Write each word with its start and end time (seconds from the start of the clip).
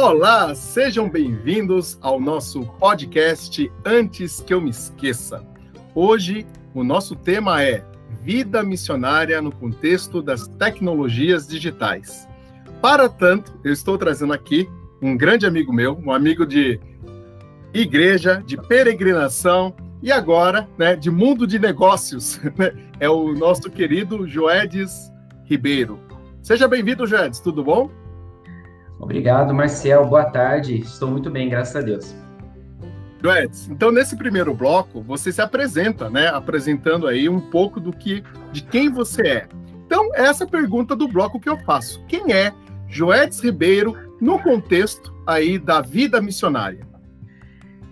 Olá, 0.00 0.54
sejam 0.54 1.10
bem-vindos 1.10 1.98
ao 2.00 2.20
nosso 2.20 2.62
podcast 2.78 3.68
Antes 3.84 4.40
que 4.40 4.54
eu 4.54 4.60
me 4.60 4.70
esqueça. 4.70 5.44
Hoje 5.92 6.46
o 6.72 6.84
nosso 6.84 7.16
tema 7.16 7.64
é 7.64 7.84
Vida 8.22 8.62
missionária 8.62 9.42
no 9.42 9.50
contexto 9.50 10.22
das 10.22 10.46
tecnologias 10.46 11.48
digitais. 11.48 12.28
Para 12.80 13.08
tanto, 13.08 13.58
eu 13.64 13.72
estou 13.72 13.98
trazendo 13.98 14.32
aqui 14.32 14.68
um 15.02 15.16
grande 15.16 15.46
amigo 15.46 15.72
meu, 15.72 15.98
um 15.98 16.12
amigo 16.12 16.46
de 16.46 16.78
igreja, 17.74 18.40
de 18.46 18.56
peregrinação 18.56 19.74
e 20.00 20.12
agora, 20.12 20.68
né, 20.78 20.94
de 20.94 21.10
mundo 21.10 21.44
de 21.44 21.58
negócios. 21.58 22.40
Né? 22.56 22.72
É 23.00 23.10
o 23.10 23.34
nosso 23.34 23.68
querido 23.68 24.28
Joedes 24.28 25.12
Ribeiro. 25.44 25.98
Seja 26.40 26.68
bem-vindo, 26.68 27.04
Joedes, 27.04 27.40
tudo 27.40 27.64
bom? 27.64 27.97
Obrigado, 29.00 29.54
Marcel. 29.54 30.06
Boa 30.06 30.24
tarde. 30.24 30.80
Estou 30.80 31.10
muito 31.10 31.30
bem, 31.30 31.48
graças 31.48 31.76
a 31.76 31.80
Deus. 31.80 32.14
Joedes, 33.22 33.68
então 33.68 33.90
nesse 33.90 34.16
primeiro 34.16 34.54
bloco 34.54 35.02
você 35.02 35.32
se 35.32 35.40
apresenta, 35.40 36.08
né? 36.08 36.28
Apresentando 36.28 37.06
aí 37.06 37.28
um 37.28 37.40
pouco 37.40 37.80
do 37.80 37.92
que, 37.92 38.22
de 38.52 38.62
quem 38.62 38.88
você 38.88 39.22
é. 39.22 39.48
Então 39.86 40.10
essa 40.14 40.46
pergunta 40.46 40.94
do 40.94 41.08
bloco 41.08 41.40
que 41.40 41.48
eu 41.48 41.58
faço: 41.58 42.04
quem 42.06 42.32
é 42.32 42.52
Joedes 42.86 43.40
Ribeiro 43.40 43.96
no 44.20 44.38
contexto 44.38 45.12
aí 45.26 45.58
da 45.58 45.80
vida 45.80 46.20
missionária? 46.20 46.86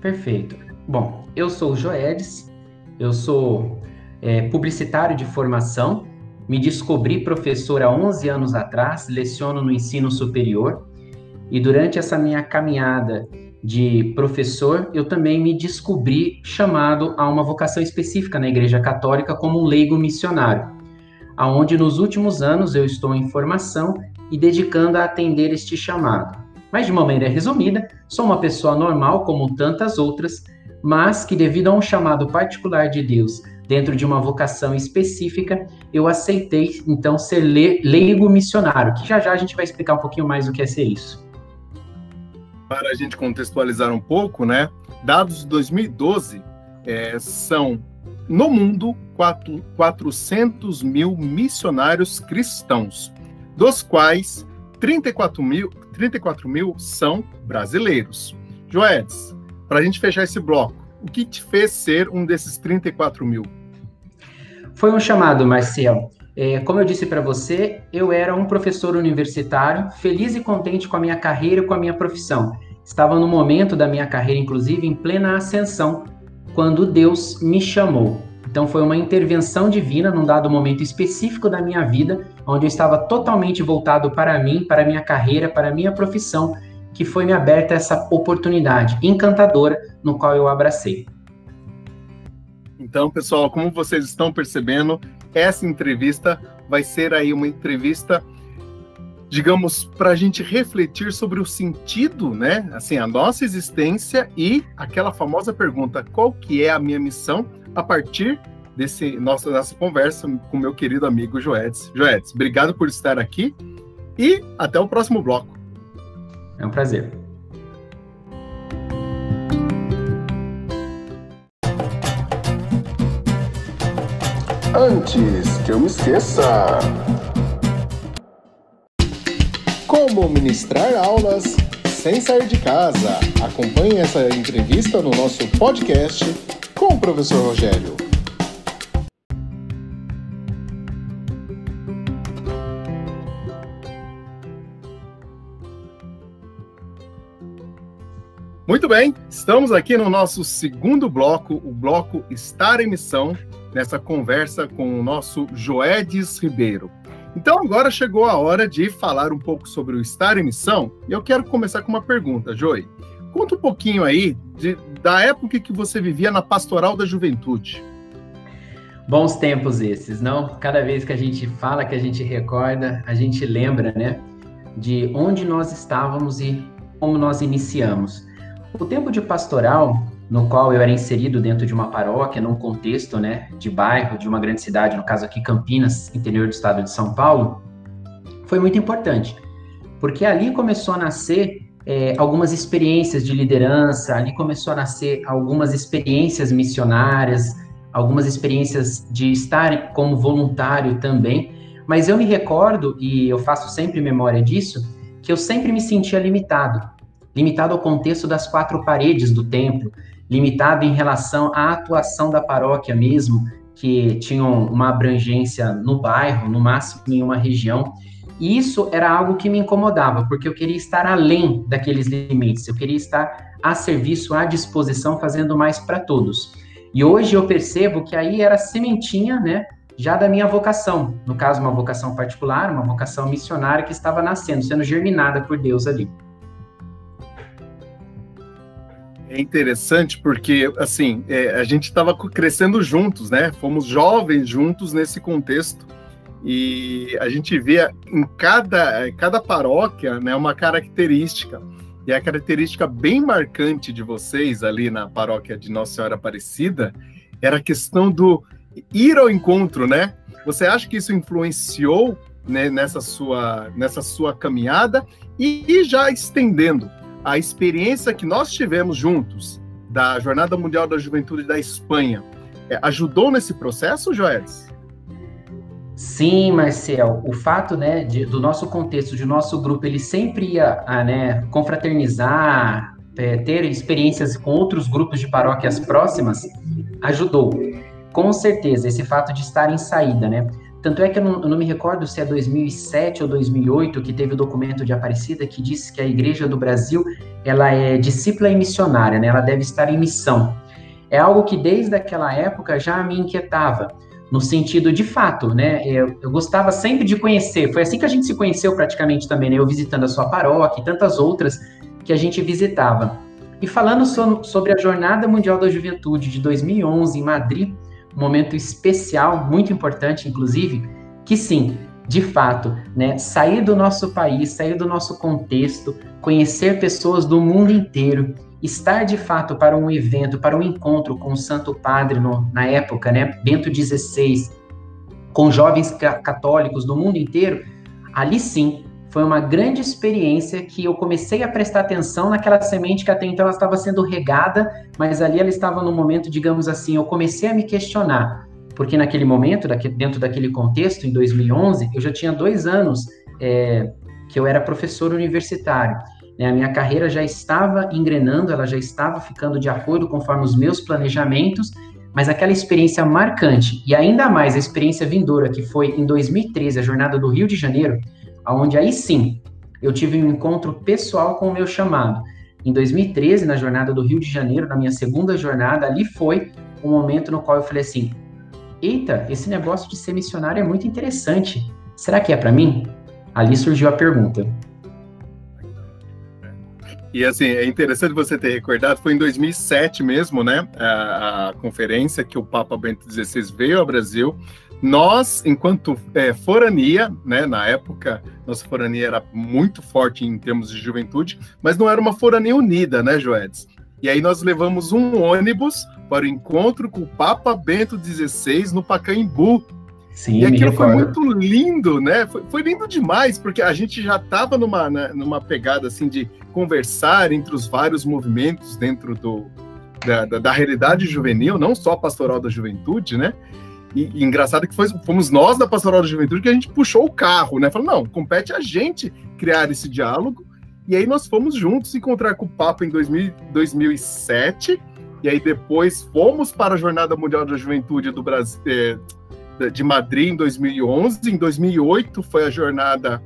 Perfeito. 0.00 0.56
Bom, 0.86 1.28
eu 1.34 1.50
sou 1.50 1.72
o 1.72 1.76
Joedes, 1.76 2.52
eu 2.98 3.12
sou 3.12 3.82
é, 4.22 4.48
publicitário 4.48 5.16
de 5.16 5.24
formação, 5.24 6.06
me 6.48 6.60
descobri 6.60 7.24
professor 7.24 7.82
há 7.82 7.90
11 7.90 8.28
anos 8.28 8.54
atrás, 8.54 9.08
leciono 9.08 9.60
no 9.60 9.72
ensino 9.72 10.08
superior 10.08 10.86
e 11.50 11.60
durante 11.60 11.98
essa 11.98 12.18
minha 12.18 12.42
caminhada 12.42 13.28
de 13.62 14.12
professor, 14.14 14.90
eu 14.92 15.04
também 15.04 15.40
me 15.40 15.56
descobri 15.56 16.40
chamado 16.42 17.14
a 17.16 17.28
uma 17.28 17.42
vocação 17.42 17.82
específica 17.82 18.38
na 18.38 18.48
Igreja 18.48 18.80
Católica 18.80 19.34
como 19.34 19.60
um 19.60 19.64
leigo 19.64 19.96
missionário, 19.96 20.70
aonde 21.36 21.76
nos 21.76 21.98
últimos 21.98 22.42
anos 22.42 22.74
eu 22.74 22.84
estou 22.84 23.14
em 23.14 23.28
formação 23.28 23.94
e 24.30 24.38
dedicando 24.38 24.98
a 24.98 25.04
atender 25.04 25.52
este 25.52 25.76
chamado. 25.76 26.38
Mas 26.70 26.86
de 26.86 26.92
uma 26.92 27.02
maneira 27.02 27.28
resumida, 27.28 27.88
sou 28.08 28.24
uma 28.24 28.40
pessoa 28.40 28.76
normal 28.76 29.24
como 29.24 29.54
tantas 29.54 29.98
outras, 29.98 30.44
mas 30.82 31.24
que 31.24 31.34
devido 31.34 31.68
a 31.68 31.74
um 31.74 31.82
chamado 31.82 32.26
particular 32.28 32.88
de 32.88 33.02
Deus 33.02 33.42
dentro 33.66 33.96
de 33.96 34.04
uma 34.04 34.20
vocação 34.20 34.74
específica, 34.74 35.66
eu 35.92 36.06
aceitei 36.06 36.82
então 36.86 37.18
ser 37.18 37.40
leigo 37.40 38.28
missionário, 38.28 38.94
que 38.94 39.08
já 39.08 39.18
já 39.18 39.32
a 39.32 39.36
gente 39.36 39.56
vai 39.56 39.64
explicar 39.64 39.94
um 39.94 39.98
pouquinho 39.98 40.26
mais 40.26 40.46
o 40.46 40.52
que 40.52 40.62
é 40.62 40.66
ser 40.66 40.84
isso 40.84 41.25
para 42.68 42.90
a 42.90 42.94
gente 42.94 43.16
contextualizar 43.16 43.92
um 43.92 44.00
pouco, 44.00 44.44
né? 44.44 44.68
Dados 45.04 45.40
de 45.40 45.46
2012 45.46 46.42
é, 46.84 47.18
são 47.18 47.82
no 48.28 48.50
mundo 48.50 48.96
4, 49.14 49.64
400 49.76 50.82
mil 50.82 51.16
missionários 51.16 52.20
cristãos, 52.20 53.12
dos 53.56 53.82
quais 53.82 54.46
34 54.80 55.42
mil, 55.42 55.70
34 55.92 56.48
mil 56.48 56.74
são 56.78 57.24
brasileiros. 57.44 58.36
Joedes, 58.68 59.34
para 59.68 59.78
a 59.78 59.82
gente 59.82 60.00
fechar 60.00 60.24
esse 60.24 60.40
bloco, 60.40 60.74
o 61.02 61.06
que 61.06 61.24
te 61.24 61.42
fez 61.42 61.70
ser 61.70 62.08
um 62.08 62.26
desses 62.26 62.58
34 62.58 63.24
mil? 63.24 63.42
Foi 64.74 64.92
um 64.92 65.00
chamado, 65.00 65.46
Marcial. 65.46 66.10
É, 66.36 66.60
como 66.60 66.78
eu 66.78 66.84
disse 66.84 67.06
para 67.06 67.22
você, 67.22 67.80
eu 67.90 68.12
era 68.12 68.34
um 68.34 68.44
professor 68.44 68.94
universitário, 68.94 69.90
feliz 69.92 70.36
e 70.36 70.40
contente 70.40 70.86
com 70.86 70.96
a 70.96 71.00
minha 71.00 71.16
carreira 71.16 71.62
e 71.62 71.66
com 71.66 71.72
a 71.72 71.78
minha 71.78 71.94
profissão. 71.94 72.52
Estava 72.84 73.18
no 73.18 73.26
momento 73.26 73.74
da 73.74 73.88
minha 73.88 74.06
carreira, 74.06 74.38
inclusive, 74.38 74.86
em 74.86 74.94
plena 74.94 75.36
ascensão, 75.36 76.04
quando 76.54 76.84
Deus 76.84 77.40
me 77.40 77.58
chamou. 77.58 78.20
Então 78.46 78.68
foi 78.68 78.82
uma 78.82 78.96
intervenção 78.96 79.70
divina 79.70 80.10
num 80.10 80.24
dado 80.24 80.48
momento 80.48 80.82
específico 80.82 81.48
da 81.48 81.62
minha 81.62 81.84
vida, 81.86 82.26
onde 82.46 82.66
eu 82.66 82.68
estava 82.68 82.98
totalmente 82.98 83.62
voltado 83.62 84.10
para 84.10 84.38
mim, 84.38 84.64
para 84.64 84.82
a 84.82 84.84
minha 84.84 85.00
carreira, 85.00 85.48
para 85.48 85.68
a 85.68 85.74
minha 85.74 85.92
profissão, 85.92 86.54
que 86.92 87.04
foi 87.04 87.24
me 87.24 87.32
aberta 87.32 87.74
essa 87.74 88.08
oportunidade 88.10 88.98
encantadora 89.02 89.78
no 90.02 90.18
qual 90.18 90.36
eu 90.36 90.48
abracei. 90.48 91.06
Então, 92.78 93.10
pessoal, 93.10 93.50
como 93.50 93.70
vocês 93.70 94.04
estão 94.04 94.32
percebendo, 94.32 95.00
essa 95.36 95.66
entrevista 95.66 96.40
vai 96.68 96.82
ser 96.82 97.12
aí 97.12 97.32
uma 97.32 97.46
entrevista, 97.46 98.24
digamos, 99.28 99.84
para 99.84 100.10
a 100.10 100.14
gente 100.14 100.42
refletir 100.42 101.12
sobre 101.12 101.38
o 101.38 101.44
sentido, 101.44 102.30
né? 102.34 102.68
Assim, 102.72 102.96
a 102.96 103.06
nossa 103.06 103.44
existência 103.44 104.30
e 104.36 104.64
aquela 104.76 105.12
famosa 105.12 105.52
pergunta: 105.52 106.02
qual 106.12 106.32
que 106.32 106.64
é 106.64 106.70
a 106.70 106.78
minha 106.78 106.98
missão 106.98 107.46
a 107.74 107.82
partir 107.82 108.40
desse 108.74 109.18
nossa, 109.18 109.50
nossa 109.50 109.74
conversa 109.74 110.28
com 110.50 110.58
meu 110.58 110.74
querido 110.74 111.06
amigo 111.06 111.40
Joedes. 111.40 111.90
Joedes, 111.94 112.32
obrigado 112.34 112.74
por 112.74 112.88
estar 112.88 113.18
aqui 113.18 113.54
e 114.18 114.42
até 114.58 114.78
o 114.78 114.88
próximo 114.88 115.22
bloco. 115.22 115.58
É 116.58 116.66
um 116.66 116.70
prazer. 116.70 117.25
Antes 124.78 125.56
que 125.64 125.72
eu 125.72 125.80
me 125.80 125.86
esqueça. 125.86 126.78
Como 129.86 130.28
ministrar 130.28 130.94
aulas 130.94 131.56
sem 131.88 132.20
sair 132.20 132.46
de 132.46 132.58
casa? 132.58 133.18
Acompanhe 133.42 133.96
essa 133.96 134.28
entrevista 134.28 135.00
no 135.00 135.10
nosso 135.12 135.48
podcast 135.58 136.26
com 136.74 136.88
o 136.88 137.00
professor 137.00 137.42
Rogério. 137.42 138.05
Muito 148.68 148.88
bem, 148.88 149.14
estamos 149.30 149.70
aqui 149.70 149.96
no 149.96 150.10
nosso 150.10 150.42
segundo 150.42 151.08
bloco, 151.08 151.54
o 151.54 151.72
bloco 151.72 152.24
Estar 152.28 152.80
em 152.80 152.88
Missão, 152.88 153.38
nessa 153.72 153.96
conversa 153.96 154.66
com 154.66 154.98
o 154.98 155.04
nosso 155.04 155.46
Joedes 155.54 156.36
Ribeiro. 156.38 156.90
Então 157.36 157.60
agora 157.60 157.92
chegou 157.92 158.24
a 158.24 158.36
hora 158.36 158.68
de 158.68 158.90
falar 158.90 159.32
um 159.32 159.38
pouco 159.38 159.68
sobre 159.68 159.94
o 159.94 160.00
estar 160.00 160.36
em 160.36 160.42
missão, 160.42 160.90
e 161.08 161.12
eu 161.12 161.22
quero 161.22 161.44
começar 161.44 161.82
com 161.82 161.90
uma 161.90 162.02
pergunta, 162.02 162.56
Joey. 162.56 162.88
Conta 163.32 163.54
um 163.54 163.58
pouquinho 163.58 164.02
aí 164.02 164.36
de, 164.58 164.76
da 165.00 165.22
época 165.22 165.60
que 165.60 165.72
você 165.72 166.00
vivia 166.00 166.32
na 166.32 166.42
pastoral 166.42 166.96
da 166.96 167.06
juventude. 167.06 167.80
Bons 169.08 169.36
tempos 169.36 169.80
esses, 169.80 170.20
não? 170.20 170.58
Cada 170.58 170.82
vez 170.82 171.04
que 171.04 171.12
a 171.12 171.16
gente 171.16 171.46
fala, 171.46 171.84
que 171.84 171.94
a 171.94 172.00
gente 172.00 172.24
recorda, 172.24 173.04
a 173.06 173.14
gente 173.14 173.46
lembra, 173.46 173.92
né, 173.92 174.20
de 174.76 175.08
onde 175.14 175.44
nós 175.44 175.70
estávamos 175.70 176.40
e 176.40 176.66
como 176.98 177.16
nós 177.16 177.42
iniciamos. 177.42 178.26
O 178.72 178.84
tempo 178.84 179.10
de 179.10 179.20
pastoral 179.20 180.06
no 180.28 180.48
qual 180.48 180.72
eu 180.72 180.80
era 180.80 180.90
inserido 180.90 181.40
dentro 181.40 181.66
de 181.66 181.72
uma 181.72 181.88
paróquia, 181.88 182.42
num 182.42 182.54
contexto 182.54 183.18
né, 183.18 183.48
de 183.58 183.70
bairro, 183.70 184.18
de 184.18 184.28
uma 184.28 184.40
grande 184.40 184.60
cidade, 184.60 184.96
no 184.96 185.04
caso 185.04 185.24
aqui 185.24 185.40
Campinas, 185.40 186.14
interior 186.14 186.46
do 186.46 186.52
estado 186.52 186.82
de 186.82 186.90
São 186.90 187.14
Paulo, 187.14 187.62
foi 188.44 188.58
muito 188.58 188.76
importante, 188.76 189.36
porque 190.00 190.24
ali 190.24 190.50
começou 190.50 190.94
a 190.94 190.98
nascer 190.98 191.62
é, 191.84 192.14
algumas 192.18 192.52
experiências 192.52 193.24
de 193.24 193.32
liderança, 193.32 194.16
ali 194.16 194.34
começou 194.34 194.72
a 194.72 194.76
nascer 194.76 195.22
algumas 195.26 195.72
experiências 195.72 196.50
missionárias, 196.50 197.54
algumas 197.92 198.26
experiências 198.26 199.06
de 199.10 199.30
estar 199.30 199.92
como 199.92 200.16
voluntário 200.16 200.98
também, 200.98 201.52
mas 201.86 202.08
eu 202.08 202.16
me 202.16 202.24
recordo, 202.24 202.96
e 202.98 203.28
eu 203.28 203.38
faço 203.38 203.72
sempre 203.72 204.00
memória 204.00 204.42
disso, 204.42 204.84
que 205.22 205.30
eu 205.30 205.36
sempre 205.36 205.70
me 205.70 205.80
sentia 205.80 206.18
limitado, 206.18 206.95
limitado 207.36 207.74
ao 207.74 207.80
contexto 207.80 208.26
das 208.26 208.48
quatro 208.48 208.82
paredes 208.82 209.30
do 209.30 209.44
templo, 209.44 209.92
limitado 210.28 210.86
em 210.86 210.94
relação 210.94 211.52
à 211.54 211.72
atuação 211.72 212.30
da 212.30 212.40
paróquia 212.40 212.96
mesmo, 212.96 213.44
que 213.74 214.14
tinham 214.16 214.64
uma 214.64 214.88
abrangência 214.88 215.72
no 215.72 216.00
bairro, 216.00 216.48
no 216.48 216.58
máximo 216.58 217.02
em 217.08 217.22
uma 217.22 217.36
região. 217.36 217.92
E 218.40 218.56
isso 218.56 218.88
era 218.90 219.10
algo 219.10 219.36
que 219.36 219.50
me 219.50 219.58
incomodava, 219.58 220.26
porque 220.26 220.48
eu 220.48 220.54
queria 220.54 220.76
estar 220.76 221.06
além 221.06 221.64
daqueles 221.68 222.06
limites, 222.06 222.66
eu 222.66 222.74
queria 222.74 222.96
estar 222.96 223.54
a 223.62 223.74
serviço, 223.74 224.34
à 224.34 224.46
disposição, 224.46 225.18
fazendo 225.18 225.56
mais 225.56 225.78
para 225.78 226.00
todos. 226.00 226.54
E 226.94 227.04
hoje 227.04 227.34
eu 227.34 227.46
percebo 227.46 228.02
que 228.02 228.16
aí 228.16 228.40
era 228.40 228.56
sementinha, 228.56 229.38
né, 229.38 229.66
já 229.98 230.16
da 230.16 230.28
minha 230.28 230.46
vocação, 230.46 231.14
no 231.26 231.34
caso 231.34 231.60
uma 231.60 231.70
vocação 231.70 232.14
particular, 232.14 232.70
uma 232.70 232.82
vocação 232.82 233.28
missionária 233.28 233.84
que 233.84 233.92
estava 233.92 234.22
nascendo, 234.22 234.62
sendo 234.62 234.84
germinada 234.84 235.42
por 235.42 235.58
Deus 235.58 235.86
ali. 235.86 236.08
É 239.36 239.40
interessante 239.40 240.18
porque, 240.18 240.72
assim, 240.78 241.22
é, 241.28 241.50
a 241.60 241.64
gente 241.64 241.84
estava 241.84 242.16
crescendo 242.16 242.82
juntos, 242.82 243.30
né? 243.30 243.52
Fomos 243.60 243.84
jovens 243.84 244.48
juntos 244.48 244.92
nesse 244.92 245.20
contexto 245.20 245.86
e 246.42 247.16
a 247.20 247.28
gente 247.28 247.58
vê 247.58 247.88
em 248.10 248.24
cada, 248.38 249.10
cada 249.12 249.40
paróquia 249.40 250.18
né, 250.20 250.34
uma 250.34 250.54
característica. 250.54 251.60
E 252.06 252.12
a 252.12 252.20
característica 252.20 252.86
bem 252.86 253.20
marcante 253.20 253.92
de 253.92 254.02
vocês 254.02 254.62
ali 254.62 254.90
na 254.90 255.08
paróquia 255.08 255.56
de 255.56 255.70
Nossa 255.70 255.94
Senhora 255.94 256.14
Aparecida 256.14 256.94
era 257.42 257.56
a 257.56 257.62
questão 257.62 258.10
do 258.10 258.42
ir 258.92 259.18
ao 259.18 259.28
encontro, 259.28 259.86
né? 259.86 260.14
Você 260.46 260.64
acha 260.66 260.88
que 260.88 260.96
isso 260.96 261.12
influenciou 261.12 262.16
né, 262.46 262.70
nessa, 262.70 263.00
sua, 263.00 263.70
nessa 263.74 264.00
sua 264.00 264.34
caminhada? 264.34 265.04
E, 265.38 265.64
e 265.66 265.84
já 265.84 266.10
estendendo 266.10 266.88
a 267.26 267.36
experiência 267.36 268.14
que 268.14 268.24
nós 268.24 268.52
tivemos 268.52 268.96
juntos 268.96 269.60
da 269.90 270.20
Jornada 270.20 270.56
Mundial 270.56 270.86
da 270.86 270.96
Juventude 270.96 271.42
da 271.42 271.58
Espanha, 271.58 272.22
é, 272.70 272.78
ajudou 272.82 273.32
nesse 273.32 273.52
processo, 273.52 274.14
Joelis? 274.14 274.68
Sim, 275.96 276.52
Marcel, 276.52 277.24
o 277.26 277.32
fato, 277.32 277.76
né, 277.76 278.04
de, 278.04 278.24
do 278.24 278.38
nosso 278.38 278.68
contexto, 278.68 279.16
de 279.16 279.24
nosso 279.24 279.60
grupo, 279.60 279.84
ele 279.84 279.98
sempre 279.98 280.52
ia, 280.52 280.84
a, 280.86 281.02
né, 281.02 281.42
confraternizar, 281.50 282.96
é, 283.18 283.38
ter 283.38 283.64
experiências 283.64 284.36
com 284.36 284.52
outros 284.52 284.86
grupos 284.86 285.18
de 285.18 285.28
paróquias 285.28 285.80
próximas, 285.80 286.42
ajudou. 287.02 287.50
Com 288.12 288.32
certeza, 288.32 288.86
esse 288.86 289.02
fato 289.04 289.32
de 289.32 289.40
estar 289.40 289.72
em 289.72 289.78
saída, 289.78 290.28
né? 290.28 290.46
Tanto 290.86 291.02
é 291.02 291.08
que 291.08 291.18
eu 291.18 291.24
não, 291.24 291.42
eu 291.42 291.48
não, 291.48 291.58
me 291.58 291.64
recordo 291.64 292.06
se 292.06 292.20
é 292.20 292.24
2007 292.24 293.20
ou 293.20 293.28
2008 293.28 294.00
que 294.02 294.12
teve 294.12 294.34
o 294.34 294.36
documento 294.36 294.84
de 294.84 294.92
Aparecida 294.92 295.44
que 295.44 295.60
disse 295.60 295.92
que 295.92 296.00
a 296.00 296.06
Igreja 296.06 296.46
do 296.46 296.56
Brasil 296.56 297.02
ela 297.44 297.72
é 297.72 297.98
discípula 297.98 298.50
e 298.50 298.54
missionária, 298.54 299.18
né? 299.18 299.26
Ela 299.26 299.40
deve 299.40 299.62
estar 299.62 299.92
em 299.92 299.98
missão. 299.98 300.56
É 301.10 301.18
algo 301.18 301.42
que 301.42 301.56
desde 301.56 301.96
aquela 301.96 302.32
época 302.32 302.78
já 302.78 303.02
me 303.02 303.18
inquietava 303.18 303.88
no 304.30 304.40
sentido 304.40 304.92
de 304.92 305.02
fato, 305.02 305.52
né? 305.52 305.84
Eu, 305.84 306.20
eu, 306.22 306.30
gostava 306.30 306.70
sempre 306.70 307.04
de 307.04 307.16
conhecer. 307.16 307.72
Foi 307.72 307.82
assim 307.82 307.98
que 307.98 308.04
a 308.04 308.08
gente 308.08 308.24
se 308.24 308.36
conheceu 308.36 308.76
praticamente 308.76 309.26
também, 309.26 309.50
né? 309.50 309.56
Eu 309.56 309.66
visitando 309.66 310.04
a 310.04 310.08
sua 310.08 310.30
paróquia 310.30 310.82
e 310.82 310.84
tantas 310.84 311.18
outras 311.18 311.58
que 312.04 312.12
a 312.12 312.16
gente 312.16 312.40
visitava. 312.40 313.18
E 313.60 313.66
falando 313.66 314.06
so, 314.06 314.44
sobre 314.44 314.72
a 314.72 314.76
Jornada 314.76 315.26
Mundial 315.26 315.58
da 315.58 315.68
Juventude 315.68 316.30
de 316.30 316.38
2011 316.38 317.18
em 317.18 317.22
Madrid, 317.24 317.74
um 318.16 318.20
momento 318.20 318.56
especial, 318.56 319.44
muito 319.44 319.72
importante, 319.72 320.28
inclusive, 320.28 320.88
que 321.24 321.36
sim, 321.36 321.76
de 322.08 322.22
fato, 322.22 322.74
né? 322.96 323.18
Sair 323.18 323.62
do 323.62 323.76
nosso 323.76 324.12
país, 324.12 324.50
sair 324.50 324.76
do 324.76 324.86
nosso 324.86 325.18
contexto, 325.18 325.94
conhecer 326.20 326.78
pessoas 326.78 327.26
do 327.26 327.40
mundo 327.40 327.72
inteiro 327.72 328.34
estar 328.62 329.04
de 329.04 329.16
fato 329.16 329.56
para 329.56 329.76
um 329.76 329.90
evento, 329.90 330.38
para 330.38 330.56
um 330.56 330.62
encontro 330.62 331.16
com 331.18 331.32
o 331.32 331.36
Santo 331.36 331.74
Padre 331.74 332.18
no, 332.18 332.50
na 332.52 332.66
época, 332.66 333.12
né, 333.12 333.38
Bento 333.44 333.72
XVI, 333.72 334.50
com 335.32 335.50
jovens 335.50 335.90
católicos 336.22 336.86
do 336.86 336.96
mundo 336.96 337.18
inteiro, 337.18 337.64
ali 338.14 338.40
sim 338.40 338.85
foi 339.16 339.24
uma 339.24 339.40
grande 339.40 339.80
experiência 339.80 340.62
que 340.62 340.84
eu 340.84 340.92
comecei 340.92 341.42
a 341.42 341.48
prestar 341.48 341.80
atenção 341.80 342.28
naquela 342.28 342.60
semente 342.60 343.02
que 343.02 343.10
até 343.10 343.24
então 343.24 343.46
ela 343.46 343.54
estava 343.54 343.74
sendo 343.74 344.02
regada, 344.02 344.70
mas 344.98 345.22
ali 345.22 345.40
ela 345.40 345.48
estava 345.48 345.82
no 345.82 345.90
momento, 345.90 346.30
digamos 346.30 346.68
assim, 346.68 346.96
eu 346.96 347.04
comecei 347.06 347.48
a 347.48 347.54
me 347.54 347.62
questionar, 347.62 348.46
porque 348.74 348.94
naquele 348.94 349.24
momento, 349.24 349.66
dentro 349.96 350.20
daquele 350.20 350.50
contexto, 350.50 351.06
em 351.06 351.14
2011, 351.14 351.88
eu 351.94 352.00
já 352.02 352.12
tinha 352.12 352.30
dois 352.30 352.66
anos 352.66 353.06
é, 353.40 353.90
que 354.28 354.38
eu 354.38 354.46
era 354.46 354.60
professor 354.60 355.14
universitário. 355.14 355.96
Né? 356.38 356.50
A 356.50 356.52
minha 356.52 356.70
carreira 356.74 357.08
já 357.08 357.22
estava 357.22 357.88
engrenando, 357.94 358.52
ela 358.52 358.66
já 358.66 358.76
estava 358.76 359.18
ficando 359.18 359.58
de 359.58 359.70
acordo 359.70 360.08
conforme 360.08 360.44
os 360.44 360.54
meus 360.54 360.78
planejamentos, 360.82 361.70
mas 362.14 362.28
aquela 362.28 362.52
experiência 362.52 363.02
marcante, 363.06 363.82
e 363.86 363.94
ainda 363.94 364.28
mais 364.28 364.54
a 364.54 364.58
experiência 364.58 365.06
vindoura, 365.06 365.48
que 365.48 365.62
foi 365.62 365.98
em 365.98 366.04
2013, 366.04 366.80
a 366.80 366.82
jornada 366.82 367.18
do 367.18 367.28
Rio 367.28 367.46
de 367.46 367.56
Janeiro, 367.56 367.98
onde 368.48 368.76
aí 368.76 368.92
sim 368.92 369.40
eu 369.82 369.92
tive 369.92 370.22
um 370.22 370.30
encontro 370.30 370.72
pessoal 370.72 371.36
com 371.36 371.48
o 371.48 371.52
meu 371.52 371.66
chamado. 371.66 372.22
Em 372.64 372.72
2013, 372.72 373.46
na 373.46 373.56
jornada 373.56 373.94
do 373.94 374.02
Rio 374.02 374.18
de 374.18 374.28
Janeiro, 374.28 374.66
na 374.68 374.76
minha 374.76 374.90
segunda 374.90 375.36
jornada, 375.36 375.86
ali 375.86 376.04
foi 376.04 376.52
o 376.82 376.88
momento 376.88 377.30
no 377.30 377.40
qual 377.40 377.58
eu 377.58 377.62
falei 377.62 377.82
assim: 377.82 378.12
eita, 378.82 379.26
esse 379.30 379.48
negócio 379.48 379.88
de 379.88 379.96
ser 379.96 380.12
missionário 380.12 380.60
é 380.60 380.64
muito 380.64 380.86
interessante. 380.86 381.72
Será 381.96 382.20
que 382.20 382.32
é 382.32 382.36
para 382.36 382.52
mim? 382.52 382.86
Ali 383.34 383.56
surgiu 383.56 383.88
a 383.88 383.92
pergunta. 383.92 384.46
E 387.12 387.24
assim, 387.24 387.46
é 387.46 387.64
interessante 387.64 388.12
você 388.12 388.36
ter 388.36 388.52
recordado, 388.52 389.00
foi 389.00 389.14
em 389.14 389.16
2007 389.16 390.02
mesmo, 390.02 390.44
né? 390.44 390.68
A, 390.76 391.48
a 391.48 391.52
conferência 391.54 392.22
que 392.22 392.36
o 392.36 392.44
Papa 392.44 392.76
Bento 392.76 393.10
XVI 393.10 393.42
veio 393.56 393.78
ao 393.78 393.86
Brasil. 393.86 394.36
Nós, 394.82 395.42
enquanto 395.44 395.96
é, 396.14 396.34
forania, 396.34 397.12
né, 397.24 397.46
na 397.46 397.66
época, 397.66 398.22
nossa 398.46 398.66
forania 398.66 399.06
era 399.06 399.24
muito 399.32 399.80
forte 399.82 400.24
em 400.24 400.38
termos 400.38 400.70
de 400.70 400.78
juventude, 400.78 401.38
mas 401.62 401.78
não 401.78 401.88
era 401.88 402.00
uma 402.00 402.12
forania 402.12 402.54
unida, 402.54 403.02
né, 403.02 403.18
Joedes? 403.18 403.66
E 404.02 404.08
aí 404.08 404.20
nós 404.20 404.42
levamos 404.42 404.92
um 404.92 405.22
ônibus 405.22 405.86
para 406.10 406.24
o 406.24 406.28
encontro 406.28 406.90
com 406.90 407.00
o 407.00 407.06
Papa 407.06 407.56
Bento 407.56 407.98
XVI 407.98 408.72
no 408.74 408.82
Pacaembu, 408.82 409.64
Sim, 410.12 410.40
e 410.40 410.46
aquilo 410.46 410.72
foi 410.72 410.86
muito 410.94 411.30
lindo, 411.30 412.00
né? 412.00 412.26
Foi, 412.26 412.42
foi, 412.48 412.62
lindo 412.62 412.88
demais, 412.88 413.38
porque 413.38 413.60
a 413.60 413.74
gente 413.74 414.00
já 414.00 414.16
estava 414.16 414.56
numa, 414.56 414.88
né, 414.88 415.10
numa 415.14 415.42
pegada 415.42 415.88
assim 415.88 416.08
de 416.08 416.24
conversar 416.54 417.32
entre 417.32 417.54
os 417.54 417.66
vários 417.66 418.02
movimentos 418.02 418.78
dentro 418.78 419.14
do, 419.14 419.44
da, 420.06 420.24
da, 420.24 420.38
da 420.38 420.52
realidade 420.52 421.04
juvenil, 421.04 421.58
não 421.58 421.74
só 421.74 421.92
a 421.92 421.96
pastoral 421.98 422.40
da 422.40 422.48
juventude, 422.48 423.18
né? 423.18 423.34
E, 423.96 424.10
e, 424.14 424.22
engraçado 424.22 424.68
que 424.68 424.74
foi, 424.74 424.88
fomos 425.04 425.30
nós 425.30 425.56
da 425.56 425.66
Pastoral 425.66 426.02
da 426.02 426.06
Juventude 426.06 426.42
que 426.42 426.50
a 426.50 426.52
gente 426.52 426.68
puxou 426.68 427.06
o 427.06 427.10
carro, 427.10 427.58
né? 427.58 427.70
Falou, 427.70 427.86
não, 427.86 428.04
compete 428.04 428.52
a 428.52 428.60
gente 428.60 429.10
criar 429.38 429.70
esse 429.70 429.88
diálogo. 429.88 430.46
E 430.86 430.94
aí 430.94 431.06
nós 431.06 431.26
fomos 431.26 431.54
juntos 431.54 431.94
encontrar 431.94 432.34
com 432.34 432.44
o 432.44 432.48
Papa 432.48 432.84
em 432.84 432.90
2000, 432.90 433.32
2007. 433.52 434.78
E 435.22 435.28
aí 435.30 435.40
depois 435.40 436.02
fomos 436.12 436.52
para 436.52 436.74
a 436.74 436.76
Jornada 436.76 437.16
Mundial 437.16 437.46
da 437.46 437.56
Juventude 437.56 438.10
do 438.10 438.22
Brasil, 438.22 438.60
eh, 438.66 438.98
de 439.72 439.82
Madrid 439.82 440.28
em 440.28 440.36
2011. 440.36 441.30
Em 441.30 441.38
2008 441.38 442.22
foi 442.22 442.44
a 442.44 442.50
jornada 442.50 443.22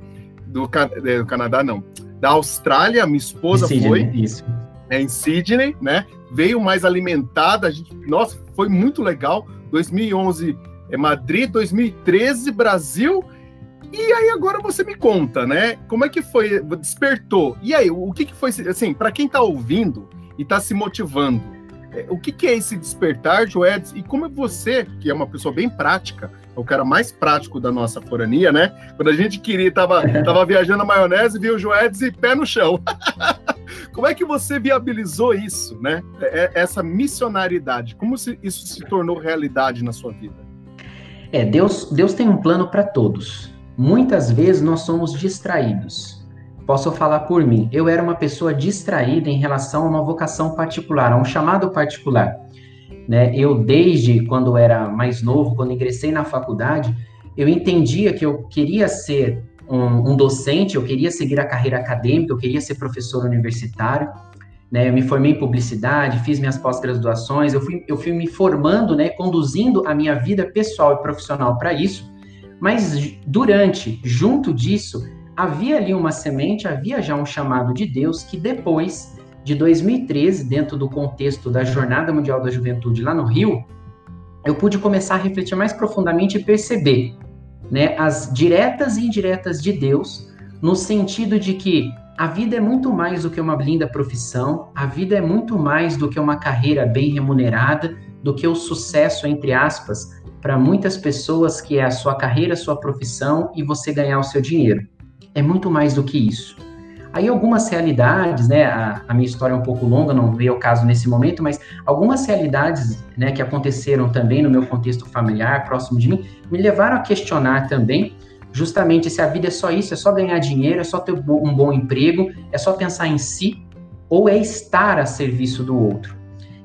do, 0.46 0.70
é, 1.04 1.18
do 1.18 1.26
Canadá, 1.26 1.64
não, 1.64 1.82
da 2.20 2.30
Austrália. 2.30 3.04
Minha 3.06 3.18
esposa 3.18 3.66
Sydney, 3.66 3.88
foi. 3.88 4.02
Isso. 4.14 4.44
É, 4.88 5.02
em 5.02 5.08
Sydney, 5.08 5.76
né? 5.82 6.06
Veio 6.32 6.60
mais 6.60 6.84
alimentada. 6.84 7.68
A 7.68 7.70
gente, 7.70 7.94
nossa, 8.06 8.38
foi 8.54 8.68
muito 8.68 9.02
legal. 9.02 9.46
2011 9.70 10.56
é 10.90 10.96
Madrid, 10.96 11.50
2013 11.50 12.50
Brasil. 12.50 13.24
E 13.92 14.12
aí 14.12 14.30
agora 14.30 14.60
você 14.60 14.84
me 14.84 14.94
conta, 14.94 15.46
né? 15.46 15.76
Como 15.88 16.04
é 16.04 16.08
que 16.08 16.22
foi? 16.22 16.60
Despertou. 16.60 17.56
E 17.60 17.74
aí, 17.74 17.90
o 17.90 18.12
que, 18.12 18.24
que 18.24 18.34
foi 18.34 18.50
assim, 18.68 18.94
para 18.94 19.10
quem 19.10 19.26
está 19.26 19.40
ouvindo 19.40 20.08
e 20.38 20.42
está 20.42 20.60
se 20.60 20.74
motivando? 20.74 21.42
É, 21.92 22.06
o 22.08 22.16
que, 22.16 22.30
que, 22.30 22.46
é 22.46 22.56
esse 22.56 22.76
despertar, 22.76 23.48
Joedes? 23.48 23.92
E 23.96 24.02
como 24.02 24.26
é 24.26 24.28
você, 24.28 24.86
que 25.00 25.10
é 25.10 25.14
uma 25.14 25.26
pessoa 25.26 25.52
bem 25.52 25.68
prática, 25.68 26.30
é 26.56 26.60
o 26.60 26.64
cara 26.64 26.84
mais 26.84 27.10
prático 27.10 27.58
da 27.58 27.72
nossa 27.72 28.00
forania, 28.00 28.52
né? 28.52 28.92
Quando 28.96 29.08
a 29.08 29.12
gente 29.12 29.40
queria, 29.40 29.72
tava, 29.72 30.02
tava 30.24 30.44
viajando 30.46 30.82
a 30.82 30.86
maionese, 30.86 31.38
viu 31.38 31.56
o 31.56 31.58
Joedes 31.58 32.00
e 32.00 32.12
pé 32.12 32.34
no 32.34 32.46
chão. 32.46 32.80
como 33.92 34.06
é 34.06 34.14
que 34.14 34.24
você 34.24 34.58
viabilizou 34.58 35.34
isso, 35.34 35.80
né? 35.80 36.02
É, 36.20 36.44
é, 36.44 36.50
essa 36.54 36.82
missionariedade, 36.82 37.96
como 37.96 38.14
isso 38.14 38.66
se 38.66 38.84
tornou 38.84 39.18
realidade 39.18 39.82
na 39.82 39.92
sua 39.92 40.12
vida? 40.12 40.48
É, 41.32 41.44
Deus, 41.44 41.90
Deus 41.90 42.14
tem 42.14 42.28
um 42.28 42.36
plano 42.36 42.68
para 42.68 42.84
todos. 42.84 43.52
Muitas 43.76 44.30
vezes 44.30 44.62
nós 44.62 44.80
somos 44.80 45.18
distraídos 45.18 46.19
Posso 46.66 46.92
falar 46.92 47.20
por 47.20 47.44
mim. 47.44 47.68
Eu 47.72 47.88
era 47.88 48.02
uma 48.02 48.14
pessoa 48.14 48.54
distraída 48.54 49.28
em 49.28 49.38
relação 49.38 49.84
a 49.84 49.88
uma 49.88 50.02
vocação 50.02 50.54
particular, 50.54 51.12
a 51.12 51.16
um 51.16 51.24
chamado 51.24 51.70
particular. 51.70 52.36
Né? 53.08 53.34
Eu, 53.34 53.64
desde 53.64 54.24
quando 54.26 54.56
era 54.56 54.88
mais 54.88 55.22
novo, 55.22 55.56
quando 55.56 55.72
ingressei 55.72 56.12
na 56.12 56.24
faculdade, 56.24 56.94
eu 57.36 57.48
entendia 57.48 58.12
que 58.12 58.24
eu 58.24 58.44
queria 58.44 58.86
ser 58.86 59.42
um, 59.68 60.12
um 60.12 60.16
docente, 60.16 60.76
eu 60.76 60.84
queria 60.84 61.10
seguir 61.10 61.40
a 61.40 61.46
carreira 61.46 61.78
acadêmica, 61.78 62.32
eu 62.32 62.36
queria 62.36 62.60
ser 62.60 62.74
professor 62.76 63.24
universitário. 63.24 64.08
Né, 64.70 64.88
eu 64.88 64.92
me 64.92 65.02
formei 65.02 65.32
em 65.32 65.38
publicidade, 65.38 66.20
fiz 66.20 66.38
minhas 66.38 66.56
pós-graduações, 66.56 67.52
eu 67.52 67.60
fui, 67.60 67.84
eu 67.88 67.96
fui 67.96 68.12
me 68.12 68.28
formando, 68.28 68.94
né, 68.94 69.08
conduzindo 69.08 69.82
a 69.84 69.92
minha 69.92 70.14
vida 70.14 70.46
pessoal 70.46 70.92
e 70.92 71.02
profissional 71.02 71.58
para 71.58 71.72
isso, 71.72 72.08
mas 72.60 73.16
durante, 73.26 74.00
junto 74.04 74.54
disso, 74.54 75.04
havia 75.36 75.76
ali 75.76 75.94
uma 75.94 76.12
semente, 76.12 76.66
havia 76.68 77.00
já 77.00 77.14
um 77.14 77.26
chamado 77.26 77.72
de 77.72 77.86
Deus 77.86 78.22
que 78.22 78.36
depois 78.36 79.16
de 79.44 79.54
2013, 79.54 80.44
dentro 80.44 80.76
do 80.76 80.88
contexto 80.88 81.50
da 81.50 81.64
Jornada 81.64 82.12
Mundial 82.12 82.42
da 82.42 82.50
Juventude 82.50 83.02
lá 83.02 83.14
no 83.14 83.24
Rio, 83.24 83.64
eu 84.44 84.54
pude 84.54 84.78
começar 84.78 85.14
a 85.14 85.18
refletir 85.18 85.56
mais 85.56 85.72
profundamente 85.72 86.38
e 86.38 86.44
perceber 86.44 87.16
né, 87.70 87.96
as 87.98 88.30
diretas 88.32 88.96
e 88.96 89.06
indiretas 89.06 89.62
de 89.62 89.72
Deus, 89.72 90.30
no 90.60 90.74
sentido 90.74 91.38
de 91.38 91.54
que 91.54 91.90
a 92.18 92.26
vida 92.26 92.56
é 92.56 92.60
muito 92.60 92.92
mais 92.92 93.22
do 93.22 93.30
que 93.30 93.40
uma 93.40 93.54
linda 93.54 93.88
profissão, 93.88 94.70
a 94.74 94.84
vida 94.84 95.16
é 95.16 95.20
muito 95.22 95.58
mais 95.58 95.96
do 95.96 96.08
que 96.08 96.20
uma 96.20 96.36
carreira 96.36 96.84
bem 96.84 97.12
remunerada, 97.12 97.96
do 98.22 98.34
que 98.34 98.46
o 98.46 98.54
sucesso, 98.54 99.26
entre 99.26 99.54
aspas, 99.54 100.20
para 100.42 100.58
muitas 100.58 100.98
pessoas 100.98 101.60
que 101.62 101.78
é 101.78 101.84
a 101.84 101.90
sua 101.90 102.14
carreira, 102.14 102.52
a 102.52 102.56
sua 102.56 102.78
profissão 102.78 103.50
e 103.54 103.62
você 103.62 103.92
ganhar 103.92 104.18
o 104.18 104.22
seu 104.22 104.42
dinheiro 104.42 104.86
é 105.34 105.42
muito 105.42 105.70
mais 105.70 105.94
do 105.94 106.02
que 106.02 106.18
isso. 106.18 106.56
Aí 107.12 107.26
algumas 107.26 107.68
realidades, 107.68 108.46
né, 108.46 108.66
a, 108.66 109.02
a, 109.08 109.14
minha 109.14 109.26
história 109.26 109.52
é 109.52 109.56
um 109.56 109.62
pouco 109.62 109.84
longa, 109.84 110.14
não 110.14 110.32
veio 110.32 110.52
ao 110.52 110.58
caso 110.58 110.86
nesse 110.86 111.08
momento, 111.08 111.42
mas 111.42 111.58
algumas 111.84 112.24
realidades, 112.26 113.02
né, 113.16 113.32
que 113.32 113.42
aconteceram 113.42 114.08
também 114.10 114.42
no 114.42 114.50
meu 114.50 114.64
contexto 114.64 115.06
familiar, 115.06 115.64
próximo 115.64 115.98
de 115.98 116.08
mim, 116.08 116.24
me 116.50 116.58
levaram 116.58 116.96
a 116.96 117.00
questionar 117.00 117.68
também 117.68 118.14
justamente 118.52 119.08
se 119.10 119.20
a 119.20 119.26
vida 119.26 119.48
é 119.48 119.50
só 119.50 119.70
isso, 119.70 119.94
é 119.94 119.96
só 119.96 120.12
ganhar 120.12 120.38
dinheiro, 120.38 120.80
é 120.80 120.84
só 120.84 120.98
ter 120.98 121.12
um 121.12 121.54
bom 121.54 121.72
emprego, 121.72 122.30
é 122.52 122.58
só 122.58 122.72
pensar 122.72 123.06
em 123.06 123.18
si, 123.18 123.64
ou 124.08 124.28
é 124.28 124.36
estar 124.36 124.98
a 124.98 125.06
serviço 125.06 125.62
do 125.62 125.78
outro. 125.78 126.16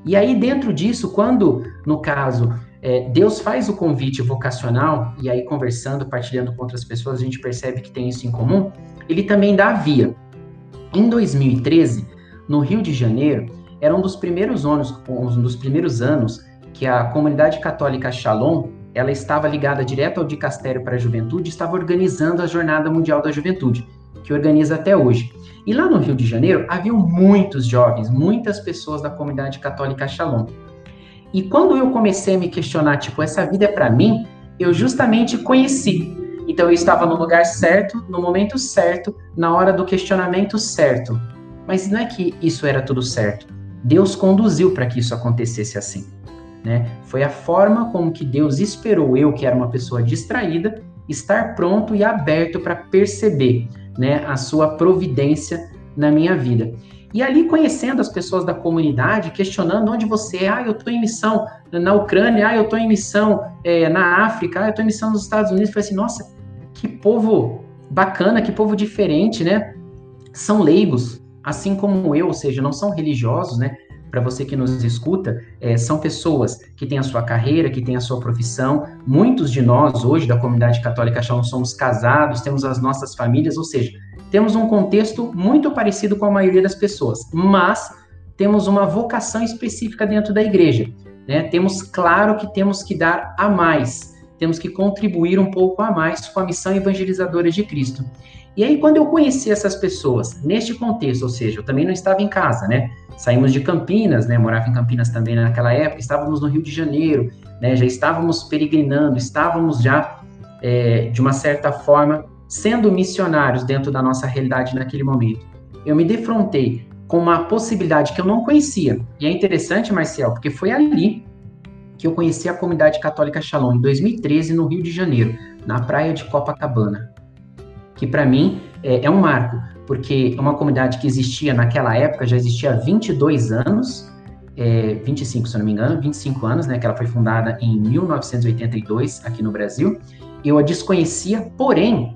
E 0.04 0.14
aí, 0.14 0.34
dentro 0.34 0.72
disso, 0.72 1.10
quando, 1.10 1.64
no 1.84 2.00
caso, 2.00 2.52
é, 2.86 3.00
Deus 3.08 3.40
faz 3.40 3.68
o 3.68 3.74
convite 3.74 4.22
vocacional, 4.22 5.12
e 5.20 5.28
aí 5.28 5.42
conversando, 5.42 6.06
partilhando 6.06 6.54
com 6.54 6.62
outras 6.62 6.84
pessoas, 6.84 7.20
a 7.20 7.24
gente 7.24 7.40
percebe 7.40 7.80
que 7.80 7.90
tem 7.90 8.08
isso 8.08 8.24
em 8.24 8.30
comum, 8.30 8.70
ele 9.08 9.24
também 9.24 9.56
dá 9.56 9.70
a 9.70 9.72
via. 9.72 10.14
Em 10.94 11.08
2013, 11.08 12.06
no 12.48 12.60
Rio 12.60 12.80
de 12.80 12.94
Janeiro, 12.94 13.52
era 13.80 13.92
um 13.92 14.00
dos 14.00 14.14
primeiros 14.14 14.64
anos, 14.64 15.02
um 15.08 15.42
dos 15.42 15.56
primeiros 15.56 16.00
anos 16.00 16.46
que 16.72 16.86
a 16.86 17.06
comunidade 17.06 17.58
católica 17.58 18.12
Shalom, 18.12 18.68
ela 18.94 19.10
estava 19.10 19.48
ligada 19.48 19.84
direto 19.84 20.20
ao 20.20 20.24
Dicastério 20.24 20.84
para 20.84 20.94
a 20.94 20.98
Juventude, 20.98 21.48
estava 21.48 21.72
organizando 21.72 22.40
a 22.40 22.46
Jornada 22.46 22.88
Mundial 22.88 23.20
da 23.20 23.32
Juventude, 23.32 23.84
que 24.22 24.32
organiza 24.32 24.76
até 24.76 24.96
hoje. 24.96 25.34
E 25.66 25.72
lá 25.72 25.88
no 25.88 25.98
Rio 25.98 26.14
de 26.14 26.24
Janeiro, 26.24 26.64
havia 26.68 26.92
muitos 26.92 27.66
jovens, 27.66 28.08
muitas 28.08 28.60
pessoas 28.60 29.02
da 29.02 29.10
comunidade 29.10 29.58
católica 29.58 30.06
Shalom. 30.06 30.46
E 31.32 31.42
quando 31.42 31.76
eu 31.76 31.90
comecei 31.90 32.36
a 32.36 32.38
me 32.38 32.48
questionar, 32.48 32.98
tipo, 32.98 33.22
essa 33.22 33.44
vida 33.46 33.64
é 33.64 33.68
para 33.68 33.90
mim, 33.90 34.26
eu 34.58 34.72
justamente 34.72 35.38
conheci. 35.38 36.16
Então 36.48 36.66
eu 36.66 36.72
estava 36.72 37.04
no 37.06 37.16
lugar 37.16 37.44
certo, 37.44 38.04
no 38.08 38.20
momento 38.20 38.58
certo, 38.58 39.14
na 39.36 39.54
hora 39.54 39.72
do 39.72 39.84
questionamento 39.84 40.58
certo. 40.58 41.20
Mas 41.66 41.88
não 41.88 41.98
é 41.98 42.06
que 42.06 42.34
isso 42.40 42.66
era 42.66 42.80
tudo 42.80 43.02
certo. 43.02 43.46
Deus 43.82 44.14
conduziu 44.14 44.72
para 44.72 44.86
que 44.86 45.00
isso 45.00 45.14
acontecesse 45.14 45.76
assim. 45.76 46.06
Né? 46.64 46.88
Foi 47.04 47.22
a 47.22 47.28
forma 47.28 47.90
como 47.90 48.12
que 48.12 48.24
Deus 48.24 48.58
esperou 48.58 49.16
eu, 49.16 49.32
que 49.32 49.46
era 49.46 49.54
uma 49.54 49.68
pessoa 49.68 50.02
distraída, 50.02 50.82
estar 51.08 51.54
pronto 51.54 51.94
e 51.94 52.02
aberto 52.02 52.60
para 52.60 52.74
perceber 52.74 53.68
né, 53.98 54.24
a 54.26 54.36
sua 54.36 54.76
providência 54.76 55.70
na 55.96 56.10
minha 56.10 56.36
vida. 56.36 56.72
E 57.16 57.22
ali 57.22 57.44
conhecendo 57.44 58.02
as 58.02 58.10
pessoas 58.10 58.44
da 58.44 58.52
comunidade, 58.52 59.30
questionando 59.30 59.90
onde 59.90 60.04
você 60.04 60.44
é, 60.44 60.48
ah, 60.50 60.62
eu 60.62 60.72
estou 60.72 60.92
em 60.92 61.00
missão 61.00 61.46
na 61.72 61.94
Ucrânia, 61.94 62.46
ah, 62.46 62.54
eu 62.54 62.64
estou 62.64 62.78
em 62.78 62.86
missão 62.86 63.42
é, 63.64 63.88
na 63.88 64.26
África, 64.26 64.60
ah, 64.60 64.66
eu 64.66 64.68
estou 64.68 64.82
em 64.82 64.86
missão 64.88 65.10
nos 65.10 65.22
Estados 65.22 65.50
Unidos. 65.50 65.70
Falei 65.70 65.86
assim, 65.86 65.94
nossa, 65.94 66.30
que 66.74 66.86
povo 66.86 67.64
bacana, 67.88 68.42
que 68.42 68.52
povo 68.52 68.76
diferente, 68.76 69.42
né? 69.42 69.74
São 70.34 70.60
leigos, 70.60 71.22
assim 71.42 71.74
como 71.74 72.14
eu, 72.14 72.26
ou 72.26 72.34
seja, 72.34 72.60
não 72.60 72.70
são 72.70 72.90
religiosos, 72.90 73.56
né? 73.56 73.74
Para 74.10 74.20
você 74.20 74.44
que 74.44 74.54
nos 74.54 74.84
escuta, 74.84 75.42
é, 75.58 75.74
são 75.78 75.98
pessoas 75.98 76.58
que 76.76 76.84
têm 76.84 76.98
a 76.98 77.02
sua 77.02 77.22
carreira, 77.22 77.70
que 77.70 77.80
têm 77.80 77.96
a 77.96 78.00
sua 78.00 78.20
profissão. 78.20 78.84
Muitos 79.06 79.50
de 79.50 79.62
nós, 79.62 80.04
hoje, 80.04 80.26
da 80.26 80.36
comunidade 80.36 80.82
católica, 80.82 81.22
já 81.22 81.42
somos 81.42 81.72
casados, 81.72 82.42
temos 82.42 82.62
as 82.62 82.78
nossas 82.78 83.14
famílias, 83.14 83.56
ou 83.56 83.64
seja, 83.64 83.90
temos 84.30 84.56
um 84.56 84.68
contexto 84.68 85.32
muito 85.34 85.70
parecido 85.70 86.16
com 86.16 86.26
a 86.26 86.30
maioria 86.30 86.62
das 86.62 86.74
pessoas, 86.74 87.20
mas 87.32 87.90
temos 88.36 88.66
uma 88.66 88.86
vocação 88.86 89.42
específica 89.42 90.06
dentro 90.06 90.34
da 90.34 90.42
igreja. 90.42 90.86
Né? 91.26 91.44
Temos 91.44 91.82
claro 91.82 92.36
que 92.36 92.52
temos 92.52 92.82
que 92.82 92.94
dar 92.94 93.34
a 93.38 93.48
mais, 93.48 94.14
temos 94.38 94.58
que 94.58 94.68
contribuir 94.68 95.38
um 95.38 95.50
pouco 95.50 95.82
a 95.82 95.90
mais 95.90 96.28
com 96.28 96.40
a 96.40 96.44
missão 96.44 96.74
evangelizadora 96.74 97.50
de 97.50 97.64
Cristo. 97.64 98.04
E 98.56 98.64
aí, 98.64 98.78
quando 98.78 98.96
eu 98.96 99.06
conheci 99.06 99.50
essas 99.50 99.76
pessoas 99.76 100.42
neste 100.42 100.74
contexto, 100.74 101.24
ou 101.24 101.28
seja, 101.28 101.60
eu 101.60 101.62
também 101.62 101.84
não 101.84 101.92
estava 101.92 102.22
em 102.22 102.28
casa, 102.28 102.66
né? 102.66 102.90
Saímos 103.18 103.52
de 103.52 103.60
Campinas, 103.60 104.26
né? 104.26 104.38
Morava 104.38 104.68
em 104.68 104.72
Campinas 104.72 105.10
também 105.10 105.34
naquela 105.34 105.74
época, 105.74 106.00
estávamos 106.00 106.40
no 106.40 106.48
Rio 106.48 106.62
de 106.62 106.70
Janeiro, 106.70 107.30
né? 107.60 107.76
Já 107.76 107.84
estávamos 107.84 108.44
peregrinando, 108.44 109.18
estávamos 109.18 109.82
já, 109.82 110.20
é, 110.62 111.10
de 111.10 111.20
uma 111.20 111.34
certa 111.34 111.70
forma, 111.70 112.24
sendo 112.48 112.90
missionários 112.90 113.64
dentro 113.64 113.90
da 113.90 114.02
nossa 114.02 114.26
realidade 114.26 114.74
naquele 114.74 115.02
momento. 115.02 115.46
Eu 115.84 115.94
me 115.94 116.04
defrontei 116.04 116.86
com 117.06 117.18
uma 117.18 117.44
possibilidade 117.44 118.12
que 118.12 118.20
eu 118.20 118.24
não 118.24 118.44
conhecia. 118.44 119.00
E 119.20 119.26
é 119.26 119.30
interessante, 119.30 119.92
Marcel, 119.92 120.32
porque 120.32 120.50
foi 120.50 120.70
ali 120.70 121.24
que 121.96 122.06
eu 122.06 122.12
conheci 122.12 122.48
a 122.48 122.54
comunidade 122.54 123.00
católica 123.00 123.40
Shalom, 123.40 123.76
em 123.76 123.80
2013, 123.80 124.54
no 124.54 124.66
Rio 124.66 124.82
de 124.82 124.90
Janeiro, 124.90 125.36
na 125.66 125.80
praia 125.80 126.12
de 126.12 126.24
Copacabana. 126.24 127.12
Que 127.94 128.06
para 128.06 128.26
mim 128.26 128.60
é, 128.82 129.04
é, 129.04 129.10
um 129.10 129.18
marco, 129.18 129.56
porque 129.86 130.34
é 130.36 130.40
uma 130.40 130.54
comunidade 130.54 130.98
que 130.98 131.06
existia 131.06 131.54
naquela 131.54 131.96
época, 131.96 132.26
já 132.26 132.36
existia 132.36 132.74
há 132.74 132.76
22 132.76 133.52
anos, 133.52 134.12
é, 134.56 134.94
25 135.04 135.48
se 135.48 135.54
eu 135.54 135.58
não 135.58 135.66
me 135.66 135.72
engano, 135.72 136.00
25 136.00 136.46
anos, 136.46 136.66
né, 136.66 136.78
que 136.78 136.86
ela 136.86 136.96
foi 136.96 137.06
fundada 137.06 137.56
em 137.60 137.80
1982 137.80 139.24
aqui 139.24 139.42
no 139.42 139.50
Brasil. 139.50 139.98
Eu 140.44 140.58
a 140.58 140.62
desconhecia, 140.62 141.50
porém, 141.56 142.14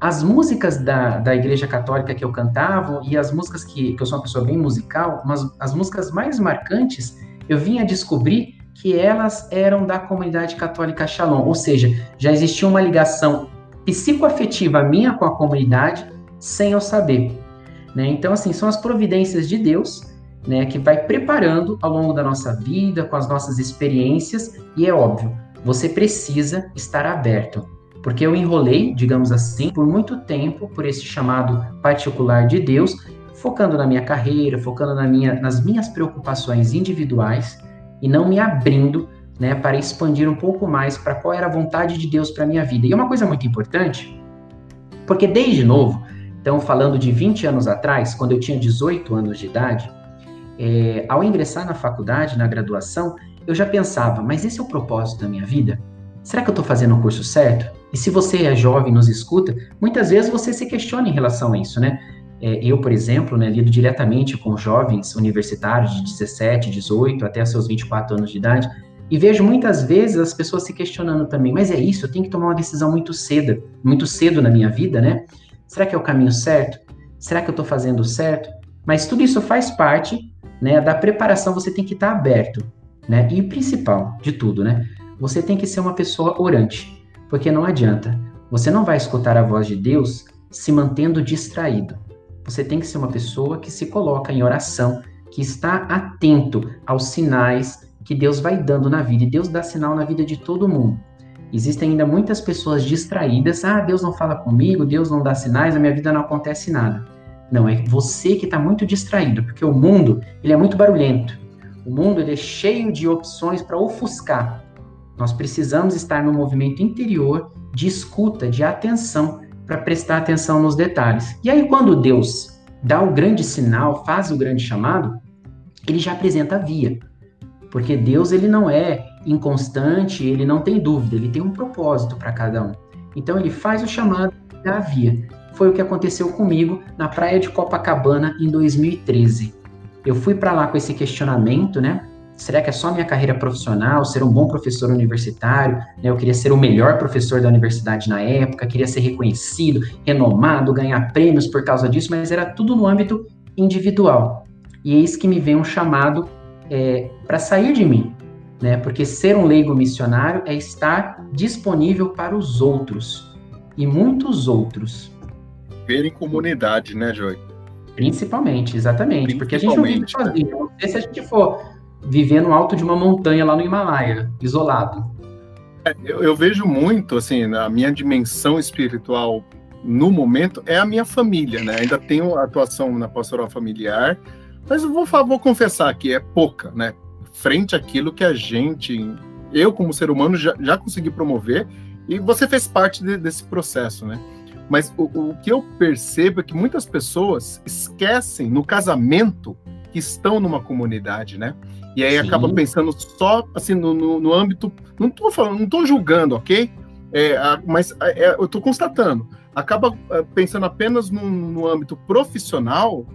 as 0.00 0.22
músicas 0.22 0.78
da, 0.78 1.18
da 1.18 1.34
Igreja 1.34 1.66
Católica 1.66 2.14
que 2.14 2.24
eu 2.24 2.32
cantava 2.32 3.02
e 3.04 3.18
as 3.18 3.30
músicas 3.30 3.64
que, 3.64 3.92
que 3.92 4.02
eu 4.02 4.06
sou 4.06 4.18
uma 4.18 4.22
pessoa 4.22 4.44
bem 4.44 4.56
musical, 4.56 5.22
mas 5.26 5.46
as 5.60 5.74
músicas 5.74 6.10
mais 6.10 6.38
marcantes, 6.38 7.18
eu 7.48 7.58
vinha 7.58 7.84
descobrir 7.84 8.58
que 8.74 8.98
elas 8.98 9.46
eram 9.50 9.84
da 9.84 9.98
comunidade 9.98 10.56
católica 10.56 11.06
Shalom, 11.06 11.44
ou 11.46 11.54
seja, 11.54 11.94
já 12.16 12.32
existia 12.32 12.66
uma 12.66 12.80
ligação 12.80 13.50
psicoafetiva 13.84 14.82
minha 14.82 15.12
com 15.14 15.26
a 15.26 15.36
comunidade 15.36 16.06
sem 16.38 16.72
eu 16.72 16.80
saber. 16.80 17.38
Né? 17.94 18.06
Então, 18.06 18.32
assim, 18.32 18.54
são 18.54 18.68
as 18.68 18.78
providências 18.78 19.48
de 19.48 19.58
Deus 19.58 20.10
né, 20.46 20.64
que 20.64 20.78
vai 20.78 21.04
preparando 21.04 21.78
ao 21.82 21.92
longo 21.92 22.14
da 22.14 22.22
nossa 22.22 22.56
vida, 22.56 23.04
com 23.04 23.16
as 23.16 23.28
nossas 23.28 23.58
experiências, 23.58 24.54
e 24.76 24.86
é 24.86 24.94
óbvio, 24.94 25.36
você 25.62 25.90
precisa 25.90 26.70
estar 26.74 27.04
aberto. 27.04 27.68
Porque 28.02 28.26
eu 28.26 28.34
enrolei, 28.34 28.94
digamos 28.94 29.30
assim, 29.30 29.70
por 29.70 29.86
muito 29.86 30.18
tempo 30.20 30.68
por 30.68 30.86
esse 30.86 31.02
chamado 31.02 31.64
particular 31.82 32.46
de 32.46 32.60
Deus, 32.60 32.96
focando 33.34 33.76
na 33.76 33.86
minha 33.86 34.02
carreira, 34.02 34.58
focando 34.58 34.94
na 34.94 35.06
minha, 35.06 35.34
nas 35.34 35.64
minhas 35.64 35.88
preocupações 35.88 36.72
individuais, 36.72 37.58
e 38.00 38.08
não 38.08 38.28
me 38.28 38.38
abrindo 38.38 39.08
né, 39.38 39.54
para 39.54 39.76
expandir 39.76 40.28
um 40.28 40.34
pouco 40.34 40.66
mais 40.66 40.98
para 40.98 41.14
qual 41.14 41.32
era 41.32 41.46
a 41.46 41.50
vontade 41.50 41.98
de 41.98 42.06
Deus 42.06 42.30
para 42.30 42.46
minha 42.46 42.64
vida. 42.64 42.86
E 42.86 42.92
é 42.92 42.94
uma 42.94 43.08
coisa 43.08 43.26
muito 43.26 43.46
importante, 43.46 44.18
porque 45.06 45.26
desde 45.26 45.64
novo, 45.64 46.02
então 46.40 46.60
falando 46.60 46.98
de 46.98 47.10
20 47.10 47.46
anos 47.46 47.66
atrás, 47.66 48.14
quando 48.14 48.32
eu 48.32 48.40
tinha 48.40 48.58
18 48.58 49.14
anos 49.14 49.38
de 49.38 49.46
idade, 49.46 49.90
é, 50.58 51.06
ao 51.08 51.24
ingressar 51.24 51.66
na 51.66 51.74
faculdade, 51.74 52.36
na 52.36 52.46
graduação, 52.46 53.16
eu 53.46 53.54
já 53.54 53.64
pensava, 53.64 54.22
mas 54.22 54.44
esse 54.44 54.60
é 54.60 54.62
o 54.62 54.66
propósito 54.66 55.22
da 55.22 55.28
minha 55.28 55.44
vida? 55.44 55.80
Será 56.30 56.42
que 56.42 56.48
eu 56.48 56.52
estou 56.52 56.64
fazendo 56.64 56.94
o 56.94 57.02
curso 57.02 57.24
certo? 57.24 57.68
E 57.92 57.98
se 57.98 58.08
você 58.08 58.44
é 58.44 58.54
jovem 58.54 58.92
nos 58.92 59.08
escuta, 59.08 59.52
muitas 59.80 60.10
vezes 60.10 60.30
você 60.30 60.52
se 60.52 60.66
questiona 60.66 61.08
em 61.08 61.12
relação 61.12 61.52
a 61.52 61.58
isso, 61.58 61.80
né? 61.80 61.98
É, 62.40 62.64
eu, 62.64 62.80
por 62.80 62.92
exemplo, 62.92 63.36
né, 63.36 63.50
lido 63.50 63.68
diretamente 63.68 64.38
com 64.38 64.56
jovens 64.56 65.16
universitários 65.16 65.92
de 65.92 66.04
17, 66.04 66.70
18 66.70 67.24
até 67.24 67.44
seus 67.44 67.66
24 67.66 68.16
anos 68.16 68.30
de 68.30 68.38
idade, 68.38 68.70
e 69.10 69.18
vejo 69.18 69.42
muitas 69.42 69.82
vezes 69.82 70.18
as 70.18 70.32
pessoas 70.32 70.62
se 70.62 70.72
questionando 70.72 71.26
também, 71.26 71.52
mas 71.52 71.68
é 71.68 71.80
isso, 71.80 72.06
eu 72.06 72.12
tenho 72.12 72.24
que 72.24 72.30
tomar 72.30 72.46
uma 72.46 72.54
decisão 72.54 72.92
muito 72.92 73.12
cedo, 73.12 73.64
muito 73.82 74.06
cedo 74.06 74.40
na 74.40 74.50
minha 74.50 74.68
vida, 74.68 75.00
né? 75.00 75.24
Será 75.66 75.84
que 75.84 75.96
é 75.96 75.98
o 75.98 76.00
caminho 76.00 76.30
certo? 76.30 76.78
Será 77.18 77.42
que 77.42 77.50
eu 77.50 77.54
estou 77.54 77.64
fazendo 77.64 78.04
certo? 78.04 78.48
Mas 78.86 79.04
tudo 79.04 79.24
isso 79.24 79.40
faz 79.40 79.72
parte 79.72 80.32
né, 80.62 80.80
da 80.80 80.94
preparação, 80.94 81.52
você 81.52 81.72
tem 81.72 81.84
que 81.84 81.94
estar 81.94 82.12
aberto, 82.12 82.64
né? 83.08 83.26
E 83.32 83.40
o 83.40 83.48
principal 83.48 84.16
de 84.22 84.30
tudo, 84.30 84.62
né? 84.62 84.86
Você 85.20 85.42
tem 85.42 85.56
que 85.56 85.66
ser 85.66 85.80
uma 85.80 85.94
pessoa 85.94 86.40
orante, 86.40 87.06
porque 87.28 87.52
não 87.52 87.64
adianta. 87.64 88.18
Você 88.50 88.70
não 88.70 88.84
vai 88.84 88.96
escutar 88.96 89.36
a 89.36 89.42
voz 89.42 89.66
de 89.66 89.76
Deus 89.76 90.24
se 90.50 90.72
mantendo 90.72 91.22
distraído. 91.22 91.94
Você 92.44 92.64
tem 92.64 92.80
que 92.80 92.86
ser 92.86 92.98
uma 92.98 93.08
pessoa 93.08 93.58
que 93.58 93.70
se 93.70 93.86
coloca 93.86 94.32
em 94.32 94.42
oração, 94.42 95.02
que 95.30 95.42
está 95.42 95.76
atento 95.76 96.68
aos 96.86 97.04
sinais 97.08 97.88
que 98.04 98.14
Deus 98.14 98.40
vai 98.40 98.60
dando 98.60 98.88
na 98.88 99.02
vida. 99.02 99.24
E 99.24 99.30
Deus 99.30 99.46
dá 99.46 99.62
sinal 99.62 99.94
na 99.94 100.04
vida 100.04 100.24
de 100.24 100.38
todo 100.38 100.68
mundo. 100.68 100.98
Existem 101.52 101.90
ainda 101.90 102.06
muitas 102.06 102.40
pessoas 102.40 102.82
distraídas. 102.82 103.64
Ah, 103.64 103.80
Deus 103.80 104.02
não 104.02 104.12
fala 104.12 104.36
comigo, 104.36 104.86
Deus 104.86 105.10
não 105.10 105.22
dá 105.22 105.34
sinais, 105.34 105.74
na 105.74 105.80
minha 105.80 105.94
vida 105.94 106.12
não 106.12 106.22
acontece 106.22 106.72
nada. 106.72 107.04
Não, 107.52 107.68
é 107.68 107.82
você 107.86 108.36
que 108.36 108.46
está 108.46 108.58
muito 108.58 108.86
distraído, 108.86 109.42
porque 109.42 109.64
o 109.64 109.72
mundo 109.72 110.20
ele 110.42 110.52
é 110.52 110.56
muito 110.56 110.76
barulhento. 110.76 111.38
O 111.84 111.94
mundo 111.94 112.20
ele 112.20 112.32
é 112.32 112.36
cheio 112.36 112.92
de 112.92 113.06
opções 113.06 113.60
para 113.62 113.76
ofuscar. 113.76 114.64
Nós 115.20 115.34
precisamos 115.34 115.94
estar 115.94 116.24
no 116.24 116.32
movimento 116.32 116.82
interior 116.82 117.52
de 117.74 117.86
escuta, 117.86 118.48
de 118.48 118.64
atenção, 118.64 119.42
para 119.66 119.76
prestar 119.76 120.16
atenção 120.16 120.62
nos 120.62 120.74
detalhes. 120.74 121.38
E 121.44 121.50
aí, 121.50 121.68
quando 121.68 121.94
Deus 121.94 122.58
dá 122.82 123.02
o 123.02 123.12
grande 123.12 123.44
sinal, 123.44 124.02
faz 124.06 124.30
o 124.30 124.36
grande 124.38 124.64
chamado, 124.64 125.20
ele 125.86 125.98
já 125.98 126.12
apresenta 126.12 126.56
a 126.56 126.58
via. 126.58 126.98
Porque 127.70 127.98
Deus 127.98 128.32
ele 128.32 128.48
não 128.48 128.68
é 128.68 129.06
inconstante, 129.26 130.26
ele 130.26 130.46
não 130.46 130.62
tem 130.62 130.80
dúvida, 130.80 131.16
ele 131.16 131.28
tem 131.28 131.42
um 131.42 131.50
propósito 131.50 132.16
para 132.16 132.32
cada 132.32 132.62
um. 132.62 132.72
Então 133.14 133.38
ele 133.38 133.50
faz 133.50 133.82
o 133.82 133.86
chamado 133.86 134.32
da 134.64 134.80
via. 134.80 135.28
foi 135.52 135.68
o 135.68 135.72
que 135.74 135.82
aconteceu 135.82 136.32
comigo 136.32 136.82
na 136.96 137.08
praia 137.08 137.38
de 137.38 137.50
Copacabana 137.50 138.34
em 138.40 138.48
2013. 138.48 139.54
Eu 140.06 140.14
fui 140.14 140.34
para 140.34 140.52
lá 140.52 140.66
com 140.66 140.78
esse 140.78 140.94
questionamento, 140.94 141.80
né? 141.80 142.09
Será 142.40 142.62
que 142.62 142.70
é 142.70 142.72
só 142.72 142.90
minha 142.90 143.04
carreira 143.04 143.34
profissional, 143.34 144.02
ser 144.02 144.22
um 144.22 144.32
bom 144.32 144.48
professor 144.48 144.90
universitário? 144.90 145.76
Né? 145.76 146.04
Eu 146.04 146.16
queria 146.16 146.32
ser 146.32 146.50
o 146.52 146.56
melhor 146.56 146.96
professor 146.96 147.38
da 147.42 147.48
universidade 147.48 148.08
na 148.08 148.22
época, 148.22 148.66
queria 148.66 148.86
ser 148.86 149.00
reconhecido, 149.00 149.82
renomado, 150.06 150.72
ganhar 150.72 151.12
prêmios 151.12 151.46
por 151.46 151.62
causa 151.62 151.86
disso, 151.86 152.08
mas 152.10 152.32
era 152.32 152.46
tudo 152.46 152.74
no 152.74 152.86
âmbito 152.86 153.26
individual. 153.58 154.46
E 154.82 154.94
eis 154.94 155.16
que 155.16 155.28
me 155.28 155.38
vem 155.38 155.54
um 155.54 155.62
chamado 155.62 156.30
é, 156.70 157.10
para 157.26 157.38
sair 157.38 157.74
de 157.74 157.84
mim, 157.84 158.14
né? 158.58 158.78
Porque 158.78 159.04
ser 159.04 159.36
um 159.36 159.44
leigo 159.44 159.74
missionário 159.74 160.42
é 160.46 160.54
estar 160.54 161.22
disponível 161.34 162.08
para 162.08 162.34
os 162.34 162.62
outros 162.62 163.36
e 163.76 163.86
muitos 163.86 164.48
outros. 164.48 165.12
Ver 165.86 166.06
em 166.06 166.10
comunidade, 166.10 166.96
né, 166.96 167.12
Joy? 167.12 167.38
Principalmente, 167.94 168.78
exatamente. 168.78 169.34
Porque 169.34 169.56
a 169.56 169.58
gente 169.58 169.76
não 169.76 169.82
vive 169.82 170.08
sozinho. 170.08 170.50
Não 170.50 170.70
sei 170.80 170.88
se 170.88 170.96
a 170.96 171.00
gente 171.00 171.22
for 171.28 171.69
viver 172.02 172.40
no 172.40 172.52
alto 172.52 172.74
de 172.76 172.82
uma 172.82 172.96
montanha 172.96 173.44
lá 173.44 173.54
no 173.56 173.62
Himalaia, 173.62 174.30
isolado. 174.40 175.04
É, 175.84 175.94
eu, 176.04 176.22
eu 176.22 176.36
vejo 176.36 176.64
muito, 176.66 177.16
assim, 177.16 177.54
a 177.54 177.68
minha 177.68 177.92
dimensão 177.92 178.58
espiritual 178.58 179.44
no 179.82 180.10
momento 180.10 180.62
é 180.66 180.78
a 180.78 180.84
minha 180.84 181.04
família, 181.04 181.62
né? 181.62 181.76
Ainda 181.80 181.98
tenho 181.98 182.36
atuação 182.36 182.98
na 182.98 183.08
pastoral 183.08 183.48
familiar, 183.48 184.18
mas 184.68 184.82
eu 184.82 184.92
vou, 184.92 185.04
vou 185.04 185.38
confessar 185.38 185.92
que 185.94 186.12
é 186.12 186.20
pouca, 186.20 186.70
né? 186.72 186.92
Frente 187.32 187.74
àquilo 187.74 188.12
que 188.12 188.24
a 188.24 188.34
gente, 188.34 188.98
eu 189.52 189.72
como 189.72 189.92
ser 189.92 190.10
humano, 190.10 190.36
já, 190.36 190.54
já 190.60 190.76
consegui 190.76 191.10
promover 191.10 191.66
e 192.08 192.18
você 192.18 192.46
fez 192.46 192.66
parte 192.66 193.02
de, 193.02 193.16
desse 193.16 193.44
processo, 193.44 194.06
né? 194.06 194.20
Mas 194.68 194.94
o, 194.96 195.04
o, 195.04 195.36
que 195.42 195.50
eu 195.50 195.62
percebo 195.78 196.40
é 196.40 196.42
que 196.44 196.54
muitas 196.54 196.86
pessoas 196.86 197.60
esquecem 197.66 198.48
no 198.48 198.64
casamento 198.64 199.56
que 199.92 199.98
estão 199.98 200.40
numa 200.40 200.60
comunidade, 200.60 201.38
né? 201.38 201.54
E 201.96 202.04
aí 202.04 202.12
Sim. 202.12 202.26
acaba 202.26 202.48
pensando 202.52 202.92
só 202.92 203.44
assim 203.54 203.74
no, 203.74 203.92
no, 203.92 204.20
no 204.20 204.32
âmbito. 204.32 204.72
Não 204.98 205.08
estou 205.08 205.30
falando, 205.30 205.58
não 205.58 205.64
estou 205.64 205.84
julgando, 205.86 206.36
ok? 206.36 206.70
É, 207.12 207.36
a, 207.36 207.60
mas 207.66 207.94
é, 208.00 208.34
eu 208.38 208.44
estou 208.44 208.60
constatando. 208.60 209.28
Acaba 209.54 209.96
é, 210.10 210.22
pensando 210.34 210.66
apenas 210.66 211.10
no, 211.10 211.28
no, 211.28 211.66
âmbito 211.66 211.96
profissional 211.96 213.06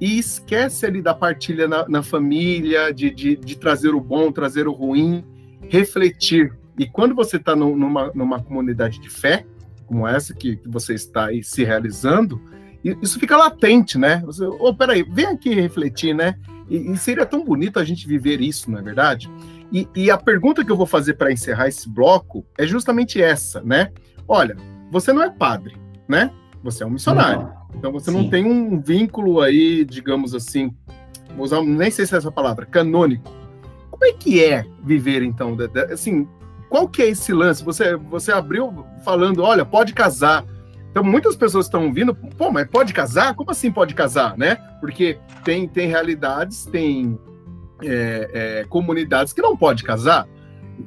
e 0.00 0.18
esquece 0.18 0.84
ali 0.84 1.00
da 1.00 1.14
partilha 1.14 1.66
na, 1.66 1.88
na 1.88 2.02
família, 2.02 2.92
de, 2.92 3.10
de, 3.10 3.36
de, 3.36 3.56
trazer 3.56 3.94
o 3.94 4.00
bom, 4.00 4.30
trazer 4.30 4.68
o 4.68 4.72
ruim, 4.72 5.24
refletir. 5.68 6.52
E 6.78 6.86
quando 6.86 7.14
você 7.14 7.36
está 7.36 7.56
numa, 7.56 8.10
numa 8.14 8.42
comunidade 8.42 9.00
de 9.00 9.08
fé, 9.08 9.46
como 9.86 10.06
essa 10.06 10.34
que, 10.34 10.56
que 10.56 10.68
você 10.68 10.94
está 10.94 11.26
aí 11.26 11.42
se 11.42 11.64
realizando, 11.64 12.40
isso 12.84 13.18
fica 13.18 13.36
latente, 13.36 13.96
né? 13.96 14.22
Você, 14.24 14.44
oh, 14.44 14.74
peraí, 14.74 15.02
vem 15.02 15.26
aqui 15.26 15.54
refletir, 15.54 16.14
né? 16.14 16.34
E, 16.68 16.90
e, 16.90 16.96
seria 16.96 17.26
tão 17.26 17.44
bonito 17.44 17.78
a 17.78 17.84
gente 17.84 18.06
viver 18.06 18.40
isso, 18.40 18.70
não 18.70 18.78
é 18.78 18.82
verdade? 18.82 19.30
E, 19.72 19.88
e 19.94 20.10
a 20.10 20.18
pergunta 20.18 20.64
que 20.64 20.70
eu 20.70 20.76
vou 20.76 20.86
fazer 20.86 21.14
para 21.14 21.32
encerrar 21.32 21.68
esse 21.68 21.88
bloco 21.88 22.44
é 22.58 22.66
justamente 22.66 23.22
essa, 23.22 23.60
né? 23.62 23.92
Olha, 24.26 24.56
você 24.90 25.12
não 25.12 25.22
é 25.22 25.30
padre, 25.30 25.76
né? 26.08 26.30
Você 26.62 26.82
é 26.82 26.86
um 26.86 26.90
missionário. 26.90 27.42
Não. 27.42 27.62
Então 27.74 27.92
você 27.92 28.10
Sim. 28.10 28.16
não 28.16 28.28
tem 28.28 28.44
um 28.44 28.80
vínculo 28.80 29.40
aí, 29.40 29.84
digamos 29.84 30.34
assim, 30.34 30.74
vou 31.34 31.44
usar, 31.44 31.62
nem 31.62 31.90
sei 31.90 32.06
se 32.06 32.14
é 32.14 32.18
essa 32.18 32.30
palavra, 32.30 32.66
canônico. 32.66 33.30
Como 33.90 34.04
é 34.04 34.12
que 34.12 34.42
é 34.42 34.64
viver 34.84 35.22
então, 35.22 35.56
assim, 35.90 36.28
qual 36.68 36.88
que 36.88 37.02
é 37.02 37.08
esse 37.08 37.32
lance? 37.32 37.64
Você 37.64 37.96
você 37.96 38.32
abriu 38.32 38.84
falando, 39.04 39.42
olha, 39.42 39.64
pode 39.64 39.92
casar. 39.92 40.44
Então, 40.92 41.02
muitas 41.02 41.34
pessoas 41.34 41.64
estão 41.64 41.90
vindo, 41.90 42.14
pô, 42.14 42.50
mas 42.50 42.68
pode 42.68 42.92
casar? 42.92 43.34
Como 43.34 43.50
assim 43.50 43.72
pode 43.72 43.94
casar, 43.94 44.36
né? 44.36 44.56
Porque 44.78 45.18
tem, 45.42 45.66
tem 45.66 45.88
realidades, 45.88 46.66
tem 46.66 47.18
é, 47.82 48.30
é, 48.32 48.64
comunidades 48.68 49.32
que 49.32 49.40
não 49.40 49.56
pode 49.56 49.84
casar. 49.84 50.28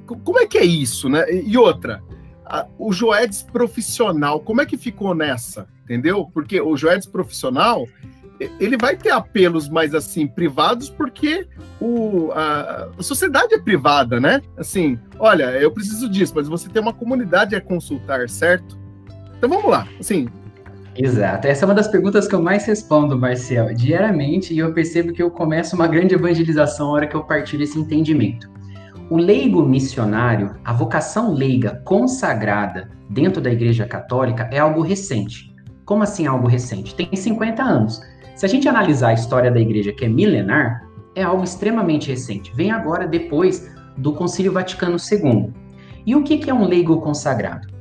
Como 0.05 0.37
é 0.37 0.45
que 0.45 0.59
é 0.59 0.63
isso, 0.63 1.09
né? 1.09 1.25
E 1.31 1.57
outra, 1.57 2.03
a, 2.45 2.67
o 2.77 2.93
Joedes 2.93 3.41
profissional, 3.41 4.39
como 4.39 4.61
é 4.61 4.65
que 4.67 4.77
ficou 4.77 5.15
nessa? 5.15 5.67
Entendeu? 5.83 6.29
Porque 6.31 6.61
o 6.61 6.77
Joedes 6.77 7.07
profissional, 7.07 7.87
ele 8.59 8.77
vai 8.77 8.95
ter 8.95 9.09
apelos 9.09 9.67
mais 9.67 9.95
assim 9.95 10.27
privados 10.27 10.87
porque 10.87 11.47
o, 11.81 12.31
a, 12.31 12.89
a, 12.95 13.01
sociedade 13.01 13.55
é 13.55 13.59
privada, 13.59 14.19
né? 14.19 14.39
Assim, 14.55 14.99
olha, 15.17 15.45
eu 15.59 15.71
preciso 15.71 16.07
disso, 16.07 16.33
mas 16.35 16.47
você 16.47 16.69
tem 16.69 16.79
uma 16.79 16.93
comunidade 16.93 17.55
a 17.55 17.61
consultar, 17.61 18.29
certo? 18.29 18.84
Então 19.37 19.49
vamos 19.49 19.69
lá, 19.69 19.87
assim. 19.99 20.27
Exato. 20.97 21.47
Essa 21.47 21.65
é 21.65 21.67
uma 21.67 21.73
das 21.75 21.89
perguntas 21.89 22.27
que 22.27 22.33
eu 22.33 22.41
mais 22.41 22.65
respondo, 22.65 23.19
Marcel, 23.19 23.73
diariamente, 23.73 24.53
e 24.53 24.59
eu 24.59 24.73
percebo 24.73 25.11
que 25.11 25.21
eu 25.21 25.29
começo 25.29 25.75
uma 25.75 25.87
grande 25.87 26.15
evangelização 26.15 26.87
na 26.87 26.93
hora 26.93 27.07
que 27.07 27.15
eu 27.15 27.23
partilho 27.23 27.63
esse 27.63 27.77
entendimento. 27.77 28.49
O 29.09 29.17
leigo 29.17 29.61
missionário, 29.63 30.55
a 30.63 30.73
vocação 30.73 31.33
leiga 31.33 31.81
consagrada 31.83 32.89
dentro 33.09 33.41
da 33.41 33.51
Igreja 33.51 33.85
Católica 33.85 34.49
é 34.51 34.57
algo 34.57 34.81
recente. 34.81 35.53
Como 35.83 36.01
assim 36.01 36.25
algo 36.25 36.47
recente? 36.47 36.95
Tem 36.95 37.13
50 37.13 37.61
anos. 37.61 38.01
Se 38.35 38.45
a 38.45 38.49
gente 38.49 38.67
analisar 38.67 39.09
a 39.09 39.13
história 39.13 39.51
da 39.51 39.59
Igreja, 39.59 39.91
que 39.91 40.05
é 40.05 40.09
milenar, 40.09 40.81
é 41.13 41.21
algo 41.21 41.43
extremamente 41.43 42.09
recente. 42.09 42.51
Vem 42.55 42.71
agora 42.71 43.07
depois 43.07 43.69
do 43.97 44.11
Concílio 44.13 44.51
Vaticano 44.51 44.97
II. 44.97 45.53
E 46.05 46.15
o 46.15 46.23
que 46.23 46.49
é 46.49 46.53
um 46.53 46.65
leigo 46.65 46.99
consagrado? 47.01 47.74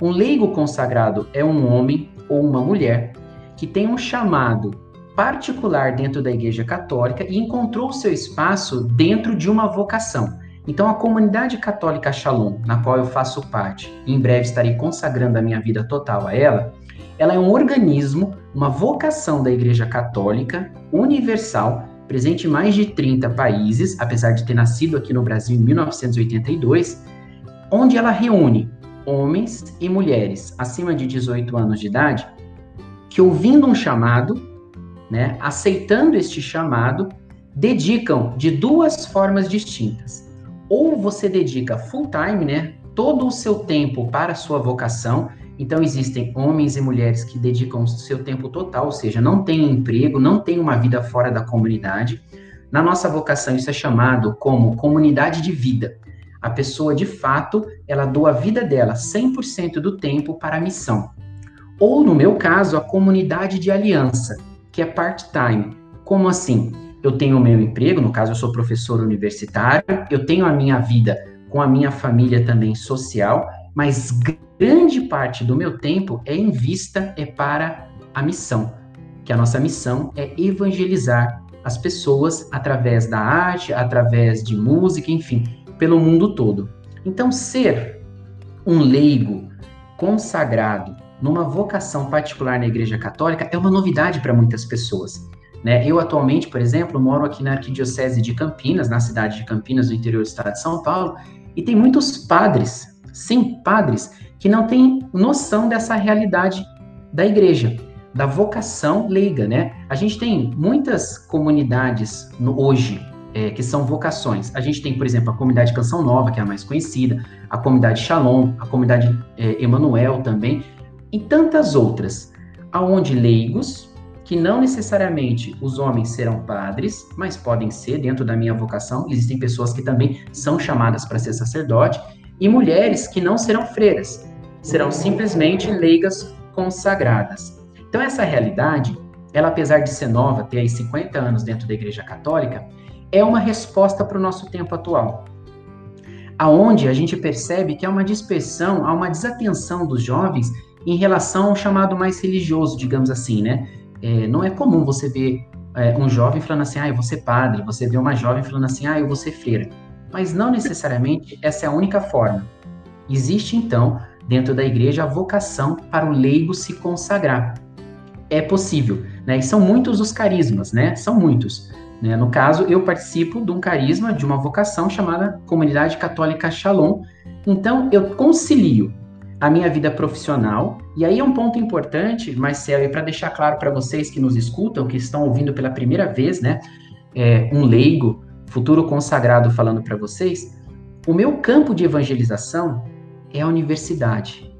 Um 0.00 0.10
leigo 0.10 0.52
consagrado 0.52 1.26
é 1.32 1.42
um 1.42 1.72
homem 1.72 2.10
ou 2.28 2.44
uma 2.44 2.60
mulher 2.60 3.14
que 3.56 3.66
tem 3.66 3.88
um 3.88 3.96
chamado 3.96 4.72
particular 5.16 5.96
dentro 5.96 6.22
da 6.22 6.30
Igreja 6.30 6.62
Católica 6.64 7.24
e 7.24 7.38
encontrou 7.38 7.90
seu 7.92 8.12
espaço 8.12 8.84
dentro 8.84 9.34
de 9.34 9.50
uma 9.50 9.66
vocação. 9.66 10.38
Então, 10.68 10.88
a 10.88 10.94
comunidade 10.94 11.56
católica 11.58 12.12
Shalom, 12.12 12.58
na 12.66 12.82
qual 12.82 12.98
eu 12.98 13.06
faço 13.06 13.40
parte, 13.48 13.90
e 14.04 14.12
em 14.12 14.20
breve 14.20 14.42
estarei 14.42 14.74
consagrando 14.74 15.38
a 15.38 15.42
minha 15.42 15.60
vida 15.60 15.82
total 15.84 16.26
a 16.26 16.34
ela, 16.34 16.74
ela 17.18 17.32
é 17.32 17.38
um 17.38 17.50
organismo, 17.50 18.34
uma 18.54 18.68
vocação 18.68 19.42
da 19.42 19.50
Igreja 19.50 19.86
Católica 19.86 20.70
universal, 20.92 21.84
presente 22.06 22.46
em 22.46 22.50
mais 22.50 22.74
de 22.74 22.86
30 22.86 23.30
países, 23.30 23.98
apesar 23.98 24.32
de 24.32 24.44
ter 24.44 24.54
nascido 24.54 24.96
aqui 24.96 25.14
no 25.14 25.22
Brasil 25.22 25.56
em 25.56 25.60
1982, 25.60 27.02
onde 27.70 27.96
ela 27.96 28.10
reúne 28.10 28.70
homens 29.06 29.76
e 29.80 29.88
mulheres 29.88 30.54
acima 30.58 30.94
de 30.94 31.06
18 31.06 31.56
anos 31.56 31.80
de 31.80 31.86
idade 31.86 32.26
que, 33.08 33.22
ouvindo 33.22 33.66
um 33.66 33.74
chamado, 33.74 34.34
né, 35.10 35.38
aceitando 35.40 36.16
este 36.16 36.42
chamado, 36.42 37.08
dedicam 37.54 38.36
de 38.36 38.50
duas 38.50 39.06
formas 39.06 39.48
distintas. 39.48 40.28
Ou 40.68 41.00
você 41.00 41.28
dedica 41.28 41.78
full 41.78 42.10
time, 42.10 42.44
né, 42.44 42.74
todo 42.94 43.26
o 43.26 43.30
seu 43.30 43.60
tempo 43.60 44.08
para 44.08 44.32
a 44.32 44.34
sua 44.34 44.58
vocação. 44.58 45.30
Então 45.58 45.82
existem 45.82 46.32
homens 46.36 46.76
e 46.76 46.80
mulheres 46.80 47.24
que 47.24 47.38
dedicam 47.38 47.84
o 47.84 47.88
seu 47.88 48.22
tempo 48.22 48.48
total, 48.48 48.86
ou 48.86 48.92
seja, 48.92 49.20
não 49.20 49.42
têm 49.42 49.70
emprego, 49.70 50.18
não 50.18 50.40
têm 50.40 50.58
uma 50.58 50.76
vida 50.76 51.02
fora 51.02 51.30
da 51.30 51.42
comunidade. 51.42 52.20
Na 52.70 52.82
nossa 52.82 53.08
vocação 53.08 53.56
isso 53.56 53.70
é 53.70 53.72
chamado 53.72 54.34
como 54.34 54.76
comunidade 54.76 55.40
de 55.40 55.52
vida. 55.52 55.96
A 56.40 56.50
pessoa, 56.50 56.94
de 56.94 57.06
fato, 57.06 57.66
ela 57.86 58.06
doa 58.06 58.30
a 58.30 58.32
vida 58.32 58.64
dela 58.64 58.94
100% 58.94 59.74
do 59.74 59.96
tempo 59.96 60.38
para 60.38 60.56
a 60.56 60.60
missão. 60.60 61.10
Ou, 61.78 62.02
no 62.02 62.14
meu 62.14 62.36
caso, 62.36 62.76
a 62.76 62.80
comunidade 62.80 63.58
de 63.58 63.70
aliança, 63.70 64.36
que 64.72 64.80
é 64.80 64.86
part-time. 64.86 65.76
Como 66.04 66.28
assim? 66.28 66.72
Eu 67.02 67.12
tenho 67.12 67.36
o 67.36 67.40
meu 67.40 67.60
emprego, 67.60 68.00
no 68.00 68.10
caso 68.10 68.32
eu 68.32 68.36
sou 68.36 68.52
professor 68.52 69.00
universitário, 69.00 69.84
eu 70.10 70.24
tenho 70.24 70.46
a 70.46 70.52
minha 70.52 70.78
vida 70.78 71.16
com 71.48 71.60
a 71.60 71.66
minha 71.66 71.90
família 71.90 72.44
também 72.44 72.74
social, 72.74 73.48
mas 73.74 74.10
grande 74.58 75.02
parte 75.02 75.44
do 75.44 75.54
meu 75.54 75.78
tempo 75.78 76.20
é 76.24 76.34
em 76.34 76.50
vista 76.50 77.14
é 77.16 77.26
para 77.26 77.88
a 78.14 78.22
missão, 78.22 78.74
que 79.24 79.32
a 79.32 79.36
nossa 79.36 79.60
missão 79.60 80.12
é 80.16 80.32
evangelizar 80.40 81.42
as 81.62 81.76
pessoas 81.76 82.48
através 82.52 83.06
da 83.06 83.18
arte, 83.18 83.72
através 83.72 84.42
de 84.42 84.56
música, 84.56 85.10
enfim, 85.10 85.44
pelo 85.78 86.00
mundo 86.00 86.34
todo. 86.34 86.68
Então, 87.04 87.30
ser 87.30 88.02
um 88.66 88.80
leigo 88.80 89.48
consagrado 89.96 90.96
numa 91.20 91.44
vocação 91.44 92.10
particular 92.10 92.58
na 92.58 92.66
Igreja 92.66 92.98
Católica 92.98 93.48
é 93.50 93.56
uma 93.56 93.70
novidade 93.70 94.20
para 94.20 94.34
muitas 94.34 94.64
pessoas. 94.64 95.20
Né? 95.64 95.86
Eu, 95.86 95.98
atualmente, 95.98 96.48
por 96.48 96.60
exemplo, 96.60 97.00
moro 97.00 97.24
aqui 97.24 97.42
na 97.42 97.52
Arquidiocese 97.52 98.20
de 98.20 98.34
Campinas, 98.34 98.88
na 98.88 99.00
cidade 99.00 99.38
de 99.38 99.44
Campinas, 99.44 99.88
no 99.88 99.94
interior 99.94 100.22
do 100.22 100.26
estado 100.26 100.52
de 100.52 100.60
São 100.60 100.82
Paulo, 100.82 101.16
e 101.54 101.62
tem 101.62 101.74
muitos 101.74 102.18
padres, 102.18 102.86
sim, 103.12 103.60
padres, 103.64 104.12
que 104.38 104.48
não 104.48 104.66
têm 104.66 105.08
noção 105.12 105.68
dessa 105.68 105.94
realidade 105.94 106.64
da 107.12 107.24
igreja, 107.24 107.74
da 108.14 108.26
vocação 108.26 109.08
leiga, 109.08 109.48
né? 109.48 109.74
A 109.88 109.94
gente 109.94 110.18
tem 110.18 110.50
muitas 110.54 111.16
comunidades 111.16 112.30
no, 112.38 112.60
hoje 112.60 113.00
é, 113.36 113.50
que 113.50 113.62
são 113.62 113.84
vocações. 113.84 114.50
A 114.54 114.62
gente 114.62 114.80
tem, 114.80 114.96
por 114.96 115.04
exemplo, 115.04 115.30
a 115.30 115.36
comunidade 115.36 115.74
Canção 115.74 116.02
Nova, 116.02 116.30
que 116.30 116.40
é 116.40 116.42
a 116.42 116.46
mais 116.46 116.64
conhecida, 116.64 117.22
a 117.50 117.58
comunidade 117.58 118.00
Shalom, 118.00 118.54
a 118.58 118.66
comunidade 118.66 119.14
é, 119.36 119.62
Emanuel 119.62 120.22
também, 120.22 120.64
e 121.12 121.20
tantas 121.20 121.74
outras. 121.74 122.32
aonde 122.72 123.14
leigos, 123.14 123.90
que 124.24 124.36
não 124.36 124.60
necessariamente 124.60 125.54
os 125.62 125.78
homens 125.78 126.08
serão 126.10 126.40
padres, 126.40 127.06
mas 127.16 127.36
podem 127.36 127.70
ser 127.70 127.98
dentro 127.98 128.24
da 128.24 128.36
minha 128.36 128.52
vocação, 128.52 129.06
existem 129.08 129.38
pessoas 129.38 129.72
que 129.72 129.82
também 129.82 130.20
são 130.32 130.58
chamadas 130.58 131.04
para 131.04 131.18
ser 131.18 131.32
sacerdote, 131.32 132.00
e 132.40 132.48
mulheres 132.48 133.06
que 133.06 133.20
não 133.20 133.38
serão 133.38 133.64
freiras, 133.66 134.28
serão 134.60 134.90
simplesmente 134.90 135.70
leigas 135.70 136.34
consagradas. 136.54 137.64
Então 137.88 138.00
essa 138.00 138.24
realidade, 138.24 138.98
ela 139.32 139.48
apesar 139.48 139.78
de 139.78 139.90
ser 139.90 140.08
nova, 140.08 140.44
ter 140.44 140.58
aí 140.58 140.68
50 140.68 141.18
anos 141.18 141.42
dentro 141.42 141.66
da 141.68 141.72
Igreja 141.72 142.02
Católica, 142.02 142.66
é 143.12 143.22
uma 143.24 143.38
resposta 143.38 144.04
para 144.04 144.18
o 144.18 144.20
nosso 144.20 144.50
tempo 144.50 144.74
atual. 144.74 145.24
Aonde 146.38 146.88
a 146.88 146.92
gente 146.92 147.16
percebe 147.16 147.76
que 147.76 147.86
há 147.86 147.90
uma 147.90 148.04
dispersão, 148.04 148.86
há 148.86 148.92
uma 148.92 149.08
desatenção 149.08 149.86
dos 149.86 150.02
jovens 150.02 150.50
em 150.86 150.96
relação 150.96 151.48
ao 151.48 151.56
chamado 151.56 151.96
mais 151.96 152.20
religioso, 152.20 152.76
digamos 152.76 153.10
assim, 153.10 153.42
né? 153.42 153.68
É, 154.02 154.26
não 154.26 154.44
é 154.44 154.50
comum 154.50 154.84
você 154.84 155.08
ver 155.08 155.48
é, 155.74 155.96
um 155.96 156.08
jovem 156.08 156.40
falando 156.40 156.62
assim, 156.62 156.78
ah, 156.78 156.88
eu 156.88 156.94
vou 156.94 157.02
ser 157.02 157.18
padre, 157.18 157.62
você 157.62 157.88
vê 157.88 157.96
uma 157.96 158.14
jovem 158.14 158.42
falando 158.42 158.64
assim, 158.64 158.86
ah, 158.86 159.00
eu 159.00 159.06
vou 159.06 159.16
ser 159.16 159.32
freira. 159.32 159.68
Mas 160.12 160.32
não 160.32 160.50
necessariamente 160.50 161.38
essa 161.42 161.66
é 161.66 161.68
a 161.68 161.72
única 161.72 162.00
forma. 162.00 162.46
Existe, 163.08 163.56
então, 163.56 164.00
dentro 164.28 164.54
da 164.54 164.64
igreja, 164.64 165.04
a 165.04 165.06
vocação 165.06 165.76
para 165.76 166.06
o 166.06 166.10
leigo 166.10 166.54
se 166.54 166.74
consagrar. 166.74 167.54
É 168.28 168.42
possível, 168.42 169.04
né? 169.24 169.38
E 169.38 169.42
são 169.42 169.60
muitos 169.60 170.00
os 170.00 170.12
carismas, 170.12 170.72
né? 170.72 170.96
São 170.96 171.14
muitos. 171.14 171.70
Né? 172.00 172.16
No 172.16 172.30
caso, 172.30 172.64
eu 172.64 172.82
participo 172.82 173.44
de 173.44 173.50
um 173.50 173.60
carisma, 173.60 174.12
de 174.12 174.24
uma 174.24 174.36
vocação 174.36 174.88
chamada 174.88 175.40
Comunidade 175.46 175.96
Católica 175.96 176.50
Shalom. 176.50 177.02
Então, 177.46 177.88
eu 177.92 178.14
concilio 178.14 178.92
a 179.40 179.50
minha 179.50 179.68
vida 179.68 179.90
profissional. 179.90 180.78
E 180.96 181.04
aí 181.04 181.18
é 181.18 181.24
um 181.24 181.32
ponto 181.32 181.58
importante, 181.58 182.34
Marcelo, 182.34 182.90
para 182.90 183.02
deixar 183.02 183.30
claro 183.30 183.58
para 183.58 183.70
vocês 183.70 184.10
que 184.10 184.20
nos 184.20 184.36
escutam, 184.36 184.86
que 184.86 184.96
estão 184.96 185.24
ouvindo 185.24 185.52
pela 185.52 185.70
primeira 185.70 186.06
vez, 186.06 186.40
né? 186.40 186.60
É, 187.14 187.50
um 187.52 187.64
leigo, 187.64 188.24
futuro 188.46 188.84
consagrado 188.84 189.50
falando 189.50 189.82
para 189.82 189.96
vocês. 189.96 190.56
O 191.06 191.14
meu 191.14 191.38
campo 191.38 191.74
de 191.74 191.84
evangelização 191.84 192.84
é 193.32 193.40
a 193.40 193.46
universidade. 193.46 194.52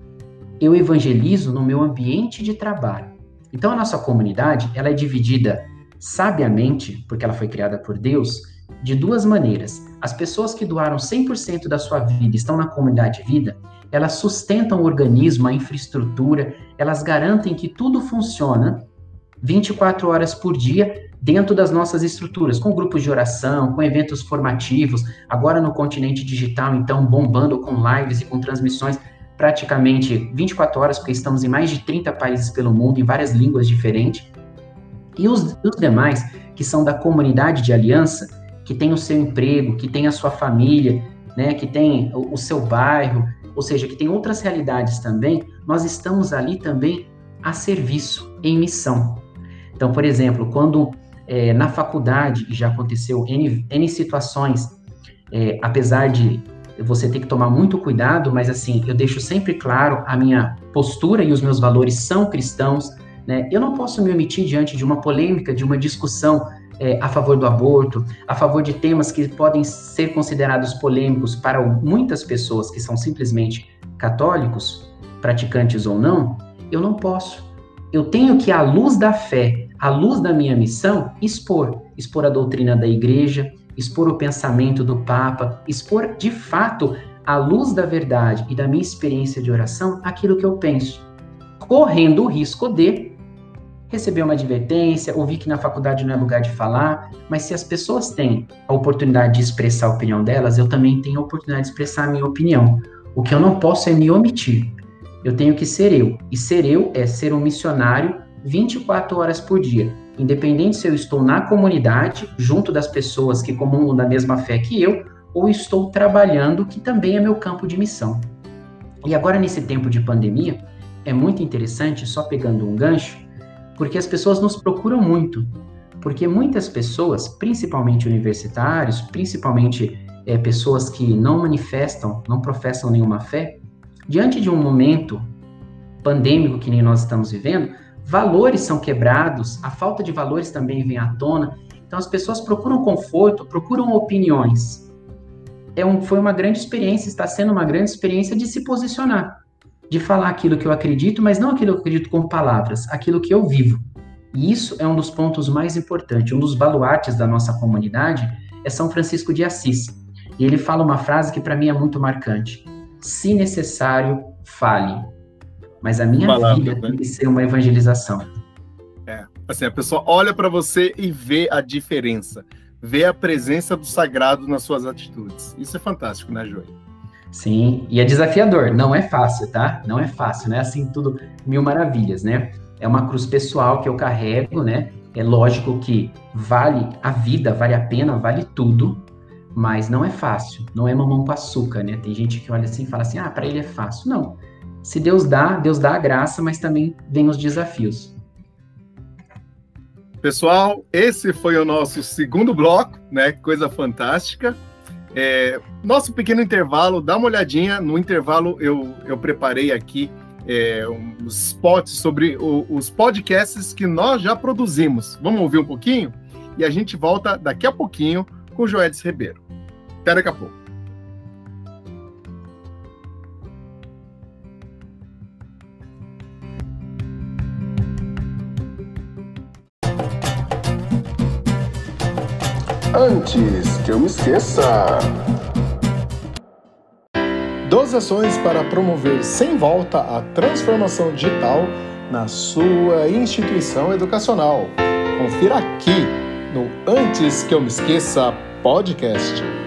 Eu 0.60 0.74
evangelizo 0.74 1.52
no 1.52 1.62
meu 1.62 1.82
ambiente 1.82 2.42
de 2.42 2.54
trabalho. 2.54 3.16
Então 3.52 3.72
a 3.72 3.76
nossa 3.76 3.98
comunidade, 3.98 4.70
ela 4.74 4.88
é 4.88 4.92
dividida 4.92 5.64
sabiamente, 5.98 7.04
porque 7.08 7.24
ela 7.24 7.34
foi 7.34 7.48
criada 7.48 7.78
por 7.78 7.98
Deus, 7.98 8.42
de 8.82 8.94
duas 8.94 9.24
maneiras. 9.24 9.80
As 10.00 10.12
pessoas 10.12 10.54
que 10.54 10.64
doaram 10.64 10.96
100% 10.96 11.68
da 11.68 11.78
sua 11.78 12.00
vida 12.00 12.36
estão 12.36 12.56
na 12.56 12.66
comunidade 12.66 13.22
vida, 13.22 13.56
elas 13.92 14.14
sustentam 14.14 14.82
o 14.82 14.84
organismo, 14.84 15.48
a 15.48 15.52
infraestrutura, 15.52 16.54
elas 16.76 17.02
garantem 17.02 17.54
que 17.54 17.68
tudo 17.68 18.00
funciona 18.00 18.84
24 19.42 20.08
horas 20.08 20.34
por 20.34 20.56
dia 20.56 21.06
dentro 21.20 21.54
das 21.54 21.70
nossas 21.70 22.02
estruturas, 22.02 22.58
com 22.58 22.74
grupos 22.74 23.02
de 23.02 23.10
oração, 23.10 23.72
com 23.72 23.82
eventos 23.82 24.22
formativos, 24.22 25.02
agora 25.28 25.60
no 25.60 25.72
continente 25.72 26.24
digital, 26.24 26.74
então 26.74 27.04
bombando 27.04 27.60
com 27.60 27.74
lives 27.74 28.20
e 28.20 28.24
com 28.24 28.40
transmissões 28.40 28.98
praticamente 29.36 30.30
24 30.34 30.80
horas, 30.80 30.98
porque 30.98 31.12
estamos 31.12 31.44
em 31.44 31.48
mais 31.48 31.70
de 31.70 31.80
30 31.80 32.12
países 32.12 32.50
pelo 32.50 32.72
mundo, 32.72 32.98
em 33.00 33.04
várias 33.04 33.32
línguas 33.32 33.68
diferentes. 33.68 34.26
E 35.18 35.28
os, 35.28 35.56
os 35.64 35.76
demais, 35.78 36.24
que 36.54 36.64
são 36.64 36.84
da 36.84 36.94
comunidade 36.94 37.62
de 37.62 37.72
aliança, 37.72 38.28
que 38.64 38.74
tem 38.74 38.92
o 38.92 38.96
seu 38.96 39.18
emprego, 39.18 39.76
que 39.76 39.88
tem 39.88 40.06
a 40.06 40.12
sua 40.12 40.30
família, 40.30 41.02
né, 41.36 41.54
que 41.54 41.66
tem 41.66 42.10
o, 42.14 42.34
o 42.34 42.36
seu 42.36 42.60
bairro, 42.60 43.24
ou 43.54 43.62
seja, 43.62 43.86
que 43.86 43.96
tem 43.96 44.08
outras 44.08 44.40
realidades 44.40 44.98
também, 44.98 45.42
nós 45.66 45.84
estamos 45.84 46.32
ali 46.32 46.58
também 46.58 47.06
a 47.42 47.52
serviço, 47.52 48.36
em 48.42 48.58
missão. 48.58 49.16
Então, 49.74 49.92
por 49.92 50.04
exemplo, 50.04 50.50
quando 50.50 50.90
é, 51.26 51.52
na 51.52 51.68
faculdade 51.68 52.46
já 52.50 52.68
aconteceu 52.68 53.24
N, 53.26 53.66
N 53.70 53.88
situações, 53.88 54.68
é, 55.32 55.58
apesar 55.62 56.08
de 56.08 56.42
você 56.78 57.08
ter 57.08 57.20
que 57.20 57.26
tomar 57.26 57.50
muito 57.50 57.78
cuidado, 57.78 58.32
mas 58.32 58.50
assim, 58.50 58.84
eu 58.86 58.94
deixo 58.94 59.20
sempre 59.20 59.54
claro 59.54 60.02
a 60.06 60.16
minha 60.16 60.56
postura 60.72 61.24
e 61.24 61.32
os 61.32 61.40
meus 61.40 61.58
valores 61.58 62.00
são 62.00 62.28
cristãos, 62.28 62.90
né? 63.26 63.48
Eu 63.50 63.60
não 63.60 63.74
posso 63.74 64.02
me 64.02 64.12
omitir 64.12 64.46
diante 64.46 64.76
de 64.76 64.84
uma 64.84 65.00
polêmica, 65.00 65.54
de 65.54 65.64
uma 65.64 65.76
discussão 65.76 66.46
é, 66.78 66.98
a 67.00 67.08
favor 67.08 67.36
do 67.36 67.46
aborto, 67.46 68.04
a 68.28 68.34
favor 68.34 68.62
de 68.62 68.74
temas 68.74 69.10
que 69.10 69.26
podem 69.28 69.64
ser 69.64 70.08
considerados 70.08 70.74
polêmicos 70.74 71.34
para 71.34 71.60
muitas 71.60 72.22
pessoas 72.22 72.70
que 72.70 72.80
são 72.80 72.96
simplesmente 72.96 73.70
católicos, 73.98 74.90
praticantes 75.20 75.86
ou 75.86 75.98
não, 75.98 76.36
eu 76.70 76.80
não 76.80 76.94
posso. 76.94 77.44
Eu 77.92 78.04
tenho 78.04 78.36
que, 78.36 78.50
à 78.50 78.62
luz 78.62 78.96
da 78.96 79.12
fé, 79.12 79.68
à 79.78 79.88
luz 79.88 80.20
da 80.20 80.32
minha 80.32 80.56
missão, 80.56 81.12
expor. 81.22 81.82
Expor 81.96 82.26
a 82.26 82.28
doutrina 82.28 82.76
da 82.76 82.86
igreja, 82.86 83.50
expor 83.76 84.08
o 84.08 84.18
pensamento 84.18 84.84
do 84.84 84.98
Papa, 84.98 85.62
expor 85.66 86.16
de 86.16 86.30
fato, 86.30 86.96
à 87.24 87.36
luz 87.36 87.72
da 87.72 87.86
verdade 87.86 88.46
e 88.48 88.54
da 88.54 88.68
minha 88.68 88.82
experiência 88.82 89.42
de 89.42 89.50
oração, 89.50 90.00
aquilo 90.04 90.36
que 90.36 90.44
eu 90.44 90.58
penso. 90.58 91.00
Correndo 91.58 92.24
o 92.24 92.26
risco 92.26 92.68
de 92.68 93.05
receber 93.88 94.22
uma 94.22 94.32
advertência, 94.32 95.16
ouvir 95.16 95.38
que 95.38 95.48
na 95.48 95.58
faculdade 95.58 96.04
não 96.04 96.14
é 96.14 96.16
lugar 96.16 96.40
de 96.40 96.50
falar, 96.50 97.10
mas 97.28 97.42
se 97.42 97.54
as 97.54 97.62
pessoas 97.62 98.10
têm 98.10 98.46
a 98.66 98.72
oportunidade 98.72 99.34
de 99.34 99.42
expressar 99.42 99.86
a 99.86 99.90
opinião 99.90 100.24
delas, 100.24 100.58
eu 100.58 100.68
também 100.68 101.00
tenho 101.00 101.20
a 101.20 101.22
oportunidade 101.22 101.66
de 101.66 101.70
expressar 101.70 102.08
a 102.08 102.10
minha 102.10 102.24
opinião. 102.24 102.80
O 103.14 103.22
que 103.22 103.34
eu 103.34 103.40
não 103.40 103.58
posso 103.58 103.88
é 103.88 103.92
me 103.92 104.10
omitir. 104.10 104.70
Eu 105.24 105.36
tenho 105.36 105.54
que 105.54 105.64
ser 105.64 105.92
eu. 105.92 106.18
E 106.30 106.36
ser 106.36 106.64
eu 106.64 106.90
é 106.94 107.06
ser 107.06 107.32
um 107.32 107.40
missionário 107.40 108.20
24 108.44 109.18
horas 109.18 109.40
por 109.40 109.60
dia. 109.60 109.92
Independente 110.18 110.76
se 110.76 110.88
eu 110.88 110.94
estou 110.94 111.22
na 111.22 111.42
comunidade, 111.42 112.28
junto 112.38 112.72
das 112.72 112.86
pessoas 112.86 113.42
que 113.42 113.52
comungam 113.52 113.94
da 113.94 114.06
mesma 114.06 114.38
fé 114.38 114.58
que 114.58 114.80
eu, 114.80 115.04
ou 115.34 115.48
estou 115.48 115.90
trabalhando, 115.90 116.64
que 116.64 116.80
também 116.80 117.16
é 117.16 117.20
meu 117.20 117.34
campo 117.34 117.66
de 117.66 117.76
missão. 117.76 118.20
E 119.04 119.14
agora, 119.14 119.38
nesse 119.38 119.60
tempo 119.62 119.90
de 119.90 120.00
pandemia, 120.00 120.64
é 121.04 121.12
muito 121.12 121.42
interessante, 121.42 122.06
só 122.06 122.22
pegando 122.22 122.66
um 122.66 122.74
gancho, 122.74 123.18
porque 123.76 123.98
as 123.98 124.06
pessoas 124.06 124.40
nos 124.40 124.56
procuram 124.56 125.00
muito. 125.00 125.46
Porque 126.00 126.26
muitas 126.26 126.68
pessoas, 126.68 127.28
principalmente 127.28 128.08
universitários, 128.08 129.00
principalmente 129.00 129.98
é, 130.24 130.36
pessoas 130.38 130.88
que 130.88 131.14
não 131.14 131.40
manifestam, 131.40 132.22
não 132.28 132.40
professam 132.40 132.90
nenhuma 132.90 133.20
fé, 133.20 133.58
diante 134.08 134.40
de 134.40 134.50
um 134.50 134.56
momento 134.56 135.20
pandêmico 136.02 136.58
que 136.58 136.70
nem 136.70 136.82
nós 136.82 137.00
estamos 137.00 137.30
vivendo, 137.30 137.74
valores 138.04 138.60
são 138.60 138.78
quebrados, 138.78 139.62
a 139.64 139.70
falta 139.70 140.02
de 140.02 140.12
valores 140.12 140.50
também 140.50 140.86
vem 140.86 140.98
à 140.98 141.14
tona. 141.14 141.56
Então 141.86 141.98
as 141.98 142.06
pessoas 142.06 142.40
procuram 142.40 142.82
conforto, 142.82 143.44
procuram 143.44 143.92
opiniões. 143.92 144.92
É 145.74 145.84
um, 145.84 146.00
foi 146.00 146.18
uma 146.18 146.32
grande 146.32 146.58
experiência, 146.58 147.08
está 147.08 147.26
sendo 147.26 147.52
uma 147.52 147.64
grande 147.64 147.90
experiência 147.90 148.36
de 148.36 148.46
se 148.46 148.64
posicionar 148.64 149.45
de 149.90 150.00
falar 150.00 150.28
aquilo 150.28 150.56
que 150.56 150.66
eu 150.66 150.72
acredito, 150.72 151.22
mas 151.22 151.38
não 151.38 151.50
aquilo 151.50 151.72
que 151.72 151.78
eu 151.78 151.80
acredito 151.80 152.10
com 152.10 152.28
palavras, 152.28 152.88
aquilo 152.88 153.20
que 153.20 153.32
eu 153.32 153.46
vivo. 153.46 153.80
E 154.34 154.50
isso 154.52 154.76
é 154.78 154.86
um 154.86 154.94
dos 154.94 155.08
pontos 155.08 155.48
mais 155.48 155.76
importantes, 155.76 156.32
um 156.32 156.38
dos 156.38 156.54
baluartes 156.54 157.16
da 157.16 157.26
nossa 157.26 157.52
comunidade 157.54 158.28
é 158.64 158.70
São 158.70 158.90
Francisco 158.90 159.32
de 159.32 159.44
Assis. 159.44 159.86
E 160.38 160.44
ele 160.44 160.58
fala 160.58 160.84
uma 160.84 160.98
frase 160.98 161.32
que 161.32 161.40
para 161.40 161.56
mim 161.56 161.68
é 161.68 161.72
muito 161.72 161.98
marcante: 161.98 162.64
se 163.00 163.32
necessário, 163.32 164.24
fale. 164.44 165.02
Mas 165.80 166.00
a 166.00 166.06
minha 166.06 166.26
Palavra, 166.26 166.56
vida 166.56 166.74
né? 166.74 166.80
tem 166.80 166.96
que 166.96 167.04
ser 167.04 167.28
uma 167.28 167.42
evangelização. 167.42 168.26
É, 169.06 169.24
assim, 169.46 169.64
a 169.64 169.70
pessoa 169.70 170.02
olha 170.06 170.34
para 170.34 170.48
você 170.48 170.92
e 170.98 171.10
vê 171.12 171.48
a 171.50 171.60
diferença, 171.60 172.44
vê 172.82 173.04
a 173.04 173.14
presença 173.14 173.76
do 173.76 173.86
sagrado 173.86 174.48
nas 174.48 174.64
suas 174.64 174.84
atitudes. 174.84 175.54
Isso 175.56 175.76
é 175.76 175.80
fantástico, 175.80 176.32
né, 176.32 176.44
Joey? 176.44 176.66
Sim, 177.30 177.86
e 177.90 178.00
é 178.00 178.04
desafiador, 178.04 178.72
não 178.72 178.94
é 178.94 179.02
fácil, 179.02 179.50
tá? 179.50 179.82
Não 179.86 179.98
é 179.98 180.06
fácil, 180.06 180.48
não 180.48 180.56
é 180.56 180.60
assim 180.60 180.86
tudo 180.86 181.20
mil 181.46 181.62
maravilhas, 181.62 182.22
né? 182.22 182.52
É 182.80 182.86
uma 182.86 183.08
cruz 183.08 183.26
pessoal 183.26 183.80
que 183.80 183.88
eu 183.88 183.96
carrego, 183.96 184.62
né? 184.62 184.90
É 185.14 185.22
lógico 185.22 185.78
que 185.78 186.10
vale 186.34 186.88
a 187.02 187.10
vida, 187.10 187.52
vale 187.52 187.74
a 187.74 187.80
pena, 187.80 188.16
vale 188.18 188.44
tudo, 188.54 189.02
mas 189.54 189.88
não 189.88 190.04
é 190.04 190.10
fácil, 190.10 190.66
não 190.74 190.86
é 190.86 190.94
mamão 190.94 191.24
com 191.24 191.32
açúcar, 191.32 191.82
né? 191.82 191.96
Tem 191.96 192.14
gente 192.14 192.40
que 192.40 192.52
olha 192.52 192.64
assim 192.64 192.82
e 192.82 192.86
fala 192.86 193.02
assim: 193.02 193.18
ah, 193.18 193.30
para 193.30 193.46
ele 193.46 193.58
é 193.58 193.62
fácil. 193.62 194.10
Não. 194.10 194.36
Se 194.82 195.00
Deus 195.00 195.24
dá, 195.24 195.58
Deus 195.58 195.78
dá 195.78 195.94
a 195.94 195.98
graça, 195.98 196.40
mas 196.42 196.58
também 196.58 196.94
vem 197.10 197.28
os 197.28 197.36
desafios. 197.36 198.14
Pessoal, 200.20 200.84
esse 200.92 201.32
foi 201.32 201.56
o 201.56 201.64
nosso 201.64 202.02
segundo 202.02 202.54
bloco, 202.54 202.98
né? 203.10 203.32
Coisa 203.32 203.68
fantástica. 203.68 204.56
É, 205.18 205.58
nosso 205.82 206.12
pequeno 206.12 206.42
intervalo, 206.42 207.00
dá 207.00 207.16
uma 207.16 207.26
olhadinha. 207.26 207.80
No 207.80 207.96
intervalo, 207.96 208.58
eu, 208.60 208.94
eu 209.06 209.16
preparei 209.16 209.72
aqui 209.72 210.10
é, 210.46 210.84
spots 211.26 211.92
sobre 211.92 212.36
o, 212.36 212.66
os 212.68 212.90
podcasts 212.90 213.72
que 213.72 213.86
nós 213.86 214.20
já 214.20 214.36
produzimos. 214.36 215.18
Vamos 215.22 215.40
ouvir 215.40 215.58
um 215.58 215.64
pouquinho? 215.64 216.12
E 216.58 216.64
a 216.64 216.70
gente 216.70 216.96
volta 216.96 217.38
daqui 217.38 217.66
a 217.66 217.72
pouquinho 217.72 218.26
com 218.54 218.64
o 218.64 218.68
Joedes 218.68 219.00
Ribeiro. 219.00 219.42
Até 220.02 220.16
daqui 220.16 220.28
a 220.28 220.32
pouco. 220.32 220.65
Antes 232.98 233.76
que 233.84 233.92
eu 233.92 234.00
me 234.00 234.06
esqueça. 234.06 234.98
12 237.68 237.94
ações 237.94 238.38
para 238.38 238.64
promover 238.64 239.22
sem 239.22 239.58
volta 239.58 240.00
a 240.00 240.22
transformação 240.32 241.12
digital 241.12 241.58
na 242.10 242.26
sua 242.26 243.06
instituição 243.06 243.92
educacional. 243.92 244.62
Confira 245.18 245.58
aqui 245.58 246.06
no 246.54 246.70
Antes 246.90 247.42
que 247.42 247.52
eu 247.52 247.60
me 247.60 247.66
esqueça 247.66 248.32
podcast. 248.62 249.65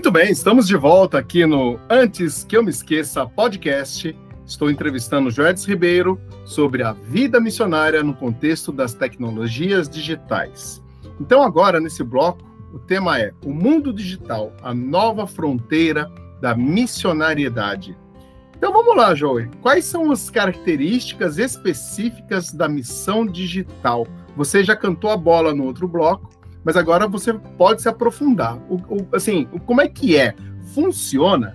Muito 0.00 0.12
bem, 0.12 0.32
estamos 0.32 0.66
de 0.66 0.78
volta 0.78 1.18
aqui 1.18 1.44
no 1.44 1.78
Antes 1.86 2.42
que 2.42 2.56
eu 2.56 2.64
me 2.64 2.70
esqueça 2.70 3.26
podcast. 3.26 4.16
Estou 4.46 4.70
entrevistando 4.70 5.30
Joedes 5.30 5.66
Ribeiro 5.66 6.18
sobre 6.46 6.82
a 6.82 6.94
vida 6.94 7.38
missionária 7.38 8.02
no 8.02 8.14
contexto 8.14 8.72
das 8.72 8.94
tecnologias 8.94 9.90
digitais. 9.90 10.82
Então, 11.20 11.42
agora, 11.42 11.78
nesse 11.78 12.02
bloco, 12.02 12.42
o 12.72 12.78
tema 12.78 13.20
é 13.20 13.34
O 13.44 13.52
Mundo 13.52 13.92
Digital, 13.92 14.54
a 14.62 14.72
nova 14.72 15.26
fronteira 15.26 16.10
da 16.40 16.54
missionariedade. 16.56 17.94
Então 18.56 18.72
vamos 18.72 18.96
lá, 18.96 19.14
Joey. 19.14 19.50
Quais 19.60 19.84
são 19.84 20.10
as 20.10 20.30
características 20.30 21.36
específicas 21.36 22.52
da 22.52 22.66
missão 22.70 23.26
digital? 23.26 24.06
Você 24.34 24.64
já 24.64 24.74
cantou 24.74 25.10
a 25.10 25.16
bola 25.16 25.54
no 25.54 25.64
outro 25.64 25.86
bloco, 25.86 26.30
mas 26.64 26.76
agora 26.76 27.06
você 27.08 27.32
pode 27.32 27.82
se 27.82 27.88
aprofundar. 27.88 28.58
O, 28.68 28.76
o, 28.76 29.06
assim, 29.12 29.46
como 29.66 29.80
é 29.80 29.88
que 29.88 30.16
é? 30.16 30.34
Funciona? 30.74 31.54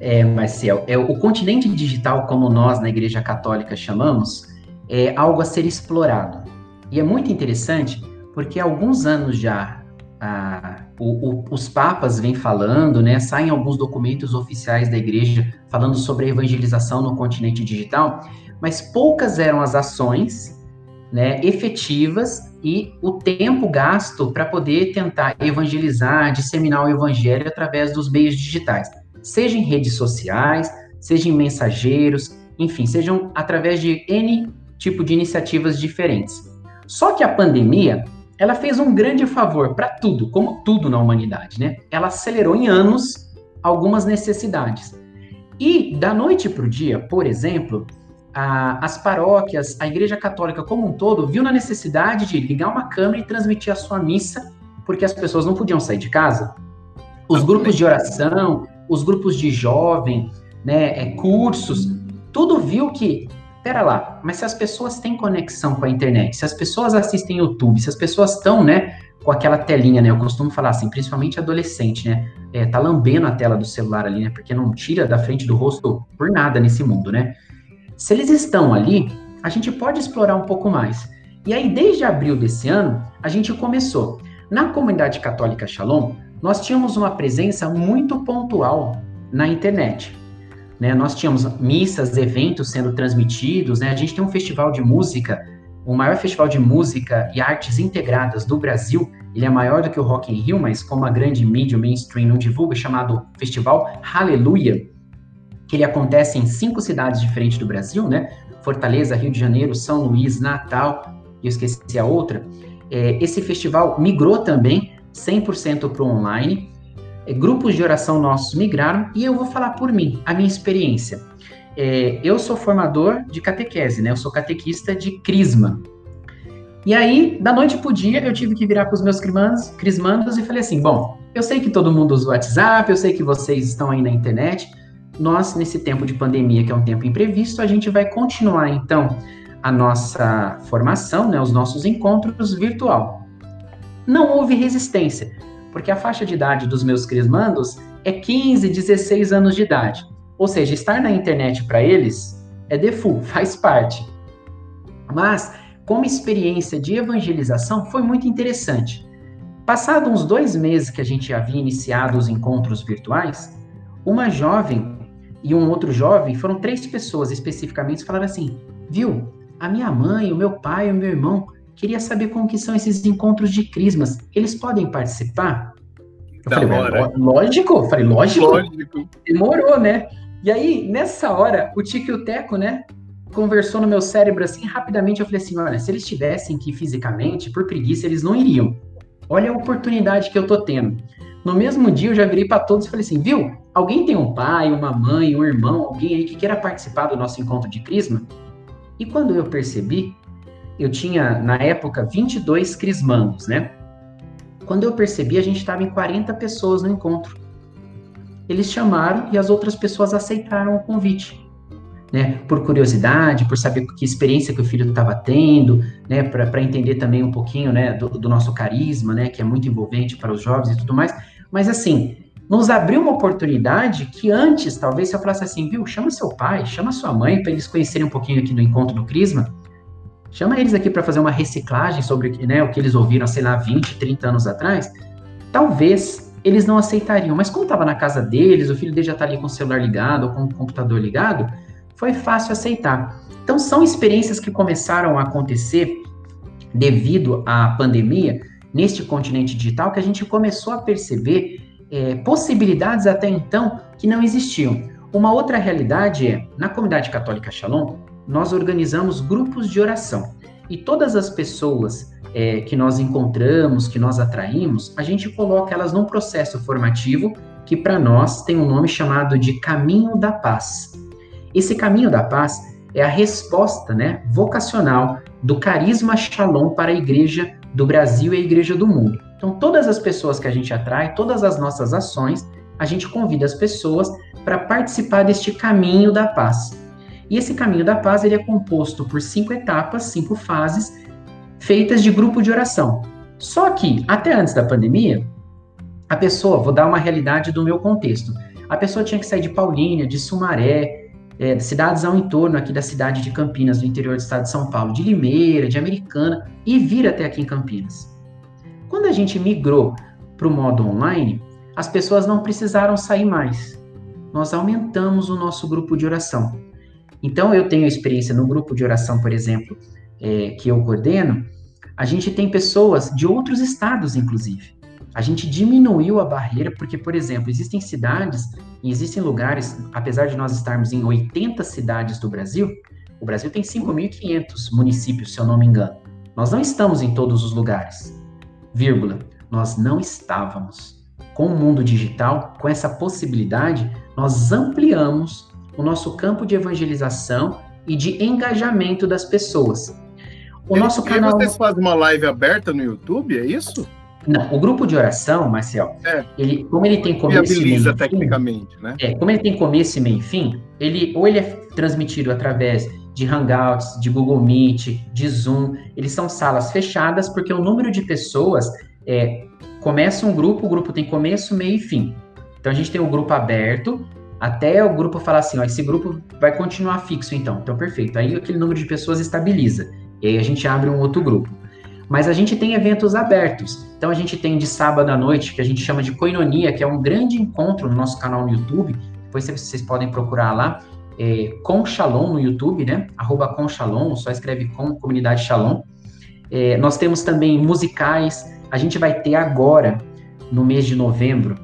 É, 0.00 0.24
Marcel, 0.24 0.84
é, 0.86 0.96
o 0.96 1.18
continente 1.18 1.68
digital, 1.68 2.26
como 2.26 2.48
nós 2.48 2.80
na 2.80 2.88
Igreja 2.88 3.20
Católica 3.20 3.74
chamamos, 3.74 4.46
é 4.88 5.14
algo 5.16 5.42
a 5.42 5.44
ser 5.44 5.66
explorado. 5.66 6.48
E 6.90 7.00
é 7.00 7.02
muito 7.02 7.32
interessante 7.32 8.00
porque 8.32 8.60
há 8.60 8.64
alguns 8.64 9.04
anos 9.04 9.36
já 9.36 9.82
ah, 10.20 10.82
o, 10.98 11.30
o, 11.30 11.44
os 11.50 11.68
papas 11.68 12.18
vêm 12.18 12.34
falando, 12.34 13.02
né, 13.02 13.20
saem 13.20 13.50
alguns 13.50 13.76
documentos 13.76 14.34
oficiais 14.34 14.88
da 14.88 14.96
igreja 14.96 15.52
falando 15.68 15.96
sobre 15.96 16.26
a 16.26 16.28
evangelização 16.28 17.02
no 17.02 17.14
continente 17.16 17.62
digital, 17.64 18.20
mas 18.60 18.80
poucas 18.80 19.38
eram 19.38 19.60
as 19.60 19.74
ações 19.74 20.58
né, 21.12 21.40
efetivas 21.42 22.47
e 22.62 22.92
o 23.00 23.12
tempo 23.12 23.68
gasto 23.68 24.32
para 24.32 24.44
poder 24.44 24.92
tentar 24.92 25.36
evangelizar, 25.40 26.32
disseminar 26.32 26.84
o 26.84 26.88
evangelho 26.88 27.46
através 27.46 27.92
dos 27.92 28.10
meios 28.10 28.36
digitais, 28.36 28.90
seja 29.22 29.56
em 29.56 29.62
redes 29.62 29.94
sociais, 29.94 30.72
seja 31.00 31.28
em 31.28 31.32
mensageiros, 31.32 32.36
enfim, 32.58 32.86
sejam 32.86 33.30
através 33.34 33.80
de 33.80 34.04
N 34.08 34.52
tipo 34.78 35.04
de 35.04 35.12
iniciativas 35.12 35.78
diferentes. 35.78 36.48
Só 36.86 37.14
que 37.14 37.22
a 37.22 37.28
pandemia, 37.28 38.04
ela 38.38 38.54
fez 38.54 38.78
um 38.78 38.94
grande 38.94 39.26
favor 39.26 39.74
para 39.74 39.88
tudo, 39.88 40.30
como 40.30 40.62
tudo 40.64 40.88
na 40.88 40.98
humanidade, 40.98 41.60
né? 41.60 41.76
Ela 41.90 42.06
acelerou 42.06 42.56
em 42.56 42.68
anos 42.68 43.34
algumas 43.62 44.04
necessidades. 44.04 44.98
E 45.58 45.96
da 45.96 46.14
noite 46.14 46.48
para 46.48 46.64
o 46.64 46.68
dia, 46.68 47.00
por 47.00 47.26
exemplo, 47.26 47.86
a, 48.38 48.78
as 48.84 48.96
paróquias, 48.96 49.76
a 49.80 49.86
Igreja 49.88 50.16
Católica 50.16 50.62
como 50.62 50.86
um 50.86 50.92
todo, 50.92 51.26
viu 51.26 51.42
na 51.42 51.50
necessidade 51.50 52.24
de 52.26 52.38
ligar 52.38 52.68
uma 52.68 52.84
câmera 52.84 53.18
e 53.18 53.26
transmitir 53.26 53.72
a 53.72 53.76
sua 53.76 53.98
missa, 53.98 54.52
porque 54.86 55.04
as 55.04 55.12
pessoas 55.12 55.44
não 55.44 55.54
podiam 55.54 55.80
sair 55.80 55.98
de 55.98 56.08
casa. 56.08 56.54
Os 57.28 57.42
grupos 57.42 57.74
de 57.74 57.84
oração, 57.84 58.68
os 58.88 59.02
grupos 59.02 59.36
de 59.36 59.50
jovem, 59.50 60.30
né, 60.64 61.00
é, 61.00 61.10
cursos, 61.16 61.92
tudo 62.32 62.60
viu 62.60 62.92
que, 62.92 63.28
pera 63.64 63.82
lá, 63.82 64.20
mas 64.22 64.36
se 64.36 64.44
as 64.44 64.54
pessoas 64.54 65.00
têm 65.00 65.16
conexão 65.16 65.74
com 65.74 65.84
a 65.84 65.88
internet, 65.88 66.36
se 66.36 66.44
as 66.44 66.54
pessoas 66.54 66.94
assistem 66.94 67.38
YouTube, 67.38 67.80
se 67.80 67.88
as 67.88 67.96
pessoas 67.96 68.34
estão, 68.34 68.62
né, 68.62 69.00
com 69.24 69.32
aquela 69.32 69.58
telinha, 69.58 70.00
né, 70.00 70.10
eu 70.10 70.16
costumo 70.16 70.48
falar 70.48 70.68
assim, 70.68 70.88
principalmente 70.88 71.40
adolescente, 71.40 72.08
né, 72.08 72.30
é, 72.52 72.64
tá 72.64 72.78
lambendo 72.78 73.26
a 73.26 73.32
tela 73.32 73.56
do 73.56 73.64
celular 73.64 74.06
ali, 74.06 74.22
né, 74.22 74.30
porque 74.30 74.54
não 74.54 74.72
tira 74.72 75.08
da 75.08 75.18
frente 75.18 75.44
do 75.44 75.56
rosto 75.56 76.06
por 76.16 76.30
nada 76.30 76.60
nesse 76.60 76.84
mundo, 76.84 77.10
né, 77.10 77.34
se 77.98 78.14
eles 78.14 78.30
estão 78.30 78.72
ali, 78.72 79.10
a 79.42 79.48
gente 79.48 79.72
pode 79.72 79.98
explorar 79.98 80.36
um 80.36 80.46
pouco 80.46 80.70
mais. 80.70 81.10
E 81.44 81.52
aí, 81.52 81.68
desde 81.68 82.04
abril 82.04 82.36
desse 82.36 82.68
ano, 82.68 83.04
a 83.20 83.28
gente 83.28 83.52
começou. 83.52 84.20
Na 84.48 84.68
comunidade 84.68 85.18
católica 85.18 85.66
Shalom, 85.66 86.14
nós 86.40 86.64
tínhamos 86.64 86.96
uma 86.96 87.10
presença 87.10 87.68
muito 87.68 88.24
pontual 88.24 89.02
na 89.32 89.48
internet. 89.48 90.16
Né? 90.78 90.94
Nós 90.94 91.16
tínhamos 91.16 91.44
missas, 91.58 92.16
eventos 92.16 92.70
sendo 92.70 92.94
transmitidos, 92.94 93.80
né? 93.80 93.90
a 93.90 93.96
gente 93.96 94.14
tem 94.14 94.22
um 94.22 94.28
festival 94.28 94.70
de 94.70 94.80
música, 94.80 95.44
o 95.84 95.92
maior 95.92 96.16
festival 96.16 96.46
de 96.46 96.58
música 96.60 97.28
e 97.34 97.40
artes 97.40 97.80
integradas 97.80 98.44
do 98.44 98.56
Brasil. 98.58 99.10
Ele 99.34 99.44
é 99.44 99.50
maior 99.50 99.82
do 99.82 99.90
que 99.90 99.98
o 99.98 100.04
Rock 100.04 100.32
in 100.32 100.40
Rio, 100.40 100.60
mas 100.60 100.84
como 100.84 101.04
a 101.04 101.10
grande 101.10 101.44
mídia 101.44 101.76
mainstream 101.76 102.28
não 102.28 102.38
divulga, 102.38 102.76
chamado 102.76 103.26
Festival 103.36 103.90
Hallelujah 104.02 104.97
que 105.68 105.76
ele 105.76 105.84
acontece 105.84 106.38
em 106.38 106.46
cinco 106.46 106.80
cidades 106.80 107.20
diferentes 107.20 107.58
do 107.58 107.66
Brasil, 107.66 108.08
né? 108.08 108.30
Fortaleza, 108.62 109.14
Rio 109.14 109.30
de 109.30 109.38
Janeiro, 109.38 109.74
São 109.74 110.02
Luís, 110.04 110.40
Natal, 110.40 111.22
e 111.42 111.46
eu 111.46 111.48
esqueci 111.50 111.98
a 111.98 112.04
outra. 112.04 112.44
É, 112.90 113.22
esse 113.22 113.42
festival 113.42 114.00
migrou 114.00 114.38
também 114.38 114.92
100% 115.14 115.90
para 115.90 116.02
o 116.02 116.06
online. 116.06 116.72
É, 117.26 117.32
grupos 117.32 117.74
de 117.74 117.82
oração 117.82 118.20
nossos 118.20 118.54
migraram 118.54 119.10
e 119.14 119.24
eu 119.24 119.34
vou 119.34 119.46
falar 119.46 119.70
por 119.70 119.92
mim, 119.92 120.20
a 120.24 120.32
minha 120.32 120.48
experiência. 120.48 121.20
É, 121.76 122.18
eu 122.24 122.38
sou 122.38 122.56
formador 122.56 123.22
de 123.30 123.40
catequese, 123.40 124.02
né? 124.02 124.10
Eu 124.10 124.16
sou 124.16 124.32
catequista 124.32 124.94
de 124.94 125.18
crisma. 125.20 125.80
E 126.86 126.94
aí, 126.94 127.38
da 127.40 127.52
noite 127.52 127.76
pro 127.78 127.92
dia, 127.92 128.24
eu 128.24 128.32
tive 128.32 128.54
que 128.54 128.66
virar 128.66 128.86
para 128.86 128.94
os 128.94 129.02
meus 129.02 129.20
crismandos, 129.20 129.68
crismandos 129.76 130.38
e 130.38 130.42
falei 130.42 130.60
assim: 130.60 130.80
bom, 130.80 131.18
eu 131.34 131.42
sei 131.42 131.60
que 131.60 131.70
todo 131.70 131.92
mundo 131.92 132.12
usa 132.12 132.26
o 132.26 132.30
WhatsApp, 132.30 132.90
eu 132.90 132.96
sei 132.96 133.12
que 133.12 133.22
vocês 133.22 133.68
estão 133.68 133.90
aí 133.90 134.00
na 134.00 134.10
internet, 134.10 134.68
nós, 135.18 135.54
nesse 135.54 135.80
tempo 135.80 136.06
de 136.06 136.14
pandemia, 136.14 136.64
que 136.64 136.72
é 136.72 136.74
um 136.74 136.84
tempo 136.84 137.04
imprevisto, 137.04 137.60
a 137.60 137.66
gente 137.66 137.90
vai 137.90 138.08
continuar, 138.08 138.68
então, 138.68 139.18
a 139.62 139.72
nossa 139.72 140.58
formação, 140.64 141.28
né, 141.28 141.40
os 141.40 141.52
nossos 141.52 141.84
encontros 141.84 142.54
virtual. 142.54 143.26
Não 144.06 144.36
houve 144.36 144.54
resistência, 144.54 145.32
porque 145.72 145.90
a 145.90 145.96
faixa 145.96 146.24
de 146.24 146.34
idade 146.34 146.66
dos 146.66 146.82
meus 146.82 147.04
crismandos 147.04 147.78
é 148.04 148.12
15, 148.12 148.68
16 148.68 149.32
anos 149.32 149.56
de 149.56 149.62
idade. 149.62 150.06
Ou 150.38 150.46
seja, 150.46 150.74
estar 150.74 151.02
na 151.02 151.10
internet 151.10 151.64
para 151.64 151.82
eles 151.82 152.42
é 152.68 152.78
default, 152.78 153.26
faz 153.28 153.56
parte. 153.56 154.06
Mas, 155.12 155.52
como 155.84 156.04
experiência 156.04 156.78
de 156.78 156.94
evangelização, 156.94 157.86
foi 157.86 158.02
muito 158.02 158.26
interessante. 158.26 159.06
Passado 159.66 160.08
uns 160.08 160.24
dois 160.24 160.54
meses 160.56 160.90
que 160.90 161.00
a 161.00 161.04
gente 161.04 161.34
havia 161.34 161.60
iniciado 161.60 162.16
os 162.16 162.28
encontros 162.28 162.82
virtuais, 162.82 163.54
uma 164.04 164.30
jovem 164.30 164.97
e 165.42 165.54
um 165.54 165.68
outro 165.68 165.92
jovem, 165.92 166.34
foram 166.34 166.60
três 166.60 166.86
pessoas 166.86 167.30
especificamente, 167.30 168.04
falaram 168.04 168.24
assim: 168.24 168.58
viu, 168.90 169.32
a 169.58 169.68
minha 169.68 169.90
mãe, 169.90 170.32
o 170.32 170.36
meu 170.36 170.52
pai, 170.52 170.90
o 170.90 170.94
meu 170.94 171.08
irmão 171.08 171.46
queria 171.74 172.00
saber 172.00 172.28
como 172.28 172.48
que 172.48 172.58
são 172.58 172.74
esses 172.74 173.04
encontros 173.04 173.50
de 173.50 173.64
crismas. 173.64 174.18
Eles 174.34 174.54
podem 174.54 174.90
participar? 174.90 175.74
Eu 176.44 176.50
da 176.50 176.60
falei, 176.60 176.78
hora. 176.78 177.12
lógico, 177.16 177.76
eu 177.76 177.84
falei, 177.84 178.04
lógico. 178.04 178.46
Lógico. 178.46 179.08
Demorou, 179.26 179.78
né? 179.78 180.08
E 180.42 180.50
aí, 180.50 180.88
nessa 180.88 181.30
hora, 181.30 181.72
o 181.76 181.82
Tico 181.82 182.10
e 182.10 182.14
o 182.14 182.24
Teco, 182.24 182.56
né, 182.56 182.84
conversou 183.32 183.80
no 183.80 183.86
meu 183.86 184.00
cérebro 184.00 184.44
assim, 184.44 184.64
rapidamente 184.64 185.20
eu 185.20 185.26
falei 185.26 185.40
assim, 185.40 185.58
olha, 185.58 185.78
se 185.78 185.90
eles 185.90 186.06
tivessem 186.06 186.56
que 186.56 186.72
fisicamente, 186.72 187.50
por 187.50 187.66
preguiça, 187.66 188.06
eles 188.06 188.22
não 188.22 188.34
iriam. 188.34 188.76
Olha 189.28 189.50
a 189.50 189.56
oportunidade 189.56 190.30
que 190.30 190.38
eu 190.38 190.46
tô 190.46 190.62
tendo. 190.62 191.02
No 191.44 191.54
mesmo 191.54 191.90
dia, 191.90 192.10
eu 192.10 192.14
já 192.14 192.24
virei 192.24 192.46
para 192.46 192.60
todos 192.60 192.86
e 192.86 192.90
falei 192.90 193.04
assim, 193.04 193.20
viu? 193.20 193.56
Alguém 193.78 194.04
tem 194.04 194.16
um 194.16 194.34
pai, 194.34 194.72
uma 194.72 194.90
mãe, 194.90 195.36
um 195.36 195.44
irmão, 195.44 195.82
alguém 195.82 196.16
aí 196.16 196.24
que 196.24 196.34
queira 196.34 196.56
participar 196.56 197.06
do 197.06 197.16
nosso 197.16 197.40
encontro 197.40 197.70
de 197.70 197.78
crisma? 197.78 198.22
E 198.98 199.06
quando 199.06 199.36
eu 199.36 199.44
percebi, 199.44 200.16
eu 200.80 200.90
tinha, 200.90 201.38
na 201.38 201.54
época, 201.54 202.04
22 202.04 202.74
crismandos, 202.74 203.46
né? 203.46 203.70
Quando 204.66 204.82
eu 204.82 204.94
percebi, 204.94 205.38
a 205.38 205.42
gente 205.42 205.58
estava 205.58 205.80
em 205.84 205.90
40 205.90 206.34
pessoas 206.34 206.82
no 206.82 206.88
encontro. 206.88 207.36
Eles 208.48 208.68
chamaram 208.68 209.28
e 209.30 209.38
as 209.38 209.48
outras 209.48 209.76
pessoas 209.76 210.12
aceitaram 210.12 210.74
o 210.74 210.80
convite. 210.80 211.40
Né, 212.12 212.40
por 212.48 212.64
curiosidade, 212.64 213.44
por 213.44 213.58
saber 213.58 213.86
que 213.86 214.02
experiência 214.02 214.54
que 214.54 214.62
o 214.62 214.64
filho 214.64 214.88
estava 214.88 215.14
tendo, 215.14 215.84
né, 216.08 216.22
para 216.22 216.62
entender 216.62 216.94
também 216.94 217.22
um 217.22 217.30
pouquinho 217.30 217.70
né, 217.70 217.92
do, 217.92 218.08
do, 218.08 218.30
nosso 218.30 218.54
carisma, 218.54 219.14
né, 219.14 219.28
que 219.28 219.42
é 219.42 219.44
muito 219.44 219.68
envolvente 219.68 220.16
para 220.16 220.32
os 220.32 220.42
jovens 220.42 220.70
e 220.70 220.78
tudo 220.78 220.94
mais. 220.94 221.14
Mas 221.52 221.68
assim, 221.68 222.16
nos 222.48 222.70
abriu 222.70 223.02
uma 223.02 223.12
oportunidade 223.12 224.06
que 224.06 224.30
antes, 224.30 224.76
talvez, 224.76 225.10
se 225.10 225.16
eu 225.16 225.20
falasse 225.20 225.44
assim, 225.44 225.68
viu, 225.68 225.84
chama 225.86 226.10
seu 226.10 226.30
pai, 226.30 226.64
chama 226.64 226.92
sua 226.92 227.12
mãe 227.12 227.42
para 227.42 227.52
eles 227.52 227.66
conhecerem 227.66 228.06
um 228.06 228.10
pouquinho 228.10 228.40
aqui 228.40 228.54
do 228.54 228.62
encontro 228.62 228.94
do 228.94 229.04
Crisma, 229.04 229.52
chama 230.30 230.58
eles 230.58 230.72
aqui 230.72 230.88
para 230.88 231.02
fazer 231.02 231.20
uma 231.20 231.30
reciclagem 231.30 232.00
sobre 232.00 232.46
né, 232.46 232.62
o 232.62 232.70
que 232.70 232.80
eles 232.80 232.94
ouviram, 232.94 233.26
sei 233.26 233.42
lá, 233.42 233.56
20, 233.56 233.98
30 233.98 234.28
anos 234.28 234.46
atrás, 234.46 234.90
talvez 235.52 236.32
eles 236.42 236.64
não 236.64 236.78
aceitariam. 236.78 237.36
Mas 237.36 237.50
como 237.50 237.64
estava 237.64 237.84
na 237.84 237.94
casa 237.94 238.22
deles, 238.22 238.70
o 238.70 238.74
filho 238.74 238.92
dele 238.92 239.06
já 239.06 239.12
está 239.12 239.26
ali 239.26 239.36
com 239.36 239.46
o 239.46 239.50
celular 239.50 239.78
ligado 239.78 240.24
ou 240.24 240.32
com 240.32 240.44
o 240.44 240.54
computador 240.54 240.98
ligado, 240.98 241.52
foi 241.96 242.14
fácil 242.14 242.52
aceitar. 242.52 243.20
Então, 243.44 243.58
são 243.58 243.82
experiências 243.82 244.40
que 244.40 244.50
começaram 244.50 245.18
a 245.18 245.22
acontecer 245.22 246.02
devido 246.72 247.42
à 247.46 247.74
pandemia 247.76 248.40
neste 248.72 249.02
continente 249.02 249.54
digital 249.56 249.90
que 249.90 249.98
a 249.98 250.02
gente 250.02 250.24
começou 250.24 250.72
a 250.72 250.78
perceber 250.78 251.67
é, 251.90 252.16
possibilidades 252.16 253.06
até 253.06 253.28
então 253.28 253.80
que 253.96 254.06
não 254.06 254.22
existiam. 254.22 254.88
Uma 255.12 255.32
outra 255.32 255.58
realidade 255.58 256.26
é, 256.26 256.46
na 256.56 256.68
comunidade 256.68 257.10
católica 257.10 257.50
Shalom, 257.50 257.96
nós 258.26 258.52
organizamos 258.52 259.20
grupos 259.20 259.70
de 259.70 259.80
oração. 259.80 260.34
E 260.68 260.76
todas 260.76 261.16
as 261.16 261.30
pessoas 261.30 262.12
é, 262.34 262.60
que 262.60 262.76
nós 262.76 262.98
encontramos, 262.98 263.88
que 263.88 263.98
nós 263.98 264.20
atraímos, 264.20 264.94
a 264.98 265.02
gente 265.02 265.30
coloca 265.30 265.74
elas 265.74 265.92
num 265.92 266.04
processo 266.04 266.58
formativo 266.60 267.32
que 267.64 267.76
para 267.76 267.98
nós 267.98 268.44
tem 268.44 268.58
um 268.58 268.66
nome 268.66 268.88
chamado 268.88 269.38
de 269.38 269.58
Caminho 269.60 270.16
da 270.16 270.32
Paz. 270.32 270.92
Esse 271.54 271.74
Caminho 271.74 272.10
da 272.10 272.22
Paz 272.22 272.58
é 272.94 273.02
a 273.02 273.08
resposta 273.08 273.94
né, 273.94 274.22
vocacional 274.30 275.18
do 275.42 275.58
carisma 275.58 276.16
Shalom 276.16 276.70
para 276.70 276.90
a 276.90 276.94
igreja 276.94 277.54
do 277.74 277.86
Brasil 277.86 278.34
e 278.34 278.38
a 278.38 278.40
igreja 278.40 278.74
do 278.74 278.86
mundo. 278.86 279.18
Então, 279.38 279.52
todas 279.52 279.86
as 279.86 280.00
pessoas 280.00 280.40
que 280.40 280.48
a 280.48 280.50
gente 280.50 280.74
atrai, 280.74 281.14
todas 281.14 281.44
as 281.44 281.58
nossas 281.58 281.94
ações, 281.94 282.44
a 282.76 282.84
gente 282.84 283.08
convida 283.08 283.46
as 283.46 283.54
pessoas 283.54 284.10
para 284.44 284.58
participar 284.58 285.22
deste 285.22 285.52
caminho 285.52 286.12
da 286.12 286.26
paz. 286.26 286.76
E 287.30 287.36
esse 287.36 287.54
caminho 287.54 287.84
da 287.84 287.94
paz 287.94 288.24
ele 288.24 288.34
é 288.34 288.44
composto 288.44 289.04
por 289.04 289.22
cinco 289.22 289.52
etapas, 289.52 290.04
cinco 290.04 290.34
fases, 290.34 291.06
feitas 291.60 292.02
de 292.02 292.10
grupo 292.10 292.42
de 292.42 292.50
oração. 292.50 293.02
Só 293.38 293.70
que, 293.70 294.04
até 294.08 294.34
antes 294.34 294.54
da 294.54 294.64
pandemia, 294.64 295.24
a 296.08 296.16
pessoa, 296.16 296.58
vou 296.58 296.72
dar 296.72 296.86
uma 296.86 296.98
realidade 296.98 297.52
do 297.52 297.62
meu 297.62 297.78
contexto, 297.78 298.32
a 298.68 298.76
pessoa 298.76 299.04
tinha 299.04 299.20
que 299.20 299.26
sair 299.26 299.40
de 299.40 299.50
Paulínia, 299.50 300.06
de 300.06 300.18
Sumaré, 300.18 301.10
é, 301.38 301.58
cidades 301.60 302.04
ao 302.04 302.16
entorno 302.16 302.58
aqui 302.58 302.72
da 302.72 302.82
cidade 302.82 303.22
de 303.22 303.30
Campinas, 303.30 303.78
do 303.78 303.86
interior 303.86 304.16
do 304.16 304.20
estado 304.20 304.42
de 304.42 304.50
São 304.50 304.68
Paulo, 304.70 304.92
de 304.92 305.02
Limeira, 305.04 305.68
de 305.68 305.78
Americana, 305.78 306.50
e 306.66 306.78
vir 306.78 307.06
até 307.06 307.24
aqui 307.24 307.40
em 307.40 307.44
Campinas. 307.44 308.17
Quando 308.88 309.06
a 309.06 309.12
gente 309.12 309.38
migrou 309.38 309.94
para 310.36 310.48
o 310.48 310.50
modo 310.50 310.86
online, 310.86 311.42
as 311.76 311.88
pessoas 311.88 312.26
não 312.26 312.42
precisaram 312.42 312.96
sair 312.96 313.24
mais. 313.24 313.78
Nós 314.32 314.52
aumentamos 314.54 315.28
o 315.28 315.36
nosso 315.36 315.68
grupo 315.68 315.96
de 315.96 316.06
oração. 316.06 316.60
Então, 317.22 317.52
eu 317.54 317.68
tenho 317.68 317.86
experiência 317.86 318.34
no 318.34 318.46
grupo 318.46 318.74
de 318.74 318.84
oração, 318.84 319.20
por 319.20 319.32
exemplo, 319.32 319.76
é, 320.20 320.50
que 320.50 320.68
eu 320.68 320.82
coordeno, 320.82 321.44
a 321.96 322.04
gente 322.04 322.30
tem 322.30 322.50
pessoas 322.50 323.10
de 323.14 323.26
outros 323.26 323.60
estados, 323.60 324.14
inclusive. 324.16 324.76
A 325.14 325.20
gente 325.20 325.48
diminuiu 325.48 326.20
a 326.20 326.24
barreira 326.24 326.72
porque, 326.78 326.96
por 326.96 327.14
exemplo, 327.14 327.50
existem 327.50 327.80
cidades 327.80 328.44
e 328.82 328.90
existem 328.90 329.22
lugares, 329.22 329.76
apesar 329.92 330.26
de 330.26 330.36
nós 330.36 330.52
estarmos 330.52 330.92
em 330.92 331.02
80 331.02 331.64
cidades 331.64 332.18
do 332.20 332.28
Brasil, 332.28 332.70
o 333.20 333.26
Brasil 333.26 333.50
tem 333.50 333.62
5.500 333.62 334.70
municípios, 334.72 335.34
se 335.34 335.40
eu 335.40 335.44
não 335.44 335.58
me 335.58 335.66
engano. 335.66 335.96
Nós 336.36 336.52
não 336.52 336.60
estamos 336.60 337.02
em 337.02 337.14
todos 337.14 337.42
os 337.42 337.52
lugares, 337.52 338.17
vírgula, 338.78 339.18
nós 339.50 339.76
não 339.76 339.98
estávamos. 339.98 340.96
Com 341.34 341.46
o 341.46 341.56
mundo 341.56 341.82
digital, 341.82 342.54
com 342.60 342.68
essa 342.68 342.88
possibilidade, 342.88 343.90
nós 344.16 344.52
ampliamos 344.52 345.50
o 345.76 345.82
nosso 345.82 346.16
campo 346.16 346.46
de 346.46 346.54
evangelização 346.54 347.58
e 347.86 347.96
de 347.96 348.22
engajamento 348.22 349.06
das 349.06 349.24
pessoas. 349.24 350.00
O 350.68 350.76
e 350.76 350.80
nosso 350.80 351.02
canal. 351.02 351.32
Vocês 351.32 351.56
fazem 351.56 351.80
uma 351.80 351.94
live 351.94 352.26
aberta 352.26 352.72
no 352.72 352.82
YouTube, 352.82 353.36
é 353.36 353.44
isso? 353.44 353.88
Não, 354.26 354.52
o 354.52 354.60
grupo 354.60 354.86
de 354.86 354.94
oração, 354.94 355.48
Marcel, 355.48 355.96
é. 356.04 356.24
ele, 356.36 356.64
como 356.64 356.84
ele 356.84 356.98
tem 356.98 357.18
começo 357.18 357.54
e 357.54 357.64
meio 357.64 357.96
tecnicamente, 357.96 358.76
fim, 358.76 358.82
né? 358.82 358.94
É, 359.00 359.14
como 359.14 359.30
ele 359.30 359.38
tem 359.38 359.56
começo 359.56 359.98
e 359.98 360.00
meio 360.00 360.20
fim, 360.20 360.60
ele 360.78 361.12
ou 361.16 361.26
ele 361.26 361.38
é 361.38 361.42
transmitido 361.74 362.30
através 362.30 362.90
de 363.18 363.26
Hangouts, 363.26 364.00
de 364.00 364.08
Google 364.08 364.40
Meet, 364.40 365.00
de 365.12 365.28
Zoom. 365.28 365.74
Eles 365.96 366.12
são 366.12 366.28
salas 366.28 366.70
fechadas 366.70 367.28
porque 367.28 367.52
o 367.52 367.58
número 367.58 367.90
de 367.90 368.02
pessoas 368.02 368.70
é, 369.04 369.44
começa 369.80 370.24
um 370.24 370.32
grupo, 370.32 370.66
o 370.66 370.68
grupo 370.68 370.92
tem 370.92 371.04
começo, 371.04 371.54
meio 371.54 371.74
e 371.74 371.80
fim. 371.80 372.14
Então 372.60 372.70
a 372.70 372.74
gente 372.74 372.90
tem 372.90 373.00
o 373.00 373.08
grupo 373.08 373.32
aberto 373.32 374.06
até 374.38 374.84
o 374.84 374.94
grupo 374.94 375.18
falar 375.18 375.40
assim, 375.40 375.58
ó, 375.58 375.64
esse 375.64 375.82
grupo 375.82 376.20
vai 376.40 376.56
continuar 376.56 377.00
fixo 377.00 377.34
então. 377.34 377.58
Então 377.60 377.76
perfeito. 377.76 378.16
Aí 378.16 378.36
aquele 378.36 378.56
número 378.56 378.78
de 378.78 378.86
pessoas 378.86 379.18
estabiliza. 379.18 379.90
E 380.22 380.28
aí 380.28 380.38
a 380.38 380.42
gente 380.42 380.66
abre 380.68 380.88
um 380.88 381.00
outro 381.00 381.20
grupo. 381.22 381.50
Mas 382.08 382.28
a 382.28 382.32
gente 382.32 382.54
tem 382.54 382.74
eventos 382.74 383.16
abertos. 383.16 383.84
Então 383.96 384.10
a 384.10 384.14
gente 384.14 384.36
tem 384.36 384.56
de 384.56 384.66
sábado 384.66 385.10
à 385.10 385.16
noite, 385.16 385.54
que 385.54 385.60
a 385.60 385.64
gente 385.64 385.80
chama 385.80 386.04
de 386.04 386.12
Coinonia, 386.12 386.72
que 386.72 386.84
é 386.84 386.86
um 386.86 387.02
grande 387.02 387.36
encontro 387.36 387.88
no 387.88 387.96
nosso 387.96 388.18
canal 388.20 388.46
no 388.46 388.52
YouTube. 388.52 388.96
Depois 389.24 389.44
vocês 389.48 389.82
podem 389.82 390.08
procurar 390.10 390.52
lá. 390.52 390.80
É, 391.18 391.54
com 391.62 391.84
Shalom 391.84 392.34
no 392.34 392.40
YouTube, 392.40 392.84
né? 392.84 393.08
Arroba 393.16 393.48
com 393.48 393.68
Shalom, 393.68 394.14
só 394.14 394.30
escreve 394.30 394.66
com 394.68 394.94
Comunidade 394.96 395.44
Shalom. 395.44 395.82
É, 396.50 396.76
nós 396.76 396.96
temos 396.96 397.22
também 397.22 397.58
musicais. 397.58 398.56
A 398.70 398.78
gente 398.78 398.98
vai 398.98 399.20
ter 399.20 399.34
agora, 399.34 399.98
no 400.52 400.64
mês 400.64 400.86
de 400.86 400.94
novembro, 400.94 401.56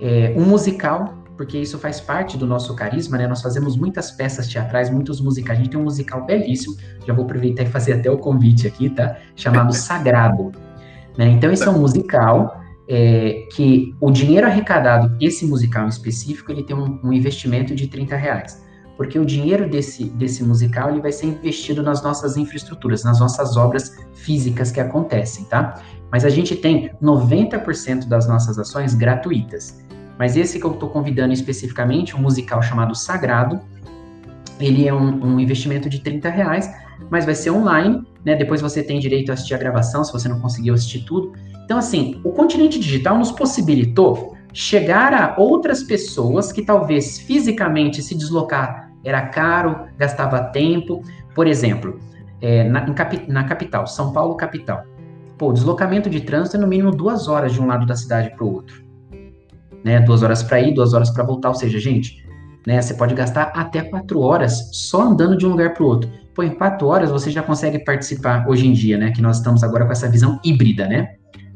é, 0.00 0.32
um 0.36 0.44
musical 0.44 1.20
porque 1.40 1.56
isso 1.56 1.78
faz 1.78 2.02
parte 2.02 2.36
do 2.36 2.46
nosso 2.46 2.76
carisma, 2.76 3.16
né? 3.16 3.26
Nós 3.26 3.40
fazemos 3.40 3.74
muitas 3.74 4.10
peças 4.10 4.46
teatrais, 4.46 4.90
muitos 4.90 5.22
musicais. 5.22 5.58
A 5.58 5.62
gente 5.62 5.70
tem 5.70 5.80
um 5.80 5.84
musical 5.84 6.26
belíssimo, 6.26 6.76
já 7.06 7.14
vou 7.14 7.24
aproveitar 7.24 7.62
e 7.62 7.66
fazer 7.66 7.94
até 7.94 8.10
o 8.10 8.18
convite 8.18 8.66
aqui, 8.66 8.90
tá? 8.90 9.16
Chamado 9.34 9.72
Sagrado. 9.74 10.52
Né? 11.16 11.28
Então, 11.30 11.50
esse 11.50 11.66
é 11.66 11.70
um 11.70 11.78
musical 11.78 12.60
é, 12.86 13.46
que 13.54 13.94
o 14.02 14.10
dinheiro 14.10 14.46
arrecadado, 14.46 15.16
esse 15.18 15.46
musical 15.46 15.86
em 15.86 15.88
específico, 15.88 16.52
ele 16.52 16.62
tem 16.62 16.76
um, 16.76 17.00
um 17.02 17.10
investimento 17.10 17.74
de 17.74 17.88
30 17.88 18.16
reais 18.16 18.62
porque 19.00 19.18
o 19.18 19.24
dinheiro 19.24 19.66
desse, 19.66 20.04
desse 20.10 20.44
musical 20.44 20.90
ele 20.90 21.00
vai 21.00 21.10
ser 21.10 21.24
investido 21.24 21.82
nas 21.82 22.02
nossas 22.02 22.36
infraestruturas, 22.36 23.02
nas 23.02 23.18
nossas 23.18 23.56
obras 23.56 23.96
físicas 24.12 24.70
que 24.70 24.78
acontecem, 24.78 25.46
tá? 25.46 25.80
Mas 26.12 26.22
a 26.22 26.28
gente 26.28 26.54
tem 26.54 26.90
90% 27.02 28.06
das 28.06 28.28
nossas 28.28 28.58
ações 28.58 28.94
gratuitas. 28.94 29.82
Mas 30.18 30.36
esse 30.36 30.58
que 30.58 30.66
eu 30.66 30.72
estou 30.72 30.90
convidando 30.90 31.32
especificamente, 31.32 32.14
um 32.14 32.18
musical 32.18 32.60
chamado 32.60 32.94
Sagrado, 32.94 33.58
ele 34.60 34.86
é 34.86 34.92
um, 34.92 35.24
um, 35.28 35.40
investimento 35.40 35.88
de 35.88 36.00
30 36.00 36.28
reais, 36.28 36.70
mas 37.08 37.24
vai 37.24 37.34
ser 37.34 37.52
online, 37.52 38.06
né? 38.22 38.36
Depois 38.36 38.60
você 38.60 38.82
tem 38.82 39.00
direito 39.00 39.30
a 39.30 39.32
assistir 39.32 39.54
a 39.54 39.58
gravação, 39.58 40.04
se 40.04 40.12
você 40.12 40.28
não 40.28 40.40
conseguiu 40.40 40.74
assistir 40.74 41.06
tudo. 41.06 41.32
Então, 41.64 41.78
assim, 41.78 42.20
o 42.22 42.32
continente 42.32 42.78
digital 42.78 43.16
nos 43.16 43.32
possibilitou 43.32 44.36
chegar 44.52 45.14
a 45.14 45.40
outras 45.40 45.82
pessoas 45.82 46.52
que 46.52 46.60
talvez 46.60 47.18
fisicamente 47.18 48.02
se 48.02 48.14
deslocar 48.14 48.89
era 49.04 49.22
caro, 49.28 49.86
gastava 49.96 50.44
tempo. 50.44 51.02
Por 51.34 51.46
exemplo, 51.46 51.98
é, 52.40 52.64
na, 52.64 52.82
capi, 52.92 53.24
na 53.28 53.44
capital, 53.44 53.86
São 53.86 54.12
Paulo 54.12 54.36
capital. 54.36 54.84
Pô, 55.38 55.50
o 55.50 55.52
deslocamento 55.52 56.10
de 56.10 56.20
trânsito 56.20 56.56
é 56.56 56.60
no 56.60 56.66
mínimo 56.66 56.90
duas 56.90 57.28
horas 57.28 57.52
de 57.52 57.60
um 57.60 57.66
lado 57.66 57.86
da 57.86 57.96
cidade 57.96 58.30
para 58.36 58.44
o 58.44 58.52
outro 58.52 58.90
né? 59.84 60.00
Duas 60.00 60.22
horas 60.22 60.42
para 60.42 60.60
ir, 60.60 60.74
duas 60.74 60.92
horas 60.94 61.10
para 61.10 61.24
voltar. 61.24 61.48
Ou 61.48 61.54
seja, 61.54 61.78
gente, 61.78 62.24
né? 62.66 62.80
Você 62.80 62.94
pode 62.94 63.14
gastar 63.14 63.52
até 63.54 63.82
quatro 63.82 64.20
horas 64.20 64.70
só 64.72 65.02
andando 65.02 65.36
de 65.36 65.46
um 65.46 65.50
lugar 65.50 65.74
para 65.74 65.82
o 65.82 65.86
outro. 65.86 66.10
Pô, 66.34 66.42
em 66.42 66.50
quatro 66.50 66.86
horas 66.86 67.10
você 67.10 67.30
já 67.30 67.42
consegue 67.42 67.78
participar 67.84 68.48
hoje 68.48 68.66
em 68.66 68.72
dia, 68.72 68.96
né? 68.96 69.10
Que 69.10 69.22
nós 69.22 69.38
estamos 69.38 69.62
agora 69.62 69.84
com 69.84 69.92
essa 69.92 70.08
visão 70.08 70.38
híbrida, 70.44 70.86
né? 70.86 71.14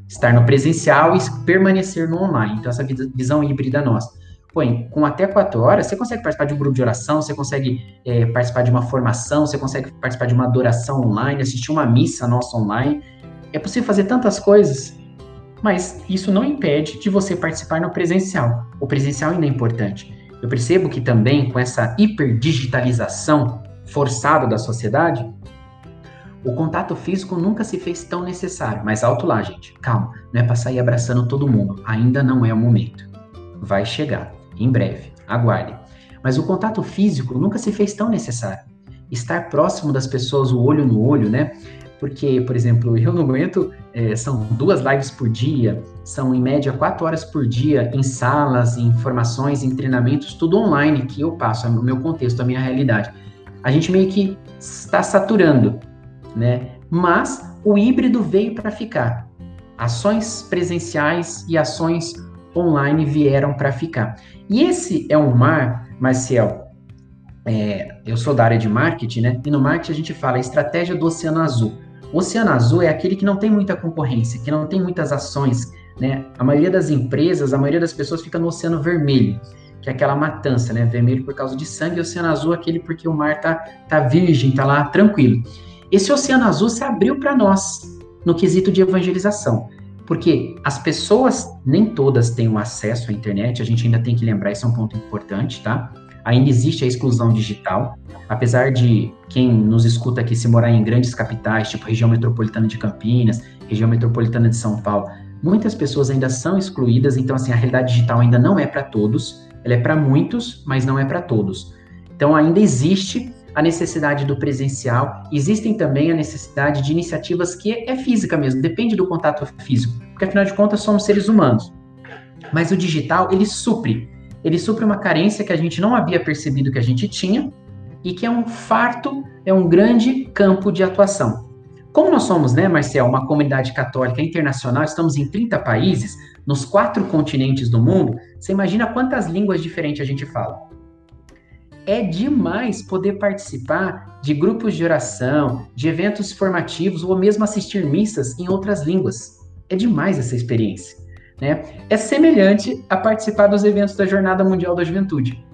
Estar 0.09 0.33
no 0.33 0.45
presencial 0.45 1.17
e 1.17 1.21
permanecer 1.45 2.09
no 2.09 2.23
online. 2.23 2.57
Então, 2.59 2.71
essa 2.71 2.87
visão 3.15 3.43
híbrida 3.43 3.81
nossa. 3.83 4.11
Pô, 4.55 4.61
com 4.91 5.05
até 5.05 5.27
quatro 5.27 5.61
horas, 5.61 5.89
você 5.89 5.97
consegue 5.97 6.23
participar 6.23 6.45
de 6.45 6.55
um 6.55 6.57
grupo 6.57 6.75
de 6.75 6.81
oração, 6.81 7.21
você 7.21 7.35
consegue 7.35 8.01
é, 8.07 8.25
participar 8.27 8.63
de 8.63 8.71
uma 8.71 8.83
formação, 8.83 9.45
você 9.45 9.59
consegue 9.59 9.91
participar 9.95 10.27
de 10.27 10.35
uma 10.35 10.45
adoração 10.45 11.01
online, 11.01 11.43
assistir 11.43 11.73
uma 11.73 11.85
missa 11.85 12.29
nossa 12.29 12.57
online. 12.57 13.03
É 13.53 13.59
possível 13.59 13.85
fazer 13.85 14.05
tantas 14.05 14.39
coisas 14.39 14.97
mas 15.65 16.05
isso 16.11 16.31
não 16.31 16.45
impede 16.45 17.01
de 17.01 17.09
você 17.09 17.35
participar 17.35 17.81
no 17.81 17.89
presencial. 17.89 18.67
O 18.79 18.87
presencial 18.87 19.31
ainda 19.31 19.47
é 19.47 19.49
importante. 19.49 20.15
Eu 20.43 20.47
percebo 20.47 20.91
que 20.91 21.01
também 21.01 21.51
com 21.51 21.59
essa 21.59 21.97
hiperdigitalização 21.99 23.63
forçada 23.87 24.47
da 24.47 24.59
sociedade, 24.59 25.27
o 26.45 26.55
contato 26.55 26.95
físico 26.95 27.37
nunca 27.37 27.65
se 27.65 27.81
fez 27.81 28.05
tão 28.05 28.23
necessário. 28.23 28.83
Mas 28.85 29.03
alto 29.03 29.27
lá, 29.27 29.41
gente. 29.41 29.73
Calma, 29.81 30.13
não 30.35 30.43
é 30.43 30.45
para 30.45 30.55
sair 30.55 30.79
abraçando 30.79 31.27
todo 31.27 31.49
mundo. 31.49 31.83
Ainda 31.87 32.23
não 32.23 32.45
é 32.45 32.53
o 32.53 32.57
momento. 32.59 33.09
Vai 33.59 33.87
chegar, 33.87 34.35
em 34.59 34.71
breve. 34.71 35.13
Aguarde. 35.27 35.75
Mas 36.23 36.39
o 36.39 36.45
contato 36.45 36.83
físico 36.83 37.39
nunca 37.39 37.59
se 37.59 37.73
fez 37.73 37.93
tão 37.95 38.09
necessário. 38.09 38.65
Estar 39.11 39.49
próximo 39.49 39.93
das 39.93 40.07
pessoas, 40.07 40.53
o 40.53 40.63
olho 40.63 40.85
no 40.85 41.01
olho, 41.01 41.29
né? 41.29 41.53
porque, 42.05 42.39
por 42.43 42.55
exemplo, 42.55 42.99
eu 42.99 43.15
no 43.15 43.27
momento 43.27 43.73
é, 43.95 44.15
são 44.15 44.47
duas 44.51 44.83
lives 44.83 45.11
por 45.11 45.27
dia, 45.27 45.83
são 46.05 46.35
em 46.35 46.41
média 46.43 46.71
quatro 46.71 47.07
horas 47.07 47.25
por 47.25 47.47
dia 47.47 47.91
em 47.95 48.03
salas, 48.03 48.77
em 48.77 48.93
formações, 48.99 49.63
em 49.63 49.75
treinamentos, 49.75 50.35
tudo 50.35 50.59
online 50.59 51.07
que 51.07 51.23
eu 51.23 51.33
passo, 51.33 51.67
é 51.67 51.71
o 51.71 51.83
meu 51.83 51.99
contexto, 52.01 52.43
a 52.43 52.45
minha 52.45 52.61
realidade. 52.61 53.11
A 53.63 53.71
gente 53.71 53.91
meio 53.91 54.11
que 54.11 54.37
está 54.61 55.03
saturando, 55.03 55.81
né? 56.37 56.73
Mas 56.91 57.43
o 57.65 57.79
híbrido 57.79 58.23
veio 58.23 58.55
para 58.55 58.71
ficar. 58.71 59.27
Ações 59.79 60.47
presenciais 60.51 61.47
e 61.49 61.57
ações 61.57 62.13
online 62.57 63.05
vieram 63.05 63.55
para 63.55 63.73
ficar. 63.73 64.17
E 64.49 64.63
esse 64.63 65.07
é 65.11 65.19
um 65.19 65.35
mar, 65.35 65.89
Marcel, 65.99 66.65
é, 67.45 67.89
eu 68.07 68.17
sou 68.17 68.35
da 68.35 68.45
área 68.45 68.59
de 68.59 68.69
marketing, 68.69 69.21
né? 69.21 69.41
E 69.45 69.51
no 69.51 69.61
marketing 69.61 69.93
a 69.93 69.95
gente 69.95 70.15
fala 70.15 70.37
a 70.37 70.41
estratégia 70.41 70.95
do 70.95 71.07
Oceano 71.07 71.41
Azul. 71.41 71.73
O 72.13 72.19
Oceano 72.19 72.51
Azul 72.51 72.83
é 72.83 72.89
aquele 72.89 73.17
que 73.17 73.25
não 73.25 73.37
tem 73.37 73.51
muita 73.51 73.77
concorrência, 73.77 74.41
que 74.41 74.51
não 74.51 74.67
tem 74.67 74.83
muitas 74.83 75.13
ações, 75.13 75.71
né? 76.01 76.25
A 76.39 76.45
maioria 76.45 76.71
das 76.71 76.91
empresas, 76.91 77.53
a 77.53 77.59
maioria 77.59 77.81
das 77.81 77.93
pessoas 77.93 78.23
fica 78.23 78.39
no 78.39 78.47
Oceano 78.47 78.83
Vermelho, 78.83 79.39
que 79.83 79.91
é 79.91 79.93
aquela 79.93 80.17
matança, 80.17 80.73
né? 80.73 80.85
Vermelho 80.87 81.25
por 81.25 81.35
causa 81.35 81.57
de 81.57 81.67
sangue, 81.67 81.99
e 81.99 82.01
Oceano 82.01 82.29
Azul 82.29 82.53
é 82.55 82.57
aquele 82.57 82.79
porque 82.79 83.07
o 83.07 83.13
mar 83.13 83.41
tá, 83.41 83.57
tá 83.89 84.01
virgem, 84.01 84.53
tá 84.53 84.65
lá 84.65 84.85
tranquilo. 84.85 85.43
Esse 85.93 86.13
Oceano 86.13 86.45
Azul 86.45 86.71
se 86.71 86.83
abriu 86.83 87.19
para 87.21 87.37
nós 87.37 87.83
no 88.25 88.35
quesito 88.35 88.73
de 88.73 88.81
evangelização. 88.81 89.69
Porque 90.07 90.57
as 90.65 90.79
pessoas, 90.79 91.49
nem 91.65 91.87
todas 91.87 92.31
têm 92.31 92.49
um 92.49 92.59
acesso 92.59 93.11
à 93.11 93.15
internet, 93.15 93.63
a 93.63 93.65
gente 93.65 93.85
ainda 93.85 93.99
tem 93.99 94.15
que 94.15 94.25
lembrar, 94.25 94.53
isso 94.53 94.67
é 94.67 94.69
um 94.69 94.73
ponto 94.73 94.97
importante, 94.97 95.63
tá? 95.63 95.93
Ainda 96.25 96.49
existe 96.49 96.85
a 96.85 96.87
exclusão 96.87 97.33
digital, 97.33 97.99
apesar 98.29 98.73
de 98.73 99.13
quem 99.29 99.53
nos 99.53 99.85
escuta 99.85 100.21
aqui 100.21 100.35
se 100.35 100.49
morar 100.49 100.71
em 100.71 100.83
grandes 100.83 101.15
capitais, 101.15 101.71
tipo 101.71 101.87
região 101.87 102.09
metropolitana 102.09 102.67
de 102.67 102.79
Campinas, 102.79 103.43
região 103.67 103.89
metropolitana 103.89 104.49
de 104.49 104.57
São 104.57 104.81
Paulo, 104.81 105.09
muitas 105.43 105.75
pessoas 105.75 106.11
ainda 106.11 106.31
são 106.31 106.57
excluídas, 106.57 107.17
então 107.17 107.37
assim, 107.37 107.53
a 107.53 107.57
realidade 107.57 107.93
digital 107.93 108.21
ainda 108.21 108.39
não 108.39 108.59
é 108.59 108.67
para 108.67 108.83
todos, 108.83 109.47
ela 109.63 109.75
é 109.75 109.81
para 109.81 109.97
muitos, 109.97 110.63
mas 110.67 110.87
não 110.87 110.99
é 110.99 111.05
para 111.05 111.21
todos. 111.21 111.75
Então 112.15 112.37
ainda 112.37 112.61
existe 112.61 113.34
a 113.55 113.63
necessidade 113.63 114.25
do 114.25 114.37
presencial, 114.37 115.23
existem 115.33 115.77
também 115.77 116.11
a 116.11 116.15
necessidade 116.15 116.83
de 116.83 116.91
iniciativas 116.91 117.55
que 117.55 117.73
é 117.89 117.97
física 117.97 118.37
mesmo, 118.37 118.61
depende 118.61 118.97
do 118.97 119.07
contato 119.07 119.47
físico, 119.63 119.95
porque 120.11 120.25
afinal 120.25 120.45
de 120.45 120.55
contas 120.55 120.81
somos 120.81 121.05
seres 121.05 121.29
humanos. 121.29 121.73
Mas 122.53 122.73
o 122.73 122.77
digital, 122.77 123.33
ele 123.33 123.47
supre, 123.47 124.09
ele 124.43 124.59
supre 124.59 124.85
uma 124.85 124.99
carência 124.99 125.45
que 125.45 125.53
a 125.53 125.57
gente 125.57 125.81
não 125.81 125.95
havia 125.95 126.19
percebido 126.19 126.73
que 126.73 126.79
a 126.79 126.83
gente 126.83 127.09
tinha 127.09 127.53
e 128.03 128.13
que 128.13 128.27
é 128.27 128.31
um 128.31 128.47
farto, 128.47 129.25
é 129.47 129.55
um 129.55 129.69
grande 129.69 130.27
campo 130.35 130.73
de 130.73 130.83
atuação. 130.83 131.49
Como 131.93 132.11
nós 132.11 132.25
somos, 132.25 132.53
né, 132.53 132.67
Marcel, 132.67 133.07
uma 133.07 133.25
comunidade 133.25 133.73
católica 133.73 134.21
internacional, 134.21 134.83
estamos 134.83 135.17
em 135.17 135.29
30 135.29 135.61
países, 135.61 136.17
nos 136.45 136.65
quatro 136.65 137.05
continentes 137.05 137.71
do 137.71 137.81
mundo, 137.81 138.19
você 138.39 138.51
imagina 138.51 138.89
quantas 138.89 139.27
línguas 139.27 139.63
diferentes 139.63 140.03
a 140.03 140.05
gente 140.05 140.27
fala 140.27 140.74
é 141.87 142.03
demais 142.03 142.83
poder 142.83 143.15
participar 143.15 144.21
de 144.23 144.33
grupos 144.33 144.75
de 144.75 144.85
oração, 144.85 145.67
de 145.75 145.89
eventos 145.89 146.33
formativos 146.33 147.05
ou 147.05 147.17
mesmo 147.17 147.45
assistir 147.45 147.85
missas 147.85 148.39
em 148.39 148.49
outras 148.49 148.83
línguas. 148.83 149.39
É 149.69 149.77
demais 149.77 150.19
essa 150.19 150.35
experiência. 150.35 150.97
Né? 151.41 151.63
É 151.91 151.97
semelhante 151.97 152.85
a 152.89 152.97
participar 152.97 153.49
dos 153.49 153.65
eventos 153.65 153.97
da 153.97 154.07
Jornada 154.07 154.45
Mundial 154.45 154.75
da 154.75 154.85
Juventude, 154.85 155.45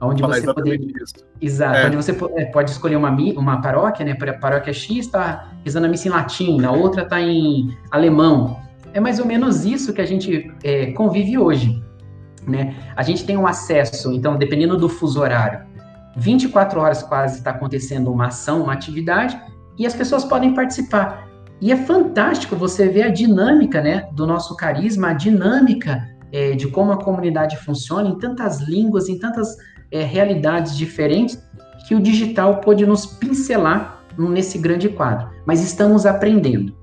onde 0.00 0.22
Fala 0.22 0.34
você 0.34 0.54
pode, 0.54 0.94
exato, 1.40 1.76
é. 1.76 1.86
onde 1.86 1.96
você 1.96 2.16
é, 2.36 2.44
pode 2.46 2.70
escolher 2.70 2.96
uma, 2.96 3.10
uma 3.10 3.60
paróquia, 3.60 4.04
né? 4.04 4.12
A 4.12 4.32
paróquia 4.34 4.72
X 4.72 5.06
está 5.06 5.50
rezando 5.64 5.86
a 5.86 5.88
missa 5.88 6.08
em 6.08 6.10
latim, 6.10 6.60
na 6.60 6.70
outra 6.70 7.02
está 7.02 7.20
em 7.20 7.76
alemão. 7.90 8.60
É 8.92 9.00
mais 9.00 9.18
ou 9.18 9.26
menos 9.26 9.64
isso 9.64 9.92
que 9.92 10.00
a 10.00 10.06
gente 10.06 10.52
é, 10.62 10.92
convive 10.92 11.38
hoje. 11.38 11.82
Né? 12.46 12.74
A 12.96 13.02
gente 13.02 13.24
tem 13.24 13.36
um 13.36 13.46
acesso, 13.46 14.12
então, 14.12 14.36
dependendo 14.36 14.76
do 14.76 14.88
fuso 14.88 15.20
horário, 15.20 15.69
24 16.16 16.80
horas 16.80 17.02
quase 17.02 17.38
está 17.38 17.50
acontecendo 17.50 18.12
uma 18.12 18.26
ação, 18.26 18.62
uma 18.62 18.72
atividade, 18.72 19.40
e 19.78 19.86
as 19.86 19.94
pessoas 19.94 20.24
podem 20.24 20.54
participar. 20.54 21.28
E 21.60 21.70
é 21.72 21.76
fantástico 21.76 22.56
você 22.56 22.88
ver 22.88 23.02
a 23.02 23.08
dinâmica 23.08 23.82
né, 23.82 24.08
do 24.12 24.26
nosso 24.26 24.56
carisma, 24.56 25.10
a 25.10 25.12
dinâmica 25.12 26.08
é, 26.32 26.52
de 26.52 26.68
como 26.68 26.92
a 26.92 27.02
comunidade 27.02 27.56
funciona 27.58 28.08
em 28.08 28.18
tantas 28.18 28.60
línguas, 28.60 29.08
em 29.08 29.18
tantas 29.18 29.56
é, 29.90 30.02
realidades 30.02 30.76
diferentes, 30.76 31.42
que 31.86 31.94
o 31.94 32.00
digital 32.00 32.60
pode 32.60 32.86
nos 32.86 33.06
pincelar 33.06 34.00
nesse 34.16 34.58
grande 34.58 34.88
quadro. 34.88 35.28
Mas 35.46 35.62
estamos 35.62 36.06
aprendendo, 36.06 36.74